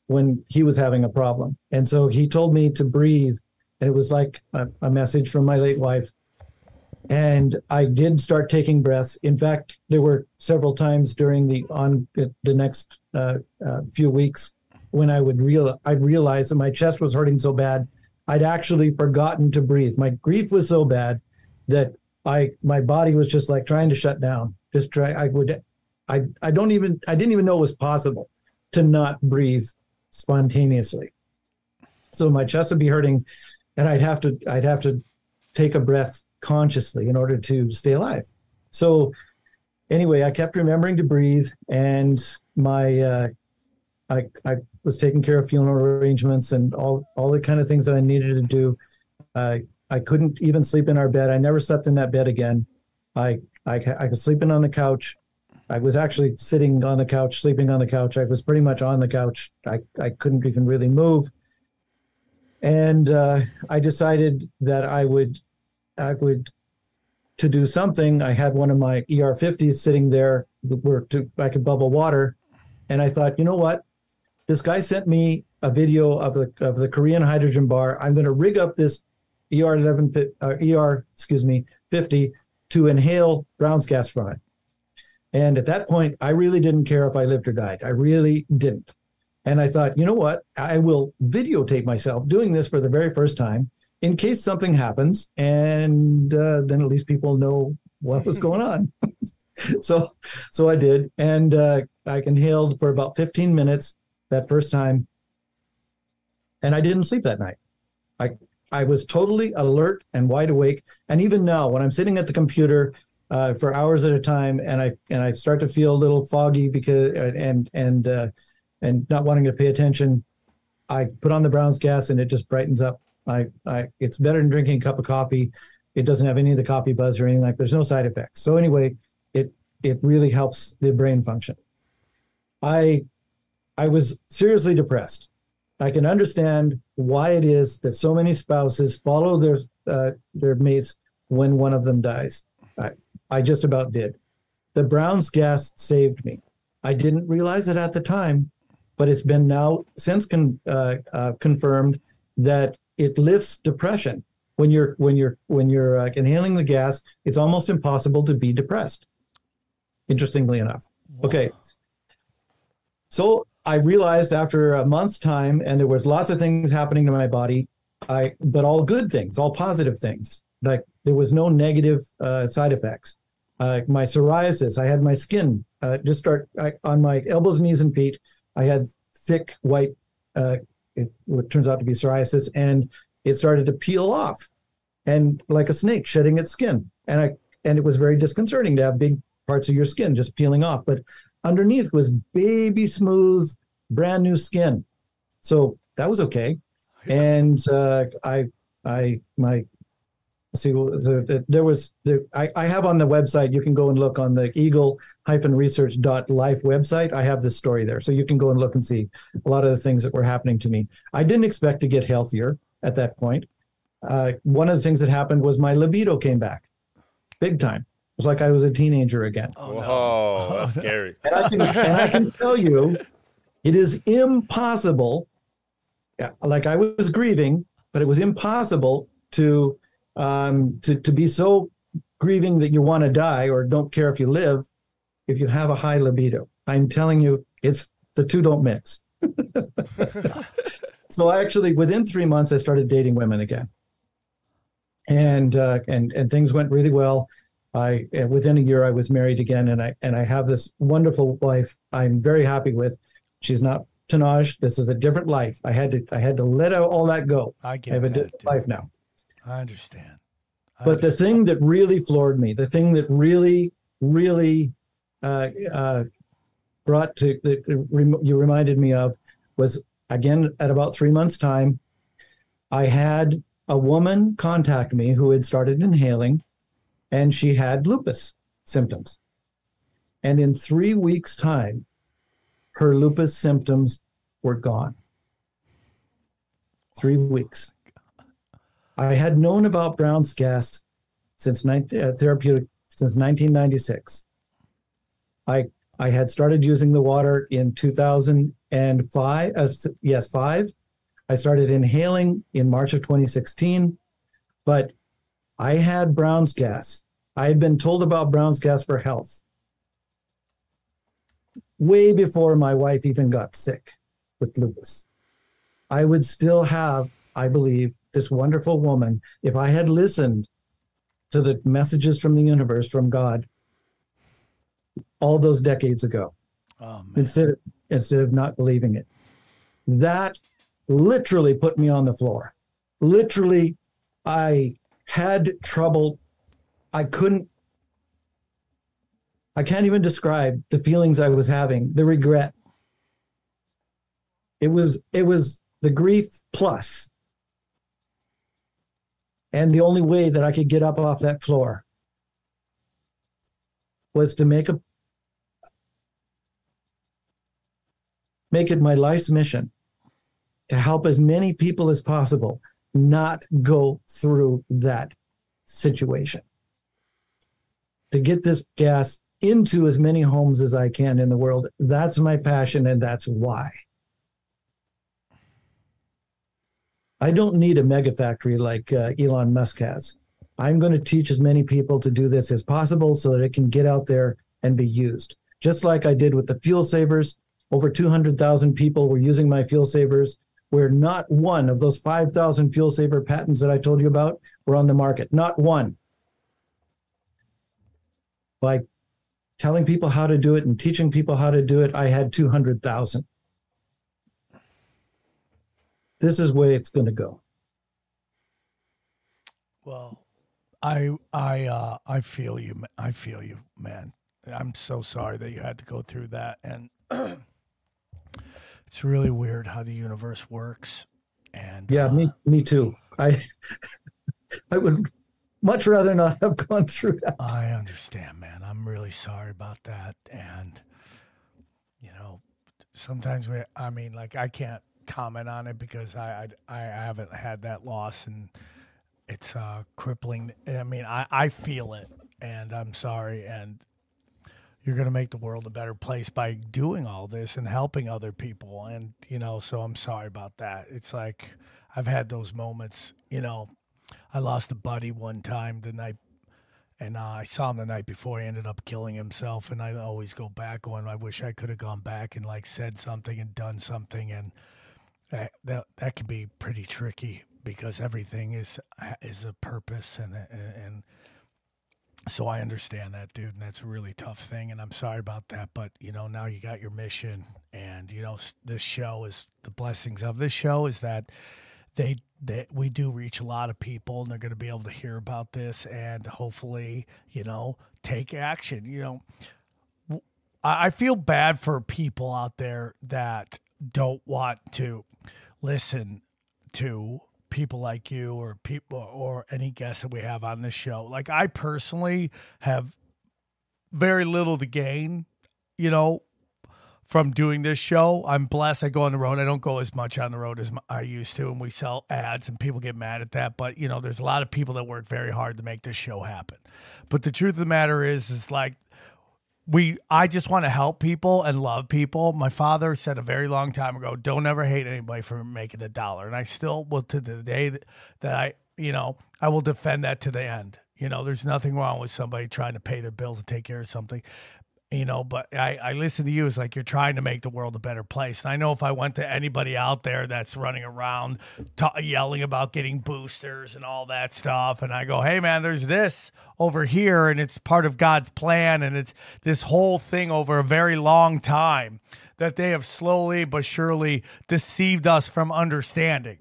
[0.06, 3.36] when he was having a problem, and so he told me to breathe,
[3.80, 6.12] and it was like a, a message from my late wife.
[7.10, 9.16] And I did start taking breaths.
[9.22, 14.52] In fact, there were several times during the on the next uh, uh, few weeks
[14.90, 17.88] when I would real I'd realize that my chest was hurting so bad,
[18.26, 19.96] I'd actually forgotten to breathe.
[19.96, 21.20] My grief was so bad
[21.68, 21.92] that
[22.24, 24.54] I my body was just like trying to shut down.
[24.72, 25.12] Just try.
[25.12, 25.62] I would.
[26.08, 28.30] I I don't even I didn't even know it was possible
[28.72, 29.66] to not breathe
[30.10, 31.12] spontaneously.
[32.12, 33.24] So my chest would be hurting,
[33.76, 35.02] and I'd have to I'd have to
[35.54, 38.24] take a breath consciously in order to stay alive.
[38.70, 39.12] So
[39.90, 42.18] anyway, I kept remembering to breathe, and
[42.56, 43.28] my uh,
[44.10, 47.86] I I was taking care of funeral arrangements and all all the kind of things
[47.86, 48.76] that I needed to do.
[49.34, 51.30] I I couldn't even sleep in our bed.
[51.30, 52.66] I never slept in that bed again.
[53.16, 55.16] I I I was sleeping on the couch.
[55.70, 58.16] I was actually sitting on the couch, sleeping on the couch.
[58.16, 59.50] I was pretty much on the couch.
[59.66, 61.28] I I couldn't even really move.
[62.62, 63.40] And uh,
[63.70, 65.38] I decided that I would
[65.98, 66.50] I would
[67.38, 68.20] to do something.
[68.20, 72.36] I had one of my ER50s sitting there where to I could bubble water,
[72.88, 73.82] and I thought, you know what?
[74.46, 78.00] This guy sent me a video of the of the Korean hydrogen bar.
[78.02, 79.02] I'm going to rig up this
[79.52, 82.32] ER 11 uh, ER excuse me 50
[82.70, 84.40] to inhale Brown's gas from it.
[85.32, 87.82] And at that point, I really didn't care if I lived or died.
[87.82, 88.92] I really didn't.
[89.44, 90.42] And I thought, you know what?
[90.56, 93.70] I will videotape myself doing this for the very first time
[94.02, 98.92] in case something happens, and uh, then at least people know what was going on.
[99.80, 100.10] so,
[100.52, 103.96] so I did, and uh, I inhaled for about 15 minutes
[104.30, 105.06] that first time,
[106.62, 107.56] and I didn't sleep that night.
[108.18, 108.30] I
[108.70, 112.32] I was totally alert and wide awake, and even now, when I'm sitting at the
[112.32, 112.92] computer
[113.30, 116.26] uh, for hours at a time, and I and I start to feel a little
[116.26, 118.28] foggy because and and uh,
[118.82, 120.24] and not wanting to pay attention,
[120.88, 123.00] I put on the Brown's gas, and it just brightens up.
[123.28, 125.52] I, I it's better than drinking a cup of coffee.
[125.94, 127.56] It doesn't have any of the coffee buzz or anything like.
[127.56, 128.42] There's no side effects.
[128.42, 128.96] So anyway,
[129.34, 129.52] it
[129.82, 131.56] it really helps the brain function.
[132.62, 133.04] I
[133.76, 135.28] I was seriously depressed.
[135.80, 140.96] I can understand why it is that so many spouses follow their uh, their mates
[141.28, 142.42] when one of them dies.
[142.76, 142.90] I,
[143.30, 144.16] I just about did.
[144.74, 146.40] The Brown's gas saved me.
[146.82, 148.50] I didn't realize it at the time,
[148.96, 152.00] but it's been now since con, uh, uh, confirmed
[152.36, 154.24] that it lifts depression.
[154.56, 158.52] When you're when you're when you're uh, inhaling the gas, it's almost impossible to be
[158.52, 159.06] depressed.
[160.08, 160.84] Interestingly enough.
[161.22, 161.50] Okay.
[163.08, 167.12] So I realized after a month's time, and there was lots of things happening to
[167.12, 167.68] my body,
[168.08, 170.42] I but all good things, all positive things.
[170.62, 173.16] Like there was no negative uh, side effects.
[173.60, 177.80] Uh, my psoriasis, I had my skin uh, just start I, on my elbows, knees,
[177.80, 178.18] and feet.
[178.56, 179.90] I had thick white,
[180.34, 180.56] uh,
[181.02, 182.90] it, what turns out to be psoriasis, and
[183.24, 184.48] it started to peel off,
[185.06, 186.90] and like a snake shedding its skin.
[187.06, 187.30] And I
[187.64, 190.84] and it was very disconcerting to have big parts of your skin just peeling off.
[190.86, 191.00] But
[191.44, 193.50] underneath was baby smooth,
[193.90, 194.84] brand new skin.
[195.40, 196.58] So that was okay.
[197.06, 198.46] And uh, I,
[198.84, 199.64] I, my,
[200.58, 203.98] see, so there was, there, I, I have on the website, you can go and
[203.98, 207.12] look on the eagle-research.life website.
[207.12, 208.00] I have this story there.
[208.00, 209.08] So you can go and look and see
[209.44, 210.86] a lot of the things that were happening to me.
[211.12, 213.44] I didn't expect to get healthier at that point.
[214.06, 216.62] Uh, one of the things that happened was my libido came back
[217.40, 217.82] big time.
[217.82, 219.52] It was like I was a teenager again.
[219.56, 221.16] Whoa, that's scary.
[221.24, 222.96] And I can and I can tell you,
[223.62, 225.28] it is impossible.
[226.18, 229.78] Yeah, like I was grieving, but it was impossible to
[230.18, 231.70] um, to to be so
[232.20, 234.66] grieving that you want to die or don't care if you live
[235.28, 236.48] if you have a high libido.
[236.66, 239.02] I'm telling you, it's the two don't mix.
[241.10, 243.68] so I actually within three months I started dating women again,
[245.08, 247.28] and uh, and and things went really well.
[247.74, 251.36] I within a year I was married again, and I and I have this wonderful
[251.36, 251.76] wife.
[251.92, 252.96] I'm very happy with.
[253.40, 254.58] She's not Tanaj.
[254.58, 255.58] This is a different life.
[255.64, 257.54] I had to I had to let out all that go.
[257.62, 258.90] I get I have a different life now.
[259.48, 260.18] I understand.
[260.78, 264.72] I But the thing that really floored me, the thing that really, really
[265.22, 266.04] uh, uh,
[266.84, 267.64] brought to that
[268.22, 269.16] you reminded me of
[269.56, 271.80] was again at about three months' time,
[272.70, 276.42] I had a woman contact me who had started inhaling,
[277.10, 278.34] and she had lupus
[278.64, 279.18] symptoms,
[280.22, 281.86] and in three weeks' time,
[282.72, 284.00] her lupus symptoms
[284.42, 284.94] were gone.
[286.96, 287.72] Three weeks.
[288.98, 290.82] I had known about Brown's gas
[291.36, 294.24] since 19, uh, therapeutic since 1996.
[295.46, 295.66] I
[296.00, 299.52] I had started using the water in 2005.
[299.56, 299.68] Uh,
[300.02, 300.72] yes, five.
[301.28, 303.98] I started inhaling in March of 2016,
[304.64, 304.92] but
[305.58, 307.02] I had Brown's gas.
[307.36, 309.42] I had been told about Brown's gas for health
[311.78, 313.92] way before my wife even got sick
[314.40, 315.04] with lupus.
[315.90, 320.48] I would still have, I believe, this wonderful woman if I had listened
[321.30, 323.46] to the messages from the universe, from God,
[325.20, 326.34] all those decades ago,
[326.80, 327.58] oh, instead of
[327.90, 329.06] instead of not believing it.
[329.86, 330.38] That
[330.88, 332.54] literally put me on the floor.
[333.00, 333.76] Literally,
[334.24, 334.76] I
[335.06, 336.18] had trouble.
[336.92, 337.48] I couldn't.
[339.56, 342.54] I can't even describe the feelings I was having, the regret.
[344.60, 347.08] It was it was the grief plus.
[349.52, 351.84] And the only way that I could get up off that floor
[354.14, 354.80] was to make a
[358.50, 359.70] make it my life's mission
[360.68, 362.60] to help as many people as possible
[362.94, 365.12] not go through that
[365.66, 366.40] situation.
[368.12, 371.68] To get this gas into as many homes as I can in the world.
[371.78, 373.70] That's my passion and that's why.
[377.20, 380.16] I don't need a mega factory like uh, Elon Musk has.
[380.58, 383.52] I'm going to teach as many people to do this as possible so that it
[383.52, 385.36] can get out there and be used.
[385.60, 387.36] Just like I did with the fuel savers,
[387.70, 390.38] over 200,000 people were using my fuel savers,
[390.70, 394.76] where not one of those 5,000 fuel saver patents that I told you about were
[394.76, 395.32] on the market.
[395.32, 395.96] Not one.
[398.60, 398.80] By
[399.58, 402.32] telling people how to do it and teaching people how to do it, I had
[402.32, 403.24] 200,000.
[406.20, 407.40] This is where it's going to go.
[409.84, 410.18] Well,
[410.82, 412.84] I I uh I feel you.
[412.96, 414.12] I feel you, man.
[414.46, 416.90] I'm so sorry that you had to go through that, and
[418.86, 421.06] it's really weird how the universe works.
[421.52, 422.94] And Yeah, uh, me, me too.
[423.18, 423.42] I,
[424.70, 425.10] I would
[425.62, 427.36] much rather not have gone through that.
[427.40, 428.62] I understand, man.
[428.64, 430.80] I'm really sorry about that, and
[432.00, 432.40] you know,
[432.94, 433.62] sometimes we.
[433.76, 437.84] I mean, like I can't comment on it because I I, I haven't had that
[437.84, 438.50] loss, and
[439.28, 440.52] it's uh, crippling.
[440.66, 442.08] I mean, I I feel it,
[442.40, 443.80] and I'm sorry, and
[444.84, 448.08] you're going to make the world a better place by doing all this and helping
[448.08, 450.86] other people, and you know, so I'm sorry about that.
[450.90, 451.50] It's like
[451.96, 453.70] I've had those moments, you know.
[454.32, 456.16] I lost a buddy one time the night
[457.00, 458.40] and uh, I saw him the night before.
[458.40, 461.06] He ended up killing himself, and I always go back on.
[461.06, 464.52] I wish I could have gone back and like said something and done something, and
[465.30, 468.78] that that, that can be pretty tricky because everything is
[469.22, 471.02] is a purpose, and and,
[472.26, 475.48] so I understand that, dude, and that's a really tough thing, and I'm sorry about
[475.48, 475.70] that.
[475.72, 479.70] But you know, now you got your mission, and you know, this show is the
[479.70, 481.30] blessings of this show is that
[481.94, 484.84] they that we do reach a lot of people and they're going to be able
[484.84, 489.22] to hear about this and hopefully you know take action you know
[490.62, 493.58] I feel bad for people out there that
[493.92, 495.04] don't want to
[495.62, 496.22] listen
[496.72, 501.04] to people like you or people or any guests that we have on this show
[501.04, 502.30] like i personally
[502.60, 502.94] have
[503.90, 505.24] very little to gain
[505.78, 506.22] you know
[507.08, 508.22] from doing this show.
[508.28, 508.84] I'm blessed.
[508.84, 509.38] I go on the road.
[509.38, 512.04] I don't go as much on the road as I used to, and we sell
[512.10, 513.56] ads, and people get mad at that.
[513.56, 515.96] But you know, there's a lot of people that work very hard to make this
[515.96, 516.58] show happen.
[517.08, 518.74] But the truth of the matter is, is like
[519.68, 519.98] we.
[520.10, 522.32] I just want to help people and love people.
[522.32, 525.88] My father said a very long time ago, "Don't ever hate anybody for making a
[525.88, 527.84] dollar," and I still will to the day that,
[528.20, 530.78] that I, you know, I will defend that to the end.
[530.96, 533.80] You know, there's nothing wrong with somebody trying to pay their bills and take care
[533.80, 534.22] of something
[534.90, 537.50] you know, but I, I listen to you as like you're trying to make the
[537.50, 538.42] world a better place.
[538.42, 541.38] And I know if I went to anybody out there that's running around
[542.00, 546.30] yelling about getting boosters and all that stuff, and I go, hey man, there's this
[546.58, 550.64] over here, and it's part of God's plan, and it's this whole thing over a
[550.64, 552.00] very long time
[552.38, 556.38] that they have slowly but surely deceived us from understanding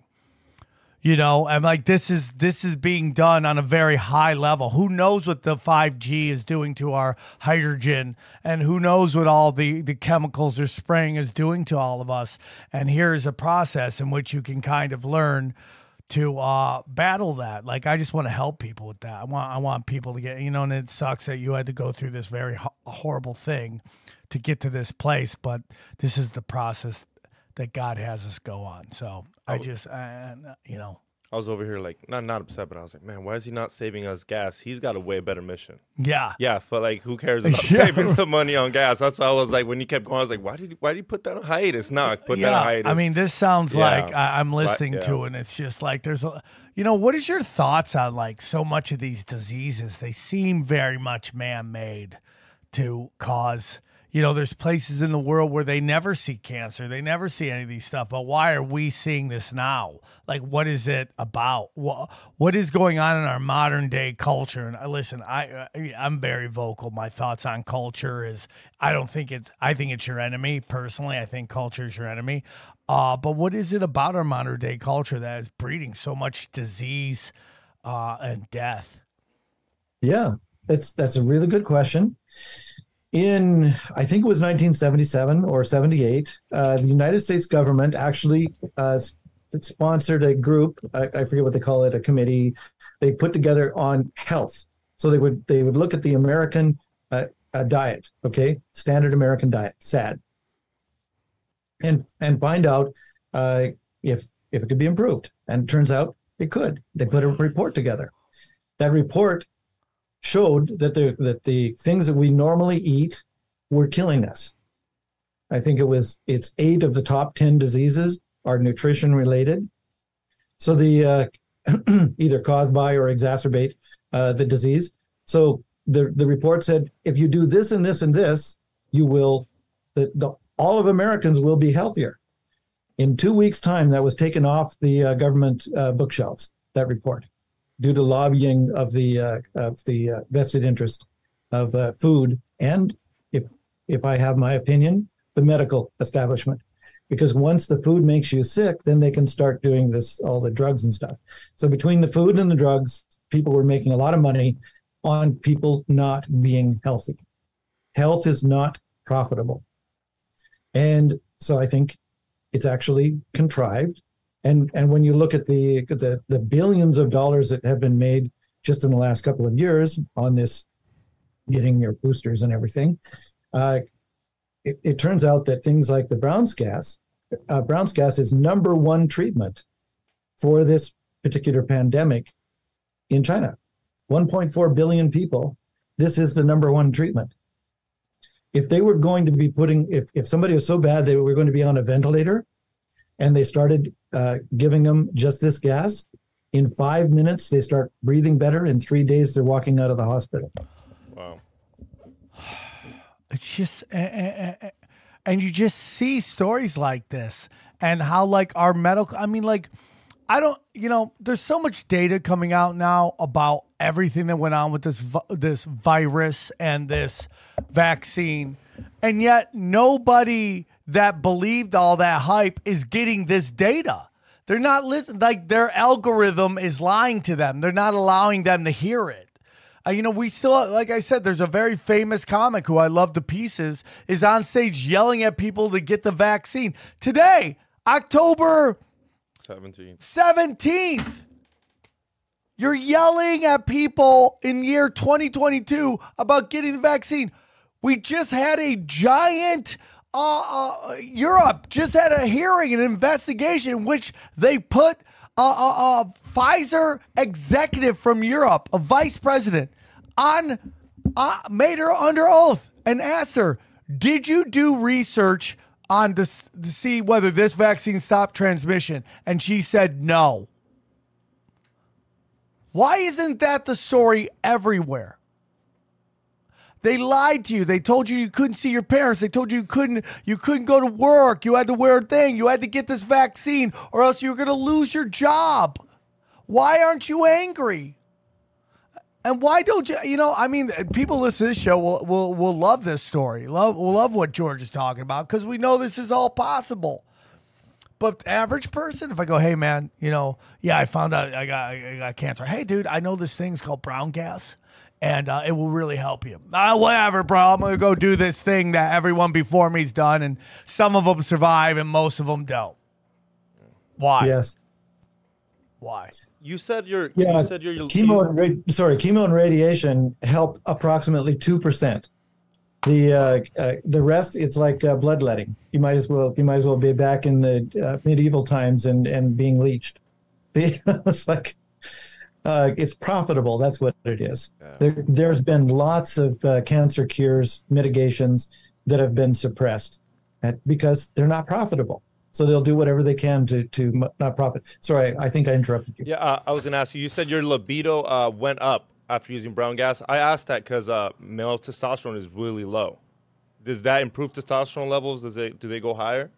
[1.07, 4.71] you know i'm like this is this is being done on a very high level.
[4.71, 9.53] Who knows what the 5g is doing to our hydrogen and who knows what all
[9.53, 12.37] the the chemicals they're spraying is doing to all of us.
[12.73, 15.53] And here's a process in which you can kind of learn
[16.09, 17.63] to uh, battle that.
[17.63, 19.21] Like i just want to help people with that.
[19.21, 21.67] I want i want people to get you know and it sucks that you had
[21.67, 23.81] to go through this very ho- horrible thing
[24.29, 25.61] to get to this place but
[25.99, 27.05] this is the process
[27.57, 28.91] that God has us go on.
[28.91, 30.33] So I just, uh,
[30.65, 33.25] you know, I was over here like not not upset, but I was like, man,
[33.25, 34.59] why is he not saving us gas?
[34.61, 35.79] He's got a way better mission.
[35.97, 37.85] yeah, Yeah, but like, who cares about Yeah.
[37.87, 38.99] saving some money on gas?
[38.99, 40.77] That's why I was like, when you kept going, I was like, why did you,
[40.79, 41.91] why did you put that on hiatus?
[41.91, 42.89] No, put that on hiatus.
[42.89, 43.81] I mean, this sounds Yeah.
[43.81, 44.99] like I, I'm listening yeah.
[45.01, 46.41] to, and it's just like there's a,
[46.75, 49.97] you know, what is your thoughts on like so much of these diseases?
[49.97, 52.19] They seem very much man-made
[52.73, 53.81] to cause.
[54.09, 57.51] You know, there's places in the world where they never see cancer, they never see
[57.51, 58.09] any of these stuff.
[58.09, 59.99] But why are we seeing this now?
[60.27, 61.69] Like, what is it about?
[61.73, 64.67] What what is going on in our modern day culture?
[64.67, 66.89] And uh, listen, I I- I'm very vocal.
[66.89, 68.47] My thoughts on culture is
[68.79, 71.17] I don't think it's I think it's your enemy personally.
[71.17, 72.43] I think culture is your enemy.
[72.89, 76.49] Uh, but what is it about our modern day culture that is breeding so much
[76.53, 77.33] disease
[77.83, 78.99] uh, and death?
[80.01, 80.35] Yeah,
[80.69, 82.15] it's that's a really good question.
[83.13, 88.99] In I think it was 1977 or 78, uh, the United States government actually uh,
[89.61, 90.79] sponsored a group.
[90.93, 92.53] I, I forget what they call it, a committee.
[92.99, 94.65] They put together on health.
[94.97, 96.79] So they would they would look at the American
[97.11, 100.19] uh, uh, diet, okay, standard American diet, SAD,
[101.81, 102.91] and and find out
[103.33, 103.67] uh,
[104.03, 105.31] if if it could be improved.
[105.47, 106.81] And it turns out it could.
[106.95, 108.11] They put a report together.
[108.79, 109.45] That report
[110.21, 113.23] showed that the that the things that we normally eat
[113.69, 114.53] were killing us.
[115.49, 119.69] I think it was it's eight of the top ten diseases are nutrition related.
[120.57, 121.25] So the uh,
[122.17, 123.73] either cause by or exacerbate
[124.13, 124.91] uh, the disease.
[125.25, 128.57] So the the report said if you do this and this and this,
[128.91, 129.47] you will
[129.95, 132.19] the, the all of Americans will be healthier.
[132.97, 136.49] In two weeks' time, that was taken off the uh, government uh, bookshelves.
[136.73, 137.25] That report
[137.79, 141.05] due to lobbying of the uh, of the uh, vested interest
[141.51, 142.95] of uh, food and
[143.31, 143.43] if
[143.87, 146.61] if I have my opinion, the medical establishment.
[147.09, 150.51] Because once the food makes you sick, then they can start doing this all the
[150.51, 151.15] drugs and stuff.
[151.55, 154.57] So between the food and the drugs, people were making a lot of money
[155.05, 157.17] on people not being healthy.
[157.95, 159.63] Health is not profitable.
[160.73, 161.97] And so I think
[162.51, 164.01] it's actually contrived
[164.47, 167.97] and and when you look at the the the billions of dollars that have been
[167.97, 168.31] made
[168.63, 170.65] just in the last couple of years on this
[171.51, 172.97] getting your boosters and everything
[173.53, 173.79] uh,
[174.63, 176.97] it, it turns out that things like the brown's gas
[177.49, 179.63] uh, brown's gas is number one treatment
[180.39, 180.93] for this
[181.23, 182.33] particular pandemic
[183.09, 183.57] in china.
[184.09, 185.57] 1.4 billion people
[185.97, 187.33] this is the number one treatment.
[188.53, 191.33] If they were going to be putting if, if somebody was so bad they were
[191.33, 192.45] going to be on a ventilator
[193.19, 196.05] and they started uh, giving them just this gas.
[196.53, 198.65] In five minutes, they start breathing better.
[198.65, 200.51] In three days, they're walking out of the hospital.
[201.13, 201.41] wow.
[203.29, 204.55] It's just, eh.
[205.25, 207.49] and you just see stories like this
[207.81, 209.69] and how, like, our medical, I mean, like,
[210.29, 214.53] I don't, you know, there's so much data coming out now about everything that went
[214.53, 217.27] on with this this virus and this
[217.71, 218.57] vaccine,
[219.01, 224.09] and yet nobody that believed all that hype is getting this data.
[224.45, 225.19] They're not listening.
[225.19, 227.61] Like their algorithm is lying to them.
[227.61, 229.27] They're not allowing them to hear it.
[229.85, 232.87] Uh, you know, we still, like I said, there's a very famous comic who I
[232.87, 236.73] love to pieces, is on stage yelling at people to get the vaccine.
[236.99, 238.77] Today, October
[239.47, 239.99] 17th.
[239.99, 241.11] 17th,
[242.57, 247.31] you're yelling at people in year 2022 about getting the vaccine.
[247.81, 249.77] We just had a giant.
[250.13, 250.41] Uh,
[250.89, 254.97] uh, Europe just had a hearing, an investigation, in which they put
[255.37, 259.71] a, a, a Pfizer executive from Europe, a vice president,
[260.17, 260.57] on
[261.15, 263.59] uh, made her under oath and asked her,
[263.95, 265.57] "Did you do research
[265.89, 270.47] on this to see whether this vaccine stopped transmission?" And she said, "No."
[272.71, 275.16] Why isn't that the story everywhere?
[276.87, 277.65] They lied to you.
[277.65, 279.19] They told you you couldn't see your parents.
[279.19, 281.43] They told you you couldn't you couldn't go to work.
[281.43, 282.37] You had to wear a thing.
[282.37, 285.85] You had to get this vaccine or else you were going to lose your job.
[286.45, 287.97] Why aren't you angry?
[289.25, 289.97] And why don't you?
[290.01, 293.47] You know, I mean, people listen to this show will will will love this story.
[293.47, 297.03] Love will love what George is talking about because we know this is all possible.
[297.99, 301.45] But average person, if I go, hey man, you know, yeah, I found out I
[301.47, 302.45] got I got cancer.
[302.45, 304.55] Hey dude, I know this thing's called brown gas,
[305.01, 306.39] and uh, it will really help you.
[306.53, 307.39] Ah, whatever, bro.
[307.39, 311.21] I'm gonna go do this thing that everyone before me's done, and some of them
[311.21, 312.75] survive and most of them don't.
[313.95, 314.25] Why?
[314.25, 314.55] Yes.
[315.79, 316.09] Why?
[316.41, 317.11] You said you're.
[317.15, 317.41] Yeah.
[317.41, 317.75] You said you're.
[317.89, 322.09] chemo and ra- sorry, chemo and radiation help approximately two percent.
[322.83, 325.55] The uh, uh, the rest, it's like uh, bloodletting.
[325.71, 328.85] You might as well you might as well be back in the uh, medieval times
[328.85, 329.99] and and being leached.
[330.55, 331.55] it's like
[332.47, 333.57] uh, it's profitable.
[333.57, 334.51] That's what it is.
[334.79, 338.49] There, there's been lots of uh, cancer cures, mitigations
[338.87, 339.99] that have been suppressed
[340.43, 342.01] at, because they're not profitable.
[342.31, 344.63] So they'll do whatever they can to to not profit.
[344.79, 346.05] Sorry, I think I interrupted you.
[346.07, 347.01] Yeah, uh, I was gonna ask you.
[347.01, 350.03] You said your libido uh, went up after using brown gas.
[350.07, 352.99] I asked that because uh, male testosterone is really low.
[353.65, 355.23] Does that improve testosterone levels?
[355.23, 356.29] Does they do they go higher,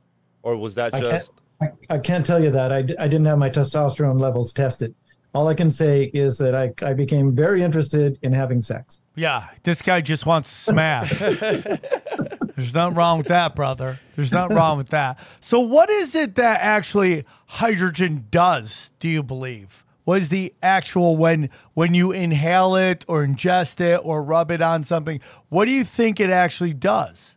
[0.42, 1.32] or was that I can't, just?
[1.62, 2.72] I, I can't tell you that.
[2.72, 4.96] I, d- I didn't have my testosterone levels tested.
[5.34, 9.00] All I can say is that I, I became very interested in having sex.
[9.16, 11.12] Yeah, this guy just wants to smash.
[12.56, 14.00] There's nothing wrong with that, brother.
[14.16, 15.20] There's nothing wrong with that.
[15.40, 18.92] So, what is it that actually hydrogen does?
[19.00, 19.86] Do you believe?
[20.04, 24.62] What is the actual when when you inhale it or ingest it or rub it
[24.62, 25.22] on something?
[25.50, 27.36] What do you think it actually does?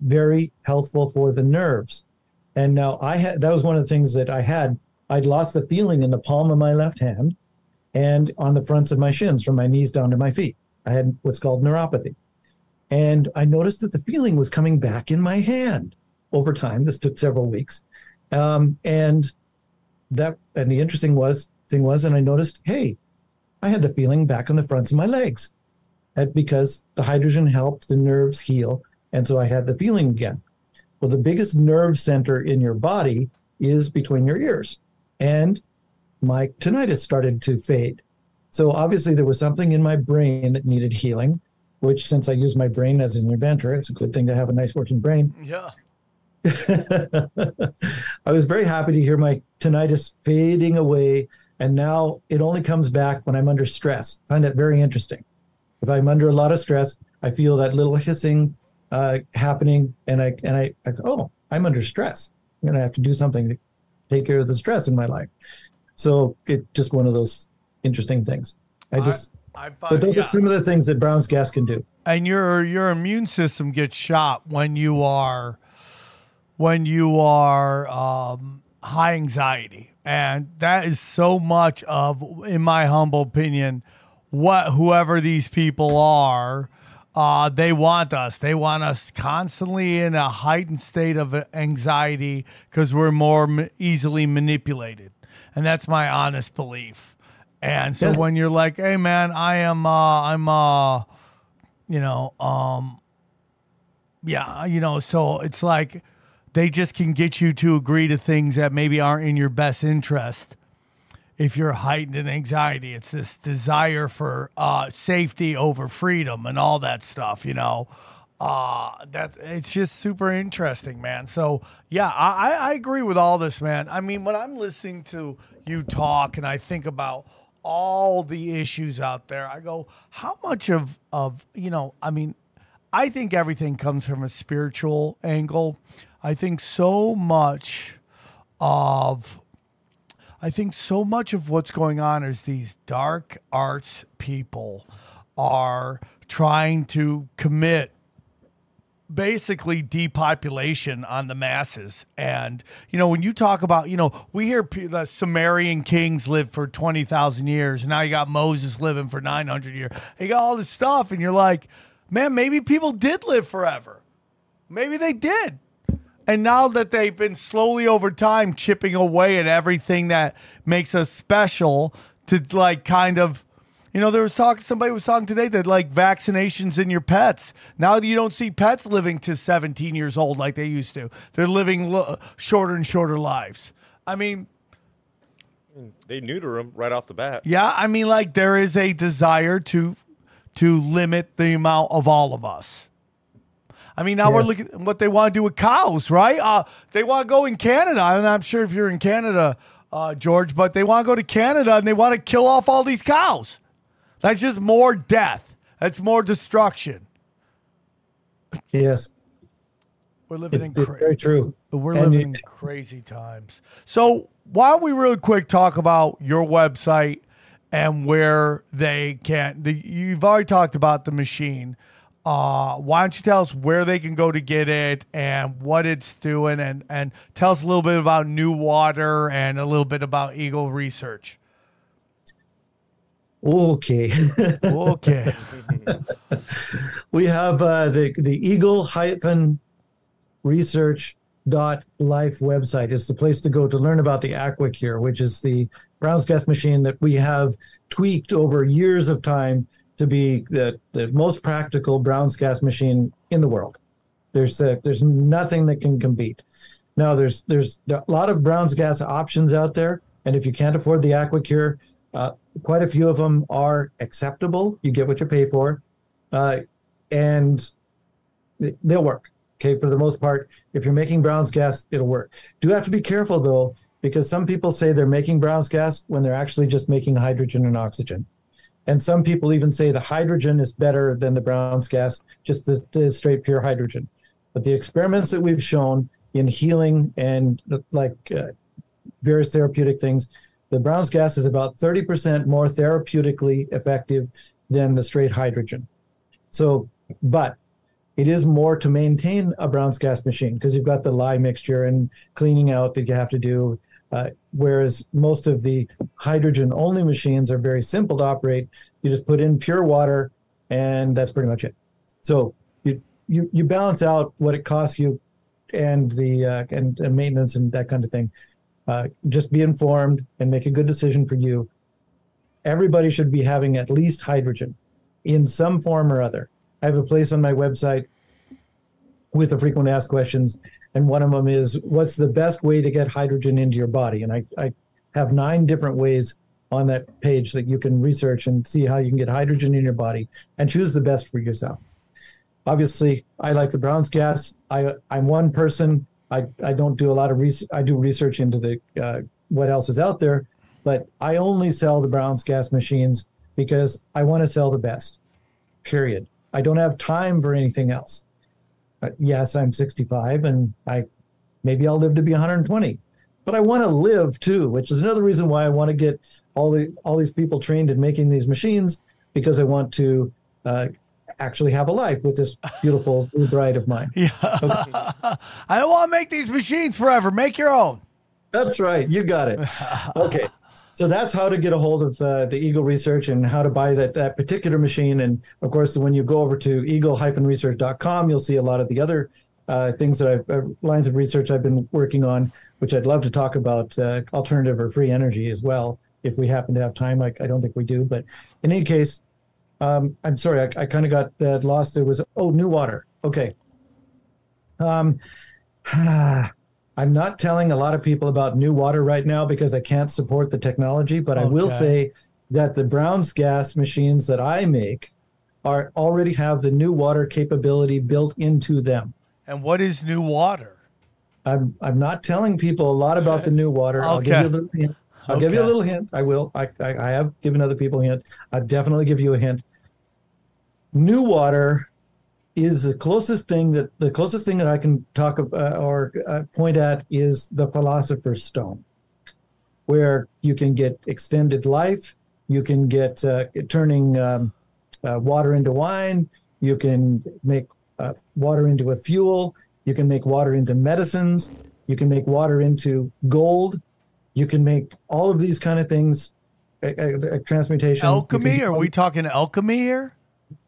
[0.00, 2.02] very healthful for the nerves.
[2.56, 4.76] And now I had that was one of the things that I had.
[5.08, 7.36] I'd lost the feeling in the palm of my left hand
[7.94, 10.56] and on the fronts of my shins from my knees down to my feet.
[10.86, 12.14] I had what's called neuropathy.
[12.90, 15.94] And I noticed that the feeling was coming back in my hand
[16.32, 16.84] over time.
[16.84, 17.82] This took several weeks.
[18.32, 19.30] Um, and
[20.10, 22.96] that and the interesting was thing was, and I noticed, hey,
[23.62, 25.50] I had the feeling back on the fronts of my legs
[26.32, 28.82] because the hydrogen helped the nerves heal.
[29.12, 30.42] And so I had the feeling again.
[31.00, 34.78] Well, the biggest nerve center in your body is between your ears.
[35.18, 35.60] And
[36.20, 38.02] my tinnitus started to fade.
[38.50, 41.40] So obviously, there was something in my brain that needed healing,
[41.80, 44.48] which, since I use my brain as an inventor, it's a good thing to have
[44.48, 45.34] a nice working brain.
[45.42, 45.70] Yeah.
[48.26, 51.28] I was very happy to hear my tinnitus fading away.
[51.58, 54.18] And now it only comes back when I'm under stress.
[54.24, 55.24] I find that very interesting.
[55.82, 58.56] If I'm under a lot of stress, I feel that little hissing
[58.90, 62.30] uh, happening, and I and I, I oh, I'm under stress.
[62.62, 63.58] I'm gonna have to do something to
[64.08, 65.28] take care of the stress in my life.
[66.00, 67.46] So it's just one of those
[67.82, 68.54] interesting things.
[68.90, 70.22] I just, I, I but those yeah.
[70.22, 71.84] are some of the things that Brown's gas can do.
[72.06, 75.58] And your your immune system gets shot when you are
[76.56, 83.20] when you are um, high anxiety, and that is so much of, in my humble
[83.22, 83.82] opinion
[84.30, 86.70] what whoever these people are
[87.14, 92.94] uh, they want us they want us constantly in a heightened state of anxiety because
[92.94, 95.10] we're more m- easily manipulated
[95.54, 97.16] and that's my honest belief
[97.62, 98.18] and so yes.
[98.18, 100.98] when you're like hey man i am uh, i'm uh
[101.88, 103.00] you know um
[104.22, 106.02] yeah you know so it's like
[106.52, 109.84] they just can get you to agree to things that maybe aren't in your best
[109.84, 110.56] interest
[111.40, 112.92] if you're heightened in anxiety.
[112.92, 117.88] It's this desire for uh, safety over freedom and all that stuff, you know.
[118.40, 121.26] Uh, that it's just super interesting, man.
[121.26, 121.60] So
[121.90, 123.86] yeah, I, I agree with all this, man.
[123.90, 125.36] I mean, when I'm listening to
[125.66, 127.26] you talk and I think about
[127.62, 132.34] all the issues out there, I go, how much of of you know, I mean,
[132.94, 135.78] I think everything comes from a spiritual angle.
[136.22, 137.98] I think so much
[138.58, 139.44] of
[140.40, 144.86] I think so much of what's going on is these dark arts people
[145.36, 147.92] are trying to commit
[149.12, 152.06] basically depopulation on the masses.
[152.16, 156.52] And, you know, when you talk about, you know, we hear the Sumerian kings lived
[156.52, 157.82] for 20,000 years.
[157.82, 159.92] And now you got Moses living for 900 years.
[160.18, 161.10] You got all this stuff.
[161.10, 161.68] And you're like,
[162.10, 164.00] man, maybe people did live forever.
[164.68, 165.58] Maybe they did.
[166.26, 171.10] And now that they've been slowly over time chipping away at everything that makes us
[171.10, 171.92] special
[172.26, 173.44] to like kind of
[173.92, 174.60] you know, there was talk.
[174.60, 177.52] Somebody was talking today that like vaccinations in your pets.
[177.78, 181.10] Now you don't see pets living to 17 years old like they used to.
[181.32, 183.72] They're living lo- shorter and shorter lives.
[184.06, 184.46] I mean,
[186.06, 187.42] They neuter them right off the bat.
[187.44, 189.96] yeah, I mean, like there is a desire to
[190.56, 192.88] to limit the amount of all of us.
[193.96, 196.38] I mean, now we're looking at what they want to do with cows, right?
[196.40, 199.56] Uh, they want to go in Canada, and I'm sure if you're in Canada,
[199.92, 202.68] uh, George, but they want to go to Canada and they want to kill off
[202.68, 203.59] all these cows.
[204.20, 205.56] That's just more death.
[205.80, 207.06] That's more destruction.
[208.72, 209.08] Yes,
[210.28, 211.54] We're living it- in cra- very true.
[211.70, 213.60] We're And living crazy times.
[213.84, 217.20] So why don't we really quick talk about your website
[217.72, 219.62] and where they can?
[219.62, 221.76] The, you've already talked about the machine.
[222.26, 225.86] Uh, why don't you tell us where they can go to get it and what
[225.86, 229.86] it's doing, and and tell us a little bit about New Water and a little
[229.86, 231.38] bit about Eagle Research.
[233.44, 234.12] Okay.
[234.62, 235.34] Okay.
[237.12, 239.58] we have uh, the the eagle hyphen
[240.42, 241.16] research
[241.48, 245.40] dot life website is the place to go to learn about the aquacure which is
[245.40, 245.66] the
[245.98, 247.54] brown's gas machine that we have
[247.88, 253.40] tweaked over years of time to be the, the most practical brown's gas machine in
[253.40, 253.78] the world
[254.32, 256.42] there's uh, there's nothing that can compete
[256.96, 260.76] now there's there's a lot of brown's gas options out there and if you can't
[260.76, 261.78] afford the aquacure
[262.14, 262.32] uh,
[262.62, 265.82] quite a few of them are acceptable you get what you pay for
[266.32, 266.58] uh,
[267.10, 267.70] and
[268.58, 269.30] they- they'll work.
[269.60, 272.32] Okay, for the most part, if you're making Brown's gas, it'll work.
[272.60, 276.22] Do have to be careful though, because some people say they're making Brown's gas when
[276.22, 278.24] they're actually just making hydrogen and oxygen.
[278.86, 282.82] And some people even say the hydrogen is better than the Brown's gas, just the,
[282.92, 284.08] the straight pure hydrogen.
[284.54, 287.62] But the experiments that we've shown in healing and
[287.92, 288.48] like uh,
[289.22, 290.28] various therapeutic things,
[290.70, 294.30] the Brown's gas is about 30% more therapeutically effective
[294.70, 295.86] than the straight hydrogen.
[296.52, 296.88] So,
[297.22, 297.56] but
[298.16, 301.84] it is more to maintain a Brown's gas machine because you've got the lye mixture
[301.84, 303.78] and cleaning out that you have to do.
[304.12, 305.86] Uh, whereas most of the
[306.16, 308.68] hydrogen only machines are very simple to operate.
[309.02, 310.32] You just put in pure water
[310.68, 311.74] and that's pretty much it.
[312.22, 315.20] So you, you, you balance out what it costs you
[315.72, 318.30] and the uh, and, and maintenance and that kind of thing.
[318.86, 321.68] Uh, just be informed and make a good decision for you.
[322.64, 324.74] Everybody should be having at least hydrogen
[325.24, 326.48] in some form or other.
[326.82, 328.06] I have a place on my website
[329.32, 330.56] with the frequent asked questions,
[330.94, 334.22] and one of them is what's the best way to get hydrogen into your body?
[334.22, 334.72] And I, I
[335.14, 336.36] have nine different ways
[336.72, 339.84] on that page that you can research and see how you can get hydrogen in
[339.84, 340.28] your body
[340.58, 341.78] and choose the best for yourself.
[342.66, 344.54] Obviously, I like the Brown's gas.
[344.70, 346.06] I, I'm one person.
[346.30, 347.68] I, I don't do a lot of research.
[347.72, 350.46] I do research into the uh, what else is out there,
[350.84, 353.26] but I only sell the Brown's gas machines
[353.56, 355.18] because I want to sell the best.
[355.82, 356.26] Period.
[356.52, 358.22] I don't have time for anything else.
[359.02, 361.04] Uh, yes, I'm 65 and I
[361.64, 362.98] maybe I'll live to be 120.
[363.44, 366.20] But I want to live too, which is another reason why I want to get
[366.54, 369.02] all the all these people trained in making these machines
[369.32, 370.32] because I want to
[370.64, 370.88] uh,
[371.40, 374.10] actually have a life with this beautiful new bride of mine.
[374.14, 374.30] Yeah.
[374.42, 375.36] I
[375.78, 377.30] don't want to make these machines forever.
[377.30, 378.00] Make your own.
[378.52, 379.08] That's right.
[379.08, 379.60] You got it.
[380.16, 380.48] Okay.
[380.92, 383.70] So that's how to get a hold of uh, the Eagle Research and how to
[383.70, 385.20] buy that, that particular machine.
[385.20, 389.00] And of course, when you go over to eagle-research.com, you'll see a lot of the
[389.00, 389.30] other
[389.68, 393.22] uh, things that I've uh, lines of research I've been working on, which I'd love
[393.22, 395.98] to talk about uh, alternative or free energy as well.
[396.22, 398.04] If we happen to have time, I, I don't think we do.
[398.04, 398.24] But
[398.62, 399.22] in any case,
[399.80, 401.94] um, I'm sorry, I, I kind of got uh, lost.
[401.94, 403.06] There was, oh, new water.
[403.24, 403.54] Okay.
[404.78, 405.18] Um,
[406.96, 410.10] I'm not telling a lot of people about new water right now because I can't
[410.10, 412.10] support the technology, but I will say
[412.50, 415.12] that the Brown's gas machines that I make
[415.64, 419.14] are already have the new water capability built into them.
[419.46, 420.76] And what is new water?
[421.46, 424.04] I'm I'm not telling people a lot about the new water.
[424.04, 424.96] I'll give you a little hint.
[425.26, 426.10] I'll give you a little hint.
[426.12, 426.50] I will.
[426.54, 428.26] I, I I have given other people a hint.
[428.52, 429.62] I definitely give you a hint.
[430.92, 431.88] New water
[432.56, 436.42] is the closest thing that the closest thing that I can talk about or uh,
[436.54, 438.84] point at is the philosopher's stone,
[439.86, 442.16] where you can get extended life.
[442.48, 444.52] You can get uh, turning um,
[445.04, 446.28] uh, water into wine.
[446.60, 447.66] You can make
[448.00, 449.54] uh, water into a fuel.
[449.84, 451.50] You can make water into medicines.
[451.86, 453.80] You can make water into gold.
[454.34, 456.32] You can make all of these kind of things.
[456.82, 458.06] A, a, a transmutation.
[458.06, 458.58] Alchemy?
[458.58, 460.14] can- Are we talking alchemy here?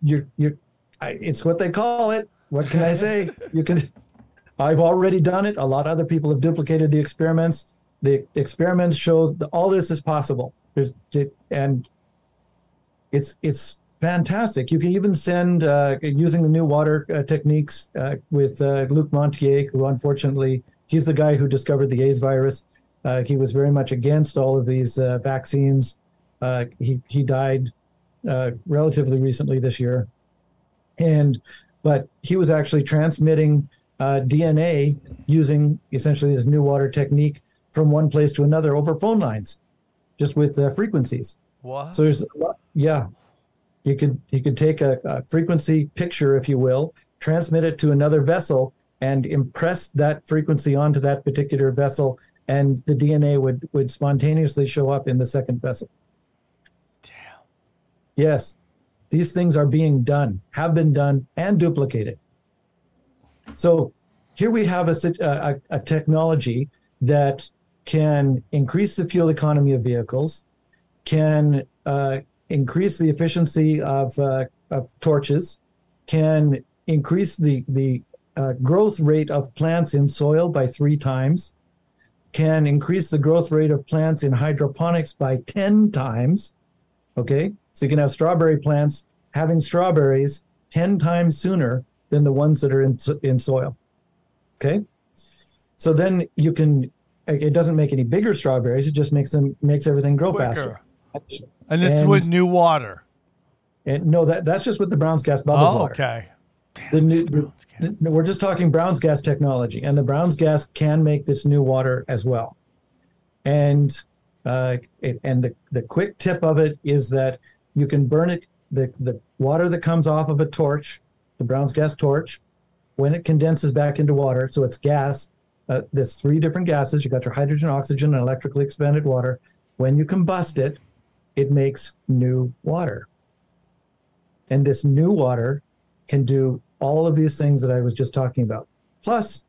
[0.03, 0.55] You're you're
[1.01, 2.29] I, it's what they call it.
[2.51, 3.31] What can i say?
[3.53, 3.83] You can
[4.59, 5.57] i've already done it.
[5.57, 7.73] A lot of other people have duplicated the experiments.
[8.03, 10.53] The experiments show that all this is possible.
[11.51, 11.89] And
[13.11, 14.71] it's it's fantastic.
[14.73, 19.11] You can even send uh, using the new water uh, techniques uh, with uh, Luc
[19.11, 22.65] Montagnier who unfortunately he's the guy who discovered the aids virus.
[23.05, 25.97] Uh, he was very much against all of these uh, vaccines.
[26.79, 27.73] He he died
[28.29, 30.09] uh, relatively recently this year,
[30.99, 31.41] and
[31.83, 33.69] but he was actually transmitting
[33.99, 34.97] uh, DNA
[35.27, 37.43] using essentially this new water technique
[37.73, 39.59] from one place to another over phone lines,
[40.19, 41.37] just with uh, frequencies.
[41.63, 41.95] What?
[41.95, 42.25] So there's
[42.75, 43.07] yeah,
[43.85, 47.93] you could you could take a, a frequency picture, if you will, transmit it to
[47.93, 52.19] another vessel, and impress that frequency onto that particular vessel,
[52.49, 55.89] and the DNA would would spontaneously show up in the second vessel.
[58.17, 58.57] Yes,
[59.11, 62.19] these things are being done, have been done, and duplicated.
[63.55, 63.93] So
[64.35, 66.69] here we have a, a, a a technology
[67.01, 67.51] that
[67.85, 70.45] can increase the fuel economy of vehicles,
[71.05, 72.19] can uh,
[72.49, 75.59] increase the efficiency of, uh, of torches,
[76.07, 78.03] can increase the, the
[78.37, 81.53] uh, growth rate of plants in soil by three times,
[82.33, 86.53] can increase the growth rate of plants in hydroponics by 10 times.
[87.17, 92.61] Okay, so you can have strawberry plants having strawberries 10 times sooner than the ones
[92.63, 93.77] that are in, in soil.
[94.61, 94.85] Okay,
[95.77, 96.91] so then you can,
[97.27, 100.81] it doesn't make any bigger strawberries, it just makes them, makes everything grow faster.
[101.69, 103.05] And this is with new water.
[103.85, 105.93] And no, that that's just with the Brown's gas bubble Oh, water.
[105.95, 106.29] okay.
[106.93, 107.53] The new, the-
[108.01, 112.05] we're just talking Brown's gas technology, and the Brown's gas can make this new water
[112.09, 112.57] as well.
[113.45, 114.01] And
[114.45, 117.39] uh, it, and the the quick tip of it is that
[117.75, 121.01] you can burn it the the water that comes off of a torch,
[121.39, 122.41] the Brown's gas torch,
[122.97, 125.31] when it condenses back into water, so it's gas.
[125.69, 127.05] Uh, there's three different gases.
[127.05, 129.39] You got your hydrogen, oxygen, and electrically expanded water.
[129.77, 130.79] When you combust it,
[131.37, 133.09] it makes new water.
[134.51, 135.63] And this new water
[136.09, 138.67] can do all of these things that I was just talking about.
[139.03, 139.45] Plus,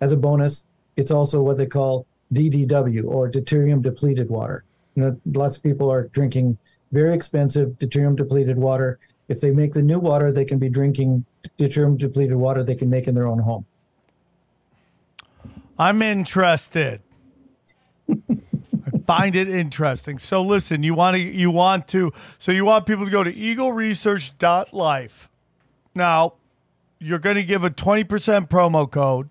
[0.00, 0.64] as a bonus,
[0.96, 4.64] it's also what they call DDW or deuterium depleted water.
[4.94, 6.58] You know, lots of people are drinking
[6.92, 8.98] very expensive deuterium depleted water.
[9.28, 11.24] If they make the new water, they can be drinking
[11.58, 13.64] deuterium depleted water they can make in their own home.
[15.78, 17.00] I'm interested.
[18.08, 20.18] I find it interesting.
[20.18, 23.32] So listen, you want to you want to so you want people to go to
[23.32, 25.28] eagleresearch.life.
[25.94, 26.34] Now,
[26.98, 29.30] you're going to give a 20% promo code.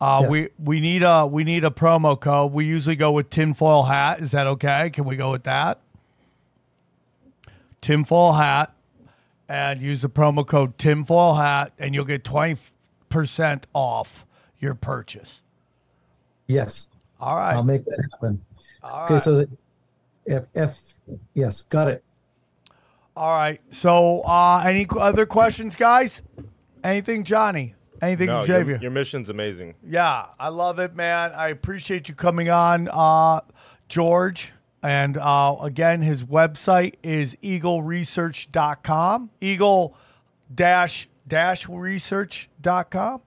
[0.00, 0.30] Uh, Yes.
[0.30, 2.52] we we need a we need a promo code.
[2.52, 4.20] We usually go with tinfoil hat.
[4.20, 4.90] Is that okay?
[4.90, 5.80] Can we go with that?
[7.80, 8.72] Tinfoil hat,
[9.48, 14.26] and use the promo code tinfoil hat, and you'll get 20% off
[14.58, 15.40] your purchase.
[16.48, 16.88] Yes,
[17.20, 17.54] All right.
[17.54, 18.42] I'll make that happen.
[18.82, 19.22] All okay, right.
[19.22, 19.48] so the
[20.28, 20.78] F, F,
[21.34, 22.02] yes, got it.
[23.16, 23.60] All right.
[23.70, 26.22] So, uh, any other questions, guys?
[26.82, 27.74] Anything, Johnny?
[28.00, 28.74] Anything, No, Xavier?
[28.74, 29.74] your, your mission's amazing.
[29.86, 31.32] yeah, I love it, man.
[31.32, 33.40] I appreciate you coming on, uh,
[33.88, 34.52] George.
[34.82, 39.30] And uh, again, his website is eagleresearch.com.
[39.40, 39.96] Eagle
[40.54, 43.20] dash dash research.com.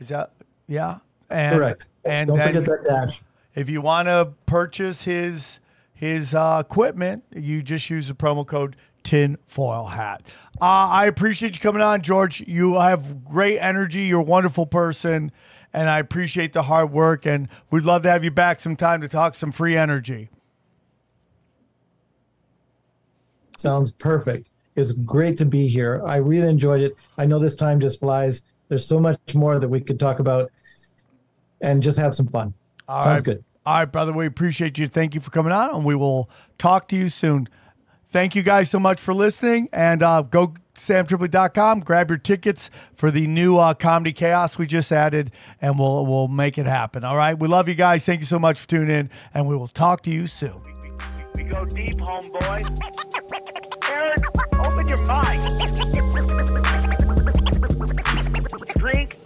[0.00, 0.32] Is that,
[0.66, 0.98] yeah?
[1.30, 1.88] And, Correct.
[2.04, 3.20] And Don't forget that dash.
[3.54, 5.58] If you want to purchase his
[5.92, 8.76] his uh, equipment, you just use the promo code
[9.06, 10.34] tinfoil hat.
[10.60, 12.40] Uh, I appreciate you coming on, George.
[12.40, 14.02] You have great energy.
[14.02, 15.30] You're a wonderful person,
[15.72, 17.24] and I appreciate the hard work.
[17.24, 20.28] And we'd love to have you back sometime to talk some free energy.
[23.56, 24.48] Sounds perfect.
[24.74, 26.02] It's great to be here.
[26.04, 26.96] I really enjoyed it.
[27.16, 28.42] I know this time just flies.
[28.68, 30.50] There's so much more that we could talk about
[31.60, 32.52] and just have some fun.
[32.88, 33.24] All Sounds right.
[33.24, 33.44] good.
[33.64, 34.12] All right, brother.
[34.12, 34.88] We appreciate you.
[34.88, 36.28] Thank you for coming on, and we will
[36.58, 37.48] talk to you soon.
[38.16, 39.68] Thank you guys so much for listening.
[39.74, 44.90] And uh, go samtripoli.com, grab your tickets for the new uh, comedy chaos we just
[44.90, 47.04] added, and we'll we'll make it happen.
[47.04, 47.38] All right.
[47.38, 48.06] We love you guys.
[48.06, 50.62] Thank you so much for tuning in, and we will talk to you soon.
[51.34, 52.62] We go deep, homeboy.
[53.90, 54.16] Aaron,
[54.64, 54.96] open your.
[58.76, 59.25] Drink